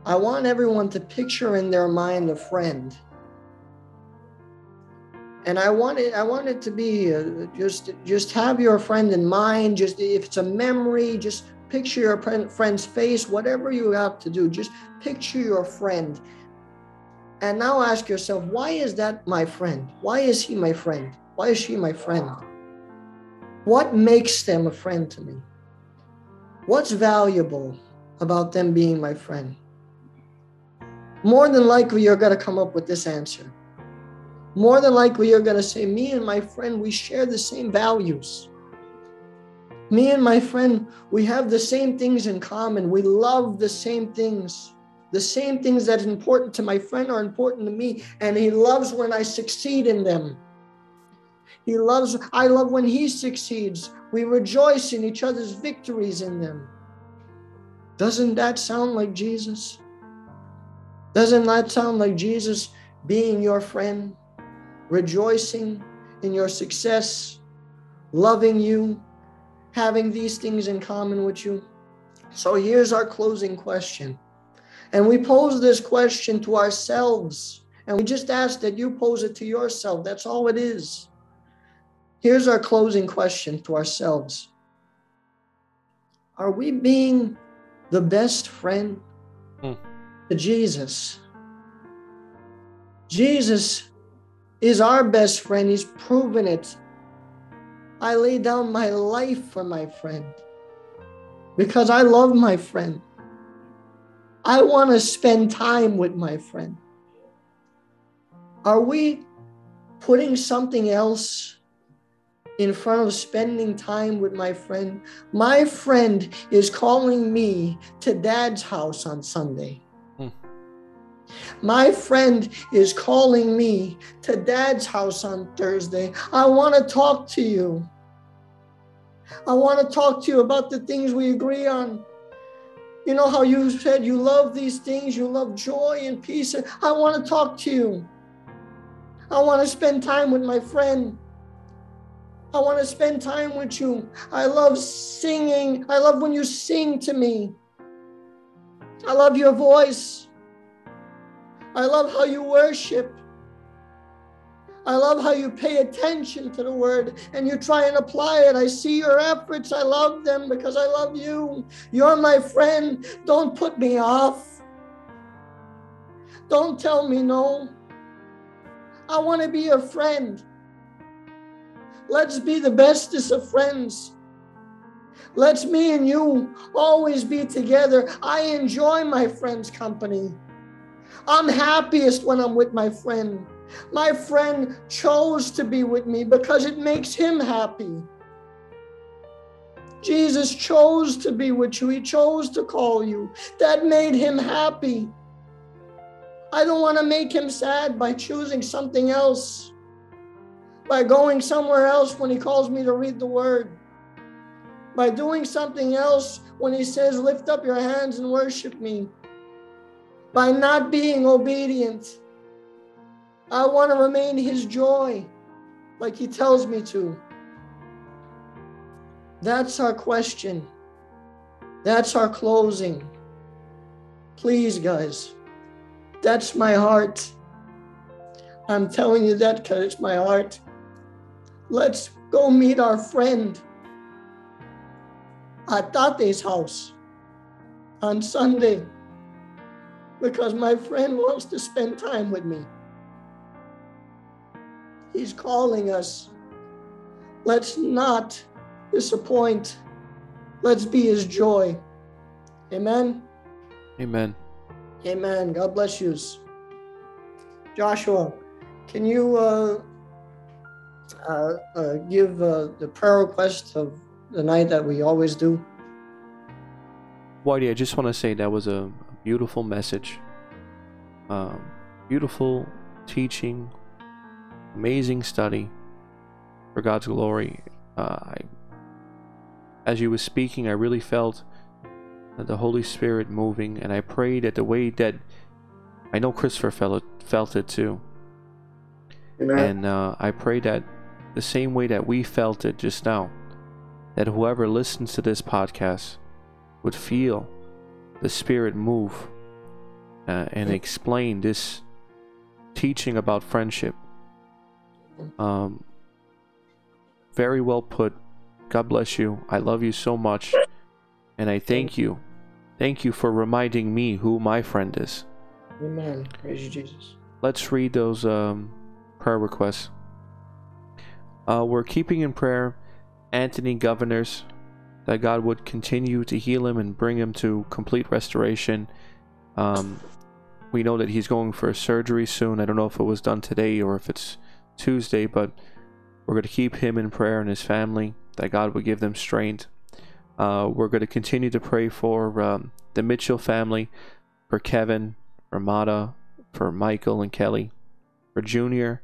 I 0.06 0.14
want 0.14 0.46
everyone 0.46 0.90
to 0.90 1.00
picture 1.00 1.56
in 1.56 1.72
their 1.72 1.88
mind 1.88 2.30
a 2.30 2.36
friend. 2.36 2.96
And 5.44 5.58
I 5.58 5.70
want 5.70 5.98
it, 5.98 6.14
I 6.14 6.22
want 6.22 6.46
it 6.46 6.62
to 6.62 6.70
be 6.70 7.12
uh, 7.12 7.46
just, 7.56 7.90
just 8.04 8.30
have 8.30 8.60
your 8.60 8.78
friend 8.78 9.10
in 9.10 9.26
mind. 9.26 9.76
Just 9.76 9.98
if 9.98 10.26
it's 10.26 10.36
a 10.36 10.42
memory, 10.44 11.18
just 11.18 11.46
picture 11.68 12.00
your 12.00 12.48
friend's 12.48 12.86
face. 12.86 13.28
Whatever 13.28 13.70
you 13.70 13.90
have 13.92 14.18
to 14.20 14.30
do, 14.30 14.48
just 14.48 14.70
picture 15.00 15.40
your 15.40 15.64
friend. 15.64 16.20
And 17.40 17.58
now 17.58 17.82
ask 17.82 18.08
yourself, 18.08 18.44
why 18.44 18.70
is 18.70 18.94
that 18.96 19.26
my 19.26 19.44
friend? 19.44 19.88
Why 20.00 20.20
is 20.20 20.42
he 20.42 20.54
my 20.54 20.72
friend? 20.72 21.14
Why 21.36 21.48
is 21.48 21.58
she 21.58 21.76
my 21.76 21.92
friend? 21.92 22.30
What 23.64 23.94
makes 23.94 24.42
them 24.42 24.66
a 24.66 24.70
friend 24.72 25.10
to 25.10 25.20
me? 25.20 25.40
What's 26.66 26.90
valuable 26.90 27.78
about 28.20 28.52
them 28.52 28.74
being 28.74 29.00
my 29.00 29.14
friend? 29.14 29.54
More 31.22 31.48
than 31.48 31.66
likely, 31.66 32.02
you're 32.02 32.16
going 32.16 32.36
to 32.36 32.44
come 32.44 32.58
up 32.58 32.74
with 32.74 32.86
this 32.86 33.06
answer. 33.06 33.50
More 34.54 34.80
than 34.80 34.94
likely, 34.94 35.28
you're 35.30 35.40
going 35.40 35.56
to 35.56 35.62
say, 35.62 35.86
Me 35.86 36.12
and 36.12 36.24
my 36.24 36.40
friend, 36.40 36.80
we 36.80 36.90
share 36.90 37.26
the 37.26 37.38
same 37.38 37.70
values. 37.70 38.48
Me 39.90 40.10
and 40.10 40.22
my 40.22 40.38
friend, 40.38 40.86
we 41.10 41.24
have 41.24 41.50
the 41.50 41.58
same 41.58 41.98
things 41.98 42.26
in 42.26 42.40
common. 42.40 42.90
We 42.90 43.02
love 43.02 43.58
the 43.58 43.68
same 43.68 44.12
things. 44.12 44.74
The 45.12 45.20
same 45.20 45.62
things 45.62 45.86
that 45.86 46.04
are 46.04 46.08
important 46.08 46.52
to 46.54 46.62
my 46.62 46.78
friend 46.78 47.10
are 47.10 47.20
important 47.20 47.64
to 47.66 47.72
me, 47.72 48.04
and 48.20 48.36
he 48.36 48.50
loves 48.50 48.92
when 48.92 49.12
I 49.12 49.22
succeed 49.22 49.86
in 49.86 50.04
them. 50.04 50.36
He 51.64 51.78
loves, 51.78 52.16
I 52.32 52.46
love 52.46 52.70
when 52.70 52.84
he 52.84 53.08
succeeds. 53.08 53.90
We 54.12 54.24
rejoice 54.24 54.92
in 54.92 55.04
each 55.04 55.22
other's 55.22 55.52
victories 55.52 56.20
in 56.20 56.40
them. 56.40 56.68
Doesn't 57.96 58.34
that 58.34 58.58
sound 58.58 58.92
like 58.92 59.14
Jesus? 59.14 59.78
Doesn't 61.14 61.44
that 61.44 61.70
sound 61.70 61.98
like 61.98 62.16
Jesus 62.16 62.70
being 63.06 63.42
your 63.42 63.60
friend, 63.60 64.14
rejoicing 64.90 65.82
in 66.22 66.34
your 66.34 66.48
success, 66.48 67.40
loving 68.12 68.60
you, 68.60 69.02
having 69.72 70.10
these 70.10 70.38
things 70.38 70.68
in 70.68 70.80
common 70.80 71.24
with 71.24 71.44
you? 71.44 71.64
So 72.30 72.54
here's 72.54 72.92
our 72.92 73.06
closing 73.06 73.56
question. 73.56 74.18
And 74.92 75.06
we 75.06 75.18
pose 75.18 75.60
this 75.60 75.80
question 75.80 76.40
to 76.40 76.56
ourselves, 76.56 77.62
and 77.86 77.96
we 77.96 78.04
just 78.04 78.30
ask 78.30 78.60
that 78.60 78.78
you 78.78 78.90
pose 78.90 79.22
it 79.22 79.34
to 79.36 79.44
yourself. 79.44 80.04
That's 80.04 80.26
all 80.26 80.48
it 80.48 80.56
is. 80.56 81.08
Here's 82.20 82.48
our 82.48 82.58
closing 82.58 83.06
question 83.06 83.60
to 83.62 83.76
ourselves 83.76 84.48
Are 86.36 86.50
we 86.50 86.70
being 86.70 87.36
the 87.90 88.00
best 88.00 88.48
friend 88.48 89.00
hmm. 89.60 89.74
to 90.30 90.34
Jesus? 90.34 91.20
Jesus 93.08 93.88
is 94.60 94.80
our 94.80 95.04
best 95.04 95.40
friend. 95.40 95.70
He's 95.70 95.84
proven 95.84 96.46
it. 96.46 96.76
I 98.00 98.14
lay 98.14 98.38
down 98.38 98.72
my 98.72 98.90
life 98.90 99.44
for 99.50 99.64
my 99.64 99.86
friend 99.86 100.24
because 101.56 101.90
I 101.90 102.02
love 102.02 102.34
my 102.34 102.56
friend. 102.56 103.00
I 104.44 104.62
want 104.62 104.90
to 104.90 105.00
spend 105.00 105.50
time 105.50 105.96
with 105.96 106.14
my 106.14 106.36
friend. 106.36 106.76
Are 108.64 108.80
we 108.80 109.20
putting 110.00 110.36
something 110.36 110.90
else 110.90 111.58
in 112.58 112.72
front 112.72 113.06
of 113.06 113.14
spending 113.14 113.76
time 113.76 114.20
with 114.20 114.34
my 114.34 114.52
friend. 114.52 115.00
My 115.32 115.64
friend 115.64 116.28
is 116.50 116.68
calling 116.68 117.32
me 117.32 117.78
to 118.00 118.14
dad's 118.14 118.62
house 118.62 119.06
on 119.06 119.22
Sunday. 119.22 119.80
My 121.62 121.90
friend 121.90 122.48
is 122.72 122.92
calling 122.92 123.56
me 123.56 123.98
to 124.22 124.36
dad's 124.36 124.86
house 124.86 125.24
on 125.24 125.54
Thursday. 125.56 126.12
I 126.32 126.46
want 126.46 126.74
to 126.74 126.92
talk 126.92 127.28
to 127.30 127.42
you. 127.42 127.88
I 129.46 129.52
want 129.52 129.80
to 129.80 129.94
talk 129.94 130.24
to 130.24 130.32
you 130.32 130.40
about 130.40 130.70
the 130.70 130.80
things 130.80 131.12
we 131.12 131.30
agree 131.30 131.66
on. 131.66 132.04
You 133.06 133.14
know 133.14 133.30
how 133.30 133.42
you 133.42 133.70
said 133.70 134.04
you 134.04 134.16
love 134.16 134.54
these 134.54 134.78
things, 134.78 135.16
you 135.16 135.26
love 135.26 135.54
joy 135.54 136.00
and 136.02 136.22
peace. 136.22 136.54
I 136.82 136.92
want 136.92 137.22
to 137.22 137.28
talk 137.28 137.56
to 137.58 137.70
you. 137.70 138.08
I 139.30 139.40
want 139.40 139.62
to 139.62 139.68
spend 139.68 140.02
time 140.02 140.30
with 140.30 140.42
my 140.42 140.60
friend. 140.60 141.18
I 142.54 142.60
want 142.60 142.78
to 142.78 142.86
spend 142.86 143.20
time 143.20 143.56
with 143.56 143.80
you. 143.80 144.08
I 144.32 144.46
love 144.46 144.78
singing. 144.78 145.84
I 145.88 145.98
love 145.98 146.22
when 146.22 146.32
you 146.32 146.44
sing 146.44 146.98
to 147.00 147.12
me. 147.12 147.54
I 149.06 149.12
love 149.12 149.36
your 149.36 149.52
voice. 149.52 150.27
I 151.78 151.84
love 151.84 152.10
how 152.10 152.24
you 152.24 152.42
worship. 152.42 153.14
I 154.84 154.96
love 154.96 155.22
how 155.22 155.30
you 155.30 155.48
pay 155.48 155.76
attention 155.76 156.50
to 156.56 156.64
the 156.64 156.72
word 156.72 157.20
and 157.32 157.46
you 157.46 157.56
try 157.56 157.86
and 157.86 157.96
apply 157.96 158.40
it. 158.40 158.56
I 158.56 158.66
see 158.66 158.98
your 158.98 159.20
efforts. 159.20 159.70
I 159.70 159.82
love 159.82 160.24
them 160.24 160.48
because 160.48 160.76
I 160.76 160.86
love 160.86 161.16
you. 161.16 161.64
You're 161.92 162.16
my 162.16 162.40
friend. 162.40 163.06
Don't 163.26 163.56
put 163.56 163.78
me 163.78 163.96
off. 163.96 164.60
Don't 166.48 166.80
tell 166.80 167.08
me 167.08 167.22
no. 167.22 167.68
I 169.08 169.20
want 169.20 169.40
to 169.42 169.48
be 169.48 169.60
your 169.60 169.78
friend. 169.78 170.42
Let's 172.08 172.40
be 172.40 172.58
the 172.58 172.72
bestest 172.72 173.30
of 173.30 173.48
friends. 173.48 174.16
Let's 175.36 175.64
me 175.64 175.92
and 175.92 176.08
you 176.08 176.56
always 176.74 177.22
be 177.22 177.44
together. 177.44 178.12
I 178.20 178.40
enjoy 178.40 179.04
my 179.04 179.28
friend's 179.28 179.70
company. 179.70 180.34
I'm 181.26 181.48
happiest 181.48 182.24
when 182.24 182.40
I'm 182.40 182.54
with 182.54 182.72
my 182.72 182.90
friend. 182.90 183.46
My 183.92 184.12
friend 184.12 184.76
chose 184.88 185.50
to 185.52 185.64
be 185.64 185.84
with 185.84 186.06
me 186.06 186.24
because 186.24 186.64
it 186.64 186.78
makes 186.78 187.14
him 187.14 187.38
happy. 187.38 188.02
Jesus 190.02 190.54
chose 190.54 191.16
to 191.18 191.32
be 191.32 191.50
with 191.50 191.80
you. 191.80 191.88
He 191.88 192.00
chose 192.00 192.50
to 192.50 192.62
call 192.62 193.04
you. 193.04 193.30
That 193.58 193.84
made 193.84 194.14
him 194.14 194.38
happy. 194.38 195.08
I 196.52 196.64
don't 196.64 196.80
want 196.80 196.98
to 196.98 197.04
make 197.04 197.32
him 197.32 197.50
sad 197.50 197.98
by 197.98 198.14
choosing 198.14 198.62
something 198.62 199.10
else 199.10 199.72
by 200.88 201.02
going 201.02 201.40
somewhere 201.40 201.86
else 201.86 202.18
when 202.18 202.30
He 202.30 202.36
calls 202.36 202.70
me 202.70 202.82
to 202.82 202.92
read 202.92 203.20
the 203.20 203.26
Word, 203.26 203.70
by 204.96 205.10
doing 205.10 205.44
something 205.44 205.94
else 205.94 206.40
when 206.58 206.72
He 206.72 206.82
says, 206.82 207.18
Lift 207.18 207.48
up 207.48 207.64
your 207.64 207.78
hands 207.78 208.18
and 208.18 208.30
worship 208.30 208.80
me, 208.80 209.08
by 210.32 210.52
not 210.52 210.90
being 210.90 211.26
obedient. 211.26 212.18
I 213.50 213.66
want 213.66 213.90
to 213.90 213.96
remain 213.96 214.36
His 214.36 214.66
joy 214.66 215.24
like 215.98 216.16
He 216.16 216.26
tells 216.26 216.66
me 216.66 216.82
to. 216.82 217.18
That's 219.40 219.80
our 219.80 219.94
question. 219.94 220.66
That's 221.84 222.14
our 222.16 222.28
closing. 222.28 223.08
Please, 224.36 224.78
guys, 224.78 225.34
that's 226.22 226.54
my 226.54 226.74
heart. 226.74 227.32
I'm 228.68 228.88
telling 228.90 229.24
you 229.24 229.34
that 229.36 229.62
because 229.62 229.84
it's 229.84 230.00
my 230.00 230.16
heart. 230.16 230.60
Let's 231.70 232.10
go 232.30 232.50
meet 232.50 232.78
our 232.78 232.98
friend 232.98 233.58
at 235.70 235.92
Tate's 235.92 236.40
house 236.40 236.92
on 238.02 238.20
Sunday 238.22 238.84
because 240.20 240.54
my 240.54 240.74
friend 240.76 241.16
wants 241.16 241.44
to 241.46 241.58
spend 241.58 241.98
time 241.98 242.30
with 242.30 242.44
me. 242.44 242.64
He's 245.12 245.32
calling 245.32 245.90
us. 245.90 246.30
Let's 247.44 247.76
not 247.76 248.42
disappoint. 248.92 249.78
Let's 250.62 250.84
be 250.84 251.02
his 251.02 251.26
joy. 251.26 251.78
Amen. 252.72 253.22
Amen. 254.00 254.34
Amen. 255.06 255.52
God 255.52 255.74
bless 255.74 256.00
you. 256.00 256.16
Joshua, 257.76 258.32
can 258.88 259.04
you 259.04 259.36
uh, 259.36 259.80
uh, 261.28 261.52
uh, 261.76 261.94
give 262.08 262.42
uh, 262.42 262.68
the 262.78 262.88
prayer 262.88 263.18
request 263.18 263.76
of 263.76 263.98
the 264.30 264.42
night 264.42 264.68
that 264.68 264.84
we 264.84 265.02
always 265.02 265.34
do? 265.36 265.64
Whitey, 267.46 267.70
I 267.70 267.74
just 267.74 267.96
want 267.96 268.08
to 268.08 268.14
say 268.14 268.34
that 268.34 268.50
was 268.50 268.66
a 268.66 268.90
beautiful 269.28 269.62
message. 269.62 270.18
Um, 271.28 271.60
beautiful 272.08 272.66
teaching, 273.06 273.70
amazing 274.74 275.22
study 275.22 275.68
for 276.72 276.80
God's 276.80 277.08
glory. 277.08 277.60
Uh, 277.98 278.16
I, 278.22 278.36
as 279.84 280.00
you 280.00 280.10
were 280.10 280.16
speaking, 280.16 280.66
I 280.66 280.70
really 280.70 280.98
felt 280.98 281.44
the 282.38 282.56
Holy 282.56 282.82
Spirit 282.82 283.28
moving, 283.28 283.76
and 283.82 283.92
I 283.92 284.00
prayed 284.00 284.44
that 284.44 284.54
the 284.54 284.64
way 284.64 284.88
that 284.88 285.16
I 286.14 286.18
know 286.18 286.32
Christopher 286.32 286.70
felt 286.70 287.02
it, 287.02 287.22
felt 287.22 287.54
it 287.54 287.68
too 287.68 288.00
Amen. 289.42 289.58
And 289.58 289.84
uh, 289.84 290.16
I 290.18 290.30
pray 290.30 290.58
that 290.60 290.82
the 291.34 291.42
same 291.42 291.74
way 291.74 291.86
that 291.88 292.06
we 292.06 292.22
felt 292.22 292.64
it 292.64 292.78
just 292.78 293.04
now, 293.04 293.30
that 294.16 294.26
whoever 294.26 294.66
listens 294.66 295.12
to 295.12 295.20
this 295.20 295.42
podcast 295.42 296.16
would 296.82 296.94
feel 296.94 297.46
the 298.20 298.28
Spirit 298.28 298.74
move 298.74 299.28
uh, 300.26 300.46
and 300.52 300.70
explain 300.70 301.40
this 301.40 301.82
teaching 302.74 303.16
about 303.16 303.42
friendship. 303.42 303.94
Um, 305.38 305.84
very 307.32 307.60
well 307.60 307.82
put. 307.82 308.14
God 308.68 308.88
bless 308.88 309.18
you. 309.18 309.44
I 309.48 309.58
love 309.58 309.82
you 309.82 309.92
so 309.92 310.16
much. 310.16 310.54
And 311.38 311.48
I 311.48 311.58
thank 311.58 311.96
you. 311.96 312.18
Thank 312.78 313.04
you 313.04 313.12
for 313.12 313.32
reminding 313.32 313.94
me 313.94 314.16
who 314.16 314.38
my 314.38 314.62
friend 314.62 314.96
is. 314.96 315.24
Amen. 315.82 316.26
Praise 316.40 316.62
you, 316.62 316.70
Jesus. 316.70 317.14
Let's 317.42 317.72
read 317.72 317.92
those 317.92 318.24
um, 318.24 318.72
prayer 319.18 319.38
requests. 319.38 319.90
Uh, 321.48 321.64
we're 321.64 321.84
keeping 321.84 322.20
in 322.20 322.32
prayer 322.32 322.76
Anthony 323.32 323.74
Governors 323.74 324.44
that 325.08 325.22
God 325.22 325.42
would 325.42 325.64
continue 325.64 326.22
to 326.22 326.38
heal 326.38 326.66
him 326.66 326.76
and 326.76 326.94
bring 326.94 327.16
him 327.16 327.32
to 327.32 327.64
complete 327.70 328.10
restoration. 328.10 328.86
Um, 329.56 329.98
we 330.70 330.82
know 330.82 330.98
that 330.98 331.08
he's 331.08 331.26
going 331.26 331.52
for 331.52 331.72
surgery 331.72 332.26
soon. 332.26 332.60
I 332.60 332.66
don't 332.66 332.76
know 332.76 332.84
if 332.84 333.00
it 333.00 333.04
was 333.04 333.22
done 333.22 333.40
today 333.40 333.80
or 333.80 333.96
if 333.96 334.10
it's 334.10 334.36
Tuesday, 334.76 335.24
but 335.24 335.50
we're 336.26 336.34
going 336.34 336.42
to 336.42 336.48
keep 336.50 336.76
him 336.76 336.98
in 336.98 337.08
prayer 337.08 337.40
and 337.40 337.48
his 337.48 337.62
family 337.62 338.12
that 338.36 338.50
God 338.50 338.74
would 338.74 338.84
give 338.84 339.00
them 339.00 339.14
strength. 339.14 339.64
Uh, 340.38 340.68
we're 340.70 340.88
going 340.88 341.00
to 341.00 341.06
continue 341.06 341.48
to 341.48 341.58
pray 341.58 341.88
for 341.88 342.38
um, 342.42 342.70
the 342.92 343.02
Mitchell 343.02 343.38
family, 343.38 343.88
for 344.50 344.58
Kevin, 344.58 345.16
for 345.48 345.58
Mata, 345.58 346.12
for 346.52 346.70
Michael 346.70 347.22
and 347.22 347.32
Kelly, 347.32 347.70
for 348.34 348.42
Junior. 348.42 349.00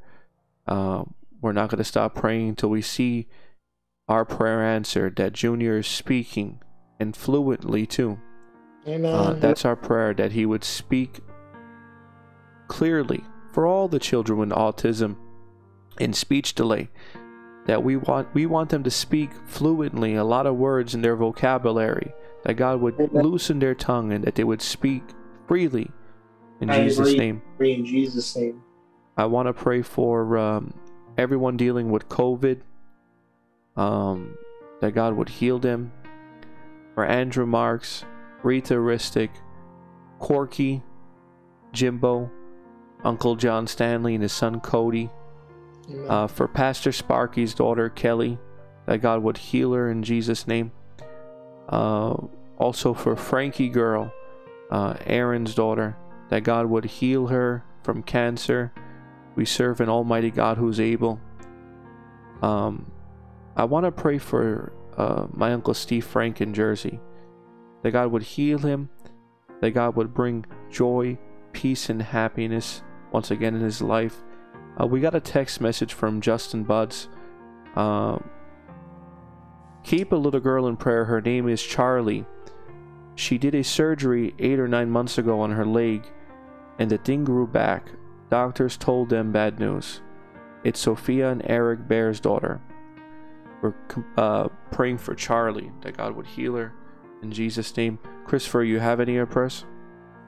Uh, 0.68 1.04
we're 1.40 1.52
not 1.52 1.70
going 1.70 1.78
to 1.78 1.84
stop 1.84 2.14
praying 2.14 2.50
until 2.50 2.68
we 2.68 2.82
see 2.82 3.26
our 4.08 4.24
prayer 4.24 4.62
answered, 4.62 5.16
that 5.16 5.32
Junior 5.32 5.78
is 5.78 5.86
speaking 5.86 6.60
and 7.00 7.16
fluently 7.16 7.86
too. 7.86 8.18
Amen. 8.86 9.14
Uh, 9.14 9.32
that's 9.34 9.64
our 9.64 9.76
prayer 9.76 10.12
that 10.14 10.32
he 10.32 10.44
would 10.44 10.64
speak 10.64 11.20
clearly 12.68 13.24
for 13.52 13.66
all 13.66 13.88
the 13.88 13.98
children 13.98 14.38
with 14.38 14.50
autism 14.50 15.16
and 15.98 16.14
speech 16.14 16.54
delay. 16.54 16.90
That 17.66 17.82
we 17.82 17.96
want 17.96 18.34
we 18.34 18.44
want 18.44 18.68
them 18.68 18.82
to 18.84 18.90
speak 18.90 19.30
fluently, 19.46 20.14
a 20.16 20.24
lot 20.24 20.46
of 20.46 20.56
words 20.56 20.94
in 20.94 21.00
their 21.00 21.16
vocabulary. 21.16 22.12
That 22.42 22.54
God 22.54 22.82
would 22.82 23.00
Amen. 23.00 23.22
loosen 23.22 23.58
their 23.58 23.74
tongue 23.74 24.12
and 24.12 24.22
that 24.24 24.34
they 24.34 24.44
would 24.44 24.60
speak 24.60 25.02
freely. 25.48 25.90
In 26.60 26.68
I 26.68 26.82
Jesus' 26.84 27.08
agree. 27.08 27.18
name. 27.18 27.42
In 27.58 27.86
Jesus' 27.86 28.36
name. 28.36 28.62
I 29.16 29.24
want 29.24 29.46
to 29.46 29.54
pray 29.54 29.80
for 29.80 30.36
um, 30.36 30.74
everyone 31.16 31.56
dealing 31.56 31.90
with 31.90 32.08
COVID. 32.10 32.60
Um, 33.76 34.36
that 34.80 34.92
God 34.92 35.14
would 35.14 35.28
heal 35.28 35.58
them. 35.58 35.92
For 36.94 37.04
Andrew 37.04 37.46
Marks, 37.46 38.04
Rita 38.42 38.74
Ristic, 38.74 39.30
Corky, 40.18 40.82
Jimbo, 41.72 42.30
Uncle 43.02 43.36
John 43.36 43.66
Stanley 43.66 44.14
and 44.14 44.22
his 44.22 44.32
son 44.32 44.60
Cody. 44.60 45.10
Uh, 46.08 46.26
for 46.26 46.48
Pastor 46.48 46.92
Sparky's 46.92 47.52
daughter 47.54 47.90
Kelly, 47.90 48.38
that 48.86 49.02
God 49.02 49.22
would 49.22 49.36
heal 49.36 49.72
her 49.74 49.90
in 49.90 50.02
Jesus' 50.02 50.46
name. 50.46 50.72
Uh, 51.68 52.14
also 52.56 52.94
for 52.94 53.16
Frankie 53.16 53.68
Girl, 53.68 54.12
uh, 54.70 54.94
Aaron's 55.04 55.54
daughter, 55.54 55.96
that 56.30 56.42
God 56.42 56.66
would 56.66 56.86
heal 56.86 57.26
her 57.26 57.64
from 57.82 58.02
cancer. 58.02 58.72
We 59.34 59.44
serve 59.44 59.80
an 59.80 59.88
Almighty 59.90 60.30
God 60.30 60.56
who's 60.56 60.80
able. 60.80 61.20
Um, 62.40 62.90
I 63.56 63.64
want 63.64 63.84
to 63.84 63.92
pray 63.92 64.18
for 64.18 64.72
uh, 64.96 65.26
my 65.32 65.52
uncle 65.52 65.74
Steve 65.74 66.04
Frank 66.04 66.40
in 66.40 66.54
Jersey, 66.54 67.00
that 67.82 67.92
God 67.92 68.10
would 68.10 68.22
heal 68.22 68.58
him, 68.58 68.88
that 69.60 69.70
God 69.70 69.96
would 69.96 70.12
bring 70.12 70.44
joy, 70.70 71.18
peace, 71.52 71.88
and 71.88 72.02
happiness 72.02 72.82
once 73.12 73.30
again 73.30 73.54
in 73.54 73.60
his 73.60 73.80
life. 73.80 74.22
Uh, 74.80 74.86
we 74.86 75.00
got 75.00 75.14
a 75.14 75.20
text 75.20 75.60
message 75.60 75.92
from 75.92 76.20
Justin 76.20 76.64
Buds. 76.64 77.08
Um, 77.76 78.28
keep 79.84 80.10
a 80.10 80.16
little 80.16 80.40
girl 80.40 80.66
in 80.66 80.76
prayer. 80.76 81.04
Her 81.04 81.20
name 81.20 81.48
is 81.48 81.62
Charlie. 81.62 82.26
She 83.14 83.38
did 83.38 83.54
a 83.54 83.62
surgery 83.62 84.34
eight 84.40 84.58
or 84.58 84.66
nine 84.66 84.90
months 84.90 85.18
ago 85.18 85.40
on 85.40 85.52
her 85.52 85.64
leg, 85.64 86.04
and 86.80 86.90
the 86.90 86.98
thing 86.98 87.22
grew 87.22 87.46
back. 87.46 87.88
Doctors 88.30 88.76
told 88.76 89.10
them 89.10 89.30
bad 89.30 89.60
news. 89.60 90.00
It's 90.64 90.80
Sophia 90.80 91.30
and 91.30 91.42
Eric 91.44 91.86
Bear's 91.86 92.18
daughter. 92.18 92.60
We're 93.64 93.72
uh, 94.18 94.48
praying 94.72 94.98
for 94.98 95.14
Charlie 95.14 95.72
that 95.80 95.96
God 95.96 96.14
would 96.14 96.26
heal 96.26 96.54
her 96.56 96.74
in 97.22 97.32
Jesus' 97.32 97.74
name. 97.74 97.98
Christopher, 98.26 98.62
you 98.62 98.78
have 98.78 99.00
any 99.00 99.18
other 99.18 99.24
prayers? 99.24 99.64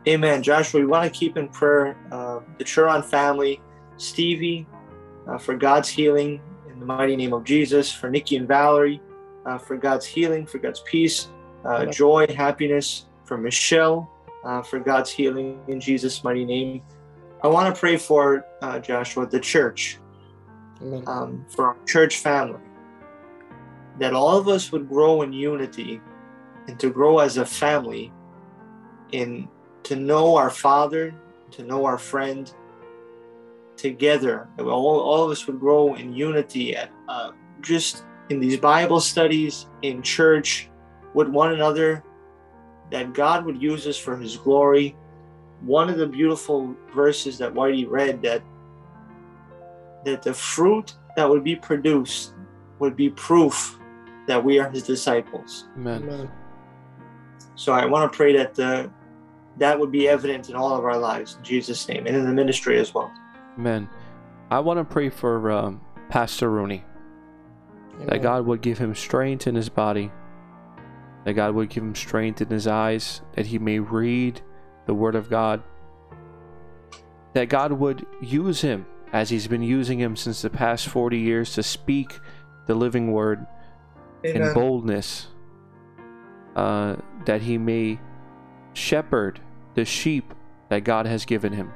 Amen. 0.09 0.43
Joshua, 0.43 0.81
we 0.81 0.87
want 0.87 1.05
to 1.05 1.19
keep 1.19 1.37
in 1.37 1.49
prayer 1.49 1.99
uh, 2.11 2.41
the 2.57 2.65
Churon 2.65 3.03
family, 3.03 3.61
Stevie, 3.99 4.67
uh, 5.29 5.37
for 5.37 5.55
God's 5.55 5.91
healing 5.91 6.41
in 6.71 6.81
the 6.81 6.87
mighty 6.87 7.15
name 7.15 7.35
of 7.35 7.45
Jesus, 7.45 7.93
for 7.93 8.09
Nikki 8.09 8.37
and 8.37 8.49
Valerie, 8.49 9.03
uh, 9.45 9.59
for 9.59 9.77
God's 9.77 10.07
healing, 10.07 10.47
for 10.47 10.57
God's 10.57 10.81
peace, 10.87 11.29
uh, 11.67 11.85
joy, 11.85 12.27
happiness, 12.35 13.05
for 13.25 13.37
Michelle, 13.37 14.11
uh, 14.45 14.63
for 14.63 14.79
God's 14.79 15.11
healing 15.11 15.61
in 15.69 15.79
Jesus' 15.79 16.25
mighty 16.25 16.47
name. 16.47 16.81
I 17.45 17.49
want 17.49 17.75
to 17.75 17.79
pray 17.79 17.99
for 17.99 18.47
uh, 18.63 18.79
Joshua, 18.79 19.27
the 19.27 19.41
church, 19.41 19.99
um, 21.07 21.45
for 21.51 21.67
our 21.67 21.77
church 21.85 22.17
family, 22.19 22.61
that 23.99 24.13
all 24.13 24.37
of 24.37 24.49
us 24.49 24.73
would 24.73 24.89
grow 24.89 25.23
in 25.23 25.33
unity 25.33 26.01
and 26.69 26.79
to 26.81 26.91
grow 26.91 27.19
as 27.19 27.37
a 27.37 27.47
family 27.47 28.13
in 29.13 29.49
to 29.85 29.97
know 29.97 30.37
our 30.37 30.51
Father, 30.51 31.15
to 31.53 31.63
know 31.63 31.85
our 31.85 31.99
friend 31.99 32.53
together. 33.77 34.49
All, 34.59 35.01
all 35.01 35.25
of 35.25 35.31
us 35.31 35.47
would 35.47 35.61
grow 35.61 35.95
in 35.95 36.13
unity 36.13 36.77
at 36.77 36.91
uh, 37.09 37.31
just 37.61 38.05
in 38.29 38.41
these 38.41 38.57
Bible 38.57 39.01
studies, 39.01 39.67
in 39.83 40.03
church, 40.03 40.69
with 41.15 41.29
one 41.29 41.53
another, 41.53 42.03
that 42.91 43.13
God 43.15 43.45
would 43.45 43.63
use 43.63 43.87
us 43.87 43.97
for 43.97 44.17
His 44.17 44.37
glory. 44.37 44.97
One 45.61 45.89
of 45.89 45.97
the 45.97 46.07
beautiful 46.07 46.75
verses 46.95 47.39
that 47.39 47.55
Whitey 47.55 47.89
read 47.89 48.23
that 48.23 48.43
that 50.05 50.23
the 50.23 50.35
fruit 50.35 50.95
that 51.17 51.29
would 51.29 51.43
be 51.43 51.57
produced 51.57 52.35
would 52.79 52.95
be 52.95 53.11
proof 53.11 53.76
that 54.27 54.43
we 54.43 54.59
are 54.59 54.71
His 54.71 54.83
disciples. 54.83 55.67
Amen. 55.77 56.03
Amen. 56.03 56.31
So 57.55 57.73
I 57.73 57.87
want 57.87 58.11
to 58.11 58.17
pray 58.17 58.37
that 58.37 58.59
uh, 58.59 58.89
that 59.59 59.79
would 59.79 59.91
be 59.91 60.09
evident 60.09 60.51
in 60.51 60.57
all 60.57 60.77
of 60.77 60.85
our 60.85 60.99
lives 60.99 61.37
in 61.37 61.45
Jesus' 61.45 61.89
name 61.89 62.07
and 62.07 62.15
in 62.17 62.25
the 62.25 62.33
ministry 62.33 62.79
as 62.79 62.93
well. 62.93 63.11
Amen. 63.59 63.89
I 64.51 64.61
want 64.61 64.79
to 64.79 64.85
pray 64.85 65.09
for 65.09 65.51
um, 65.51 65.81
Pastor 66.09 66.51
Rooney. 66.51 66.85
that 68.05 68.23
God 68.23 68.47
would 68.47 68.61
give 68.61 68.79
him 68.79 68.95
strength 68.95 69.47
in 69.47 69.55
his 69.55 69.69
body, 69.69 70.13
that 71.25 71.33
God 71.33 71.55
would 71.55 71.71
give 71.71 71.83
him 71.83 71.95
strength 71.95 72.41
in 72.43 72.49
his 72.49 72.67
eyes, 72.67 73.23
that 73.33 73.47
he 73.47 73.59
may 73.59 73.79
read 73.79 74.43
the 74.87 74.95
Word 74.95 75.15
of 75.15 75.31
God, 75.31 75.63
that 77.33 77.49
God 77.49 77.73
would 77.73 78.07
use 78.21 78.61
him 78.61 78.87
as 79.13 79.31
he's 79.31 79.49
been 79.49 79.63
using 79.63 79.99
him 79.99 80.15
since 80.15 80.43
the 80.43 80.51
past 80.51 80.89
40 80.89 81.19
years 81.19 81.55
to 81.55 81.63
speak 81.63 82.19
the 82.67 82.75
living 82.75 83.13
Word 83.13 83.47
in 84.23 84.55
boldness, 84.55 85.29
uh, 86.55 86.97
that 87.25 87.43
he 87.43 87.59
may 87.59 87.99
shepherd 88.73 89.41
the 89.75 89.85
sheep 89.85 90.35
that 90.69 90.85
God 90.85 91.07
has 91.07 91.25
given 91.25 91.53
him. 91.53 91.73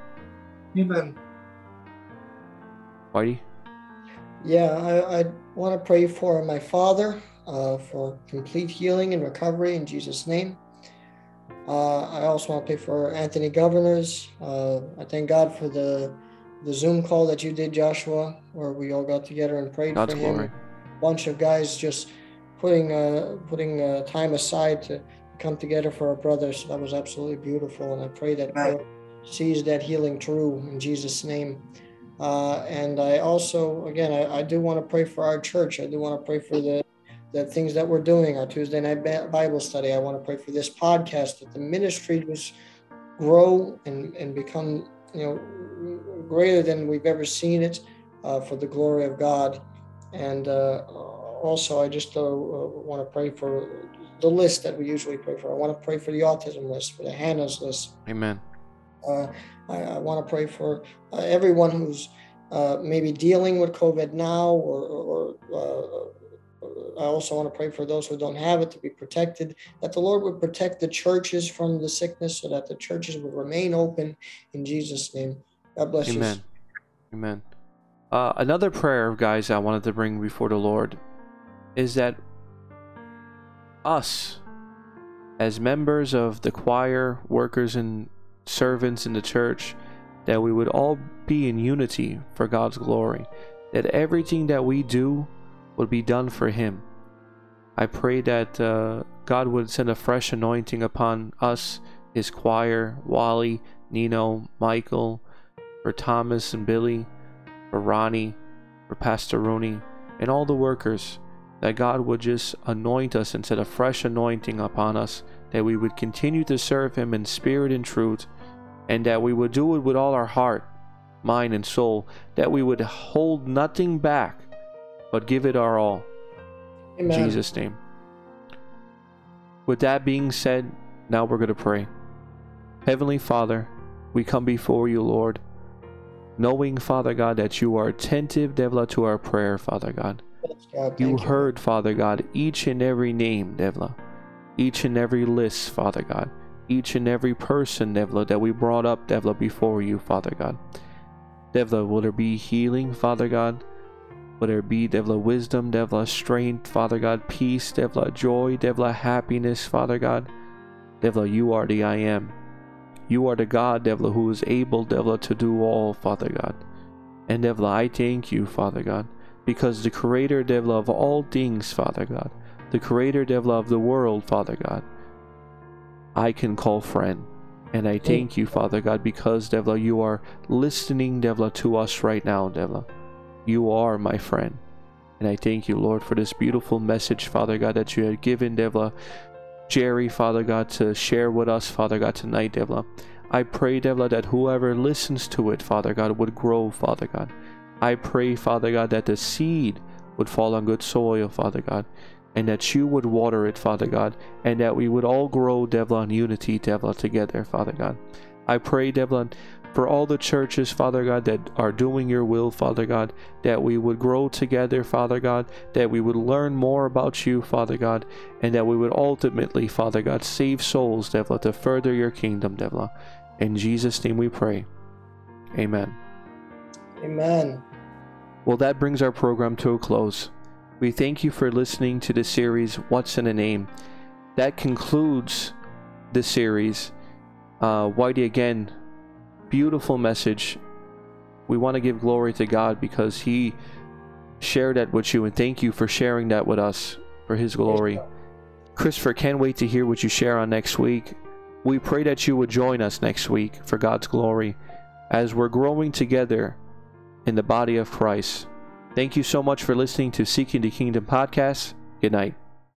Amen. 0.77 1.17
Whitey? 3.15 3.41
Yeah, 4.45 4.71
I, 4.73 5.21
I 5.21 5.25
want 5.55 5.79
to 5.79 5.85
pray 5.85 6.07
for 6.07 6.43
my 6.45 6.59
father 6.59 7.21
uh, 7.47 7.77
for 7.79 8.19
complete 8.27 8.71
healing 8.71 9.13
and 9.15 9.23
recovery 9.23 9.77
in 9.77 9.85
Jesus' 9.85 10.27
name. 10.27 10.57
Uh, 11.69 12.01
I 12.11 12.23
also 12.27 12.55
want 12.55 12.67
to 12.67 12.75
pray 12.75 12.83
for 12.83 13.13
Anthony 13.13 13.49
Governors. 13.49 14.29
Uh, 14.41 14.79
I 14.99 15.05
thank 15.05 15.29
God 15.29 15.57
for 15.57 15.69
the 15.69 16.13
the 16.65 16.75
Zoom 16.75 17.03
call 17.03 17.27
that 17.27 17.43
you 17.43 17.53
did, 17.53 17.73
Joshua, 17.73 18.37
where 18.53 18.73
we 18.73 18.93
all 18.93 19.03
got 19.03 19.25
together 19.25 19.59
and 19.59 19.73
prayed 19.73 19.95
God's 19.95 20.13
for 20.13 20.19
him. 20.19 20.35
glory. 20.35 20.47
A 20.47 21.01
bunch 21.01 21.27
of 21.27 21.39
guys 21.39 21.77
just 21.77 22.09
putting 22.61 22.93
uh, 22.93 23.37
putting 23.49 23.81
uh, 23.83 24.03
time 24.05 24.35
aside 24.35 24.83
to 24.83 25.01
come 25.39 25.57
together 25.57 25.91
for 25.91 26.09
our 26.09 26.17
brothers. 26.17 26.65
That 26.65 26.81
was 26.81 26.93
absolutely 26.95 27.37
beautiful, 27.37 27.95
and 27.95 28.03
I 28.03 28.09
pray 28.09 28.35
that 28.37 28.55
Right. 28.55 28.79
God 28.79 28.87
sees 29.23 29.63
that 29.65 29.83
healing 29.83 30.19
through 30.19 30.59
in 30.71 30.79
Jesus' 30.81 31.25
name. 31.25 31.63
Uh, 32.19 32.65
and 32.69 33.01
I 33.01 33.19
also, 33.19 33.87
again, 33.87 34.13
I, 34.13 34.39
I 34.39 34.43
do 34.43 34.61
want 34.61 34.79
to 34.79 34.87
pray 34.87 35.05
for 35.05 35.25
our 35.25 35.41
church. 35.41 35.81
I 35.81 35.87
do 35.87 35.99
want 35.99 36.21
to 36.21 36.25
pray 36.25 36.39
for 36.39 36.61
the 36.61 36.83
the 37.33 37.45
things 37.45 37.73
that 37.75 37.87
we're 37.87 38.03
doing, 38.03 38.37
our 38.39 38.47
Tuesday 38.47 38.81
night 38.81 39.05
Bible 39.31 39.61
study. 39.61 39.93
I 39.93 39.99
want 39.99 40.19
to 40.19 40.25
pray 40.25 40.37
for 40.37 40.51
this 40.51 40.69
podcast 40.69 41.39
that 41.41 41.53
the 41.53 41.61
ministry 41.61 42.21
just 42.21 42.55
grow 43.19 43.79
and 43.87 44.15
and 44.17 44.35
become 44.35 44.89
you 45.15 45.23
know 45.25 45.35
greater 46.29 46.63
than 46.63 46.89
we've 46.89 47.07
ever 47.07 47.25
seen 47.25 47.63
it. 47.63 47.81
uh, 48.25 48.41
for 48.41 48.57
the 48.57 48.67
glory 48.67 49.05
of 49.05 49.19
God. 49.19 49.61
And 50.13 50.49
uh, 50.49 50.83
also, 51.41 51.81
I 51.81 51.89
just 51.89 52.17
uh, 52.17 52.23
want 52.23 53.01
to 53.07 53.11
pray 53.11 53.31
for 53.31 53.69
the 54.21 54.29
list 54.29 54.63
that 54.63 54.77
we 54.77 54.87
usually 54.87 55.17
pray 55.17 55.37
for. 55.39 55.51
I 55.51 55.55
want 55.55 55.77
to 55.79 55.85
pray 55.85 55.99
for 55.99 56.13
the 56.13 56.21
autism 56.21 56.69
list, 56.71 56.97
for 56.97 57.03
the 57.03 57.13
Hannah's 57.13 57.61
list. 57.61 57.95
Amen. 58.09 58.41
Uh, 59.07 59.29
I, 59.69 59.83
I 59.83 59.99
want 59.99 60.27
to 60.27 60.31
pray 60.31 60.47
for 60.47 60.83
uh, 61.13 61.19
everyone 61.19 61.71
who's 61.71 62.11
uh, 62.53 62.79
maybe 62.83 63.13
dealing 63.13 63.59
with 63.59 63.73
COVID 63.73 64.13
now, 64.13 64.51
or, 64.51 64.83
or 64.83 65.35
I 66.99 67.05
also 67.05 67.35
want 67.35 67.51
to 67.51 67.57
pray 67.57 67.71
for 67.71 67.87
those 67.87 68.07
who 68.07 68.19
don't 68.19 68.37
have 68.37 68.61
it 68.61 68.71
to 68.73 68.79
be 68.79 68.91
protected, 68.91 69.57
that 69.81 69.93
the 69.93 70.01
Lord 70.01 70.23
would 70.23 70.39
protect 70.39 70.81
the 70.81 70.89
churches 70.89 71.49
from 71.49 71.81
the 71.81 71.89
sickness 71.89 72.39
so 72.39 72.49
that 72.51 72.67
the 72.67 72.75
churches 72.75 73.17
would 73.17 73.33
remain 73.33 73.73
open 73.73 74.17
in 74.53 74.67
Jesus' 74.67 75.15
name. 75.15 75.39
God 75.79 75.93
bless 75.93 76.11
Amen. 76.11 76.37
you. 76.37 77.19
Amen. 77.19 77.43
Uh, 78.13 78.35
another 78.37 78.71
prayer, 78.71 79.15
guys, 79.15 79.51
I 79.51 79.59
wanted 79.59 79.85
to 79.85 79.93
bring 79.95 80.21
before 80.21 80.51
the 80.51 80.59
Lord 80.59 80.99
is 81.77 81.95
that 81.95 82.17
us, 83.85 84.39
as 85.39 85.61
members 85.61 86.15
of 86.15 86.43
the 86.43 86.51
choir, 86.51 87.19
workers, 87.29 87.77
and 87.77 88.09
servants 88.47 89.07
in 89.07 89.13
the 89.13 89.23
church, 89.23 89.75
that 90.27 90.43
we 90.43 90.53
would 90.53 90.69
all 90.69 90.99
be 91.27 91.49
in 91.49 91.59
unity 91.59 92.21
for 92.35 92.47
God's 92.47 92.77
glory, 92.77 93.25
that 93.73 93.87
everything 93.87 94.47
that 94.49 94.65
we 94.65 94.83
do 94.83 95.27
would 95.77 95.89
be 95.89 96.03
done 96.03 96.29
for 96.29 96.51
Him. 96.51 96.83
I 97.77 97.87
pray 97.87 98.21
that 98.23 98.61
uh, 98.61 99.05
God 99.25 99.49
would 99.49 99.71
send 99.71 99.89
a 99.89 99.95
fresh 99.95 100.33
anointing 100.33 100.83
upon 100.83 101.33
us, 101.41 101.81
His 102.13 102.31
choir, 102.31 102.99
Wally, 103.07 103.63
Nino, 103.91 104.51
Michael, 104.59 105.23
for 105.83 105.93
Thomas 105.93 106.53
and 106.53 106.67
Billy, 106.67 107.07
for 107.71 107.81
Ronnie, 107.81 108.35
for 108.89 108.97
Pastor 108.97 109.39
Rooney, 109.39 109.81
and 110.19 110.29
all 110.29 110.45
the 110.45 110.55
workers, 110.55 111.19
that 111.61 111.77
God 111.77 112.01
would 112.01 112.21
just 112.21 112.55
anoint 112.67 113.15
us 113.15 113.35
and 113.35 113.45
set 113.45 113.59
a 113.59 113.65
fresh 113.65 114.05
anointing 114.05 114.61
upon 114.61 114.97
us, 114.97 115.23
that 115.51 115.65
we 115.65 115.77
would 115.77 115.97
continue 115.97 116.45
to 116.45 116.59
serve 116.59 116.97
Him 116.97 117.13
in 117.13 117.25
spirit 117.25 117.73
and 117.73 117.85
truth, 117.85 118.27
and 118.89 119.05
that 119.07 119.23
we 119.23 119.33
would 119.33 119.53
do 119.53 119.77
it 119.77 119.81
with 119.81 119.97
all 119.97 120.15
our 120.15 120.27
heart, 120.27 120.67
mind, 121.23 121.53
and 121.53 121.65
soul, 121.67 122.09
that 122.35 122.51
we 122.51 122.63
would 122.63 122.81
hold 122.81 123.47
nothing 123.47 123.99
back, 123.99 124.41
but 125.13 125.27
give 125.27 125.45
it 125.45 125.57
our 125.57 125.79
all. 125.79 126.03
Amen. 126.99 127.19
In 127.19 127.25
Jesus' 127.27 127.55
name. 127.55 127.77
With 129.67 129.81
that 129.81 130.05
being 130.05 130.33
said, 130.33 130.71
now 131.09 131.25
we're 131.25 131.39
going 131.39 131.49
to 131.49 131.55
pray. 131.55 131.87
Heavenly 132.87 133.19
Father, 133.19 133.69
we 134.13 134.25
come 134.25 134.45
before 134.45 134.89
you, 134.89 135.03
Lord, 135.03 135.39
knowing, 136.39 136.79
Father 136.79 137.15
God, 137.15 137.37
that 137.37 137.61
you 137.61 137.77
are 137.77 137.89
attentive, 137.89 138.55
Devla, 138.55 138.89
to 138.89 139.05
our 139.05 139.19
prayer, 139.19 139.59
Father 139.59 139.93
God. 139.93 140.23
God, 140.73 141.01
You 141.01 141.17
thank 141.17 141.21
heard, 141.21 141.61
Father 141.61 141.95
God, 141.95 142.25
each 142.33 142.67
and 142.67 142.83
every 142.83 143.13
name, 143.13 143.57
Devla, 143.57 143.95
each 144.57 144.85
and 144.85 144.97
every 144.97 145.25
list, 145.25 145.71
Father 145.71 146.03
God, 146.03 146.31
each 146.69 146.95
and 146.95 147.09
every 147.09 147.35
person, 147.35 147.95
Devla, 147.95 148.27
that 148.29 148.41
we 148.41 148.51
brought 148.51 148.87
up, 148.87 149.07
Devla, 149.09 149.39
before 149.39 149.83
you, 149.83 149.99
Father 149.99 150.33
God. 150.39 150.59
Devla, 151.53 151.87
will 151.87 152.01
there 152.01 152.13
be 152.13 152.37
healing, 152.37 152.93
Father 152.95 153.29
God? 153.29 153.65
Will 154.39 154.49
there 154.49 154.63
be, 154.63 154.89
Devla, 154.89 155.19
wisdom, 155.21 155.71
Devla, 155.71 156.09
strength, 156.09 156.67
Father 156.69 156.99
God, 156.99 157.29
peace, 157.29 157.73
Devla, 157.73 158.15
joy, 158.15 158.57
Devla, 158.57 158.95
happiness, 158.95 159.67
Father 159.67 159.99
God? 159.99 160.31
Devla, 161.01 161.31
you 161.31 161.53
are 161.53 161.67
the 161.67 161.83
I 161.83 161.97
am. 161.97 162.33
You 163.09 163.27
are 163.27 163.37
the 163.37 163.47
God, 163.47 163.85
Devla, 163.85 164.13
who 164.13 164.31
is 164.31 164.45
able, 164.47 164.87
Devla, 164.87 165.21
to 165.23 165.35
do 165.35 165.63
all, 165.63 165.93
Father 165.93 166.29
God. 166.29 166.55
And 167.29 167.45
Devla, 167.45 167.69
I 167.69 167.89
thank 167.89 168.33
you, 168.33 168.47
Father 168.47 168.83
God, 168.83 169.07
because 169.45 169.83
the 169.83 169.91
Creator, 169.91 170.45
Devla, 170.45 170.79
of 170.79 170.89
all 170.89 171.23
things, 171.25 171.73
Father 171.73 172.05
God, 172.05 172.31
the 172.71 172.79
Creator, 172.79 173.27
Devla, 173.27 173.59
of 173.59 173.69
the 173.69 173.79
world, 173.79 174.25
Father 174.25 174.57
God, 174.57 174.83
I 176.15 176.33
can 176.33 176.57
call 176.57 176.81
friend. 176.81 177.25
And 177.73 177.89
I 177.89 177.99
thank 177.99 178.37
you, 178.37 178.47
Father 178.47 178.81
God, 178.81 179.05
because, 179.05 179.49
Devla, 179.49 179.81
you 179.81 180.01
are 180.01 180.21
listening, 180.49 181.21
Devla, 181.21 181.55
to 181.55 181.77
us 181.77 182.03
right 182.03 182.25
now, 182.25 182.49
Devla. 182.49 182.85
You 183.47 183.71
are 183.71 183.97
my 183.97 184.19
friend. 184.19 184.59
And 185.21 185.29
I 185.29 185.37
thank 185.37 185.69
you, 185.69 185.77
Lord, 185.77 186.03
for 186.03 186.15
this 186.15 186.33
beautiful 186.33 186.81
message, 186.81 187.29
Father 187.29 187.59
God, 187.59 187.77
that 187.77 187.97
you 187.97 188.05
had 188.05 188.23
given, 188.23 188.57
Devla, 188.57 188.93
Jerry, 189.69 190.09
Father 190.09 190.43
God, 190.43 190.69
to 190.71 190.95
share 190.95 191.31
with 191.31 191.49
us, 191.49 191.71
Father 191.71 191.99
God, 192.01 192.17
tonight, 192.17 192.55
Devla. 192.55 192.85
I 193.31 193.45
pray, 193.45 193.81
Devla, 193.81 194.11
that 194.11 194.27
whoever 194.27 194.75
listens 194.75 195.29
to 195.29 195.51
it, 195.51 195.63
Father 195.63 195.95
God, 195.95 196.19
would 196.19 196.35
grow, 196.35 196.71
Father 196.71 197.07
God. 197.07 197.31
I 197.81 197.95
pray, 197.95 198.37
Father 198.37 198.73
God, 198.73 198.91
that 198.91 199.07
the 199.07 199.17
seed 199.17 199.81
would 200.17 200.29
fall 200.29 200.55
on 200.55 200.67
good 200.67 200.83
soil, 200.83 201.29
Father 201.29 201.63
God, 201.63 201.87
and 202.35 202.47
that 202.49 202.75
you 202.75 202.87
would 202.87 203.07
water 203.07 203.47
it, 203.47 203.57
Father 203.57 203.87
God, 203.87 204.17
and 204.45 204.61
that 204.61 204.77
we 204.77 204.89
would 204.89 205.05
all 205.05 205.29
grow, 205.29 205.67
Devla, 205.67 206.05
in 206.05 206.11
unity, 206.11 206.59
Devla, 206.59 206.97
together, 206.97 207.45
Father 207.45 207.73
God. 207.73 207.97
I 208.47 208.59
pray, 208.59 208.93
Devla, 208.93 209.33
for 209.73 209.89
all 209.89 210.07
the 210.07 210.19
churches, 210.19 210.71
Father 210.71 211.05
God, 211.05 211.25
that 211.25 211.51
are 211.57 211.73
doing 211.73 212.09
your 212.09 212.25
will, 212.25 212.51
Father 212.51 212.87
God, 212.87 213.13
that 213.43 213.63
we 213.63 213.79
would 213.79 213.99
grow 213.99 214.29
together, 214.29 214.83
Father 214.85 215.21
God, 215.21 215.47
that 215.73 215.91
we 215.91 216.01
would 216.01 216.17
learn 216.17 216.55
more 216.55 216.87
about 216.87 217.25
you, 217.25 217.41
Father 217.41 217.77
God, 217.77 218.05
and 218.43 218.55
that 218.55 218.67
we 218.67 218.77
would 218.77 218.93
ultimately, 218.93 219.69
Father 219.69 220.03
God, 220.03 220.25
save 220.25 220.63
souls, 220.63 221.11
Devla, 221.11 221.41
to 221.43 221.53
further 221.53 221.95
your 221.95 222.11
kingdom, 222.11 222.57
Devla. 222.57 222.91
In 223.39 223.57
Jesus' 223.57 224.05
name 224.05 224.17
we 224.17 224.29
pray. 224.29 224.67
Amen. 225.57 225.95
Amen. 227.03 227.63
Well, 228.47 228.57
that 228.57 228.79
brings 228.79 229.03
our 229.03 229.13
program 229.13 229.55
to 229.57 229.75
a 229.75 229.79
close. 229.79 230.31
We 230.81 230.93
thank 230.93 231.23
you 231.23 231.31
for 231.31 231.53
listening 231.53 232.01
to 232.01 232.15
the 232.15 232.25
series, 232.25 232.77
What's 232.77 233.19
in 233.19 233.27
a 233.27 233.35
Name? 233.35 233.69
That 234.37 234.57
concludes 234.57 235.53
the 236.15 236.23
series. 236.23 236.91
Uh, 237.61 237.91
Whitey, 237.91 238.25
again, 238.25 238.73
beautiful 239.51 239.99
message. 239.99 240.59
We 241.49 241.59
want 241.59 241.75
to 241.75 241.81
give 241.81 242.01
glory 242.01 242.33
to 242.35 242.47
God 242.47 242.81
because 242.81 243.21
He 243.21 243.55
shared 244.39 244.77
that 244.77 244.91
with 244.91 245.13
you, 245.13 245.27
and 245.27 245.37
thank 245.37 245.63
you 245.63 245.71
for 245.71 245.87
sharing 245.87 246.29
that 246.29 246.47
with 246.47 246.59
us 246.59 246.97
for 247.27 247.37
His 247.37 247.55
glory. 247.55 248.01
Christopher, 248.75 249.13
can't 249.13 249.39
wait 249.39 249.57
to 249.57 249.67
hear 249.67 249.85
what 249.85 250.03
you 250.03 250.09
share 250.09 250.39
on 250.39 250.49
next 250.49 250.79
week. 250.79 251.13
We 251.63 251.79
pray 251.79 252.05
that 252.05 252.27
you 252.27 252.39
would 252.39 252.49
join 252.49 252.81
us 252.81 253.03
next 253.03 253.29
week 253.29 253.61
for 253.67 253.77
God's 253.77 254.07
glory 254.07 254.57
as 255.11 255.35
we're 255.35 255.49
growing 255.49 255.93
together 255.93 256.57
in 257.27 257.35
the 257.35 257.43
body 257.43 257.77
of 257.77 257.91
Christ. 257.91 258.47
Thank 258.95 259.17
you 259.17 259.23
so 259.23 259.43
much 259.43 259.63
for 259.63 259.75
listening 259.75 260.11
to 260.13 260.27
Seeking 260.27 260.63
the 260.63 260.71
Kingdom 260.71 261.07
podcast. 261.07 261.75
Good 262.01 262.13
night. 262.13 262.35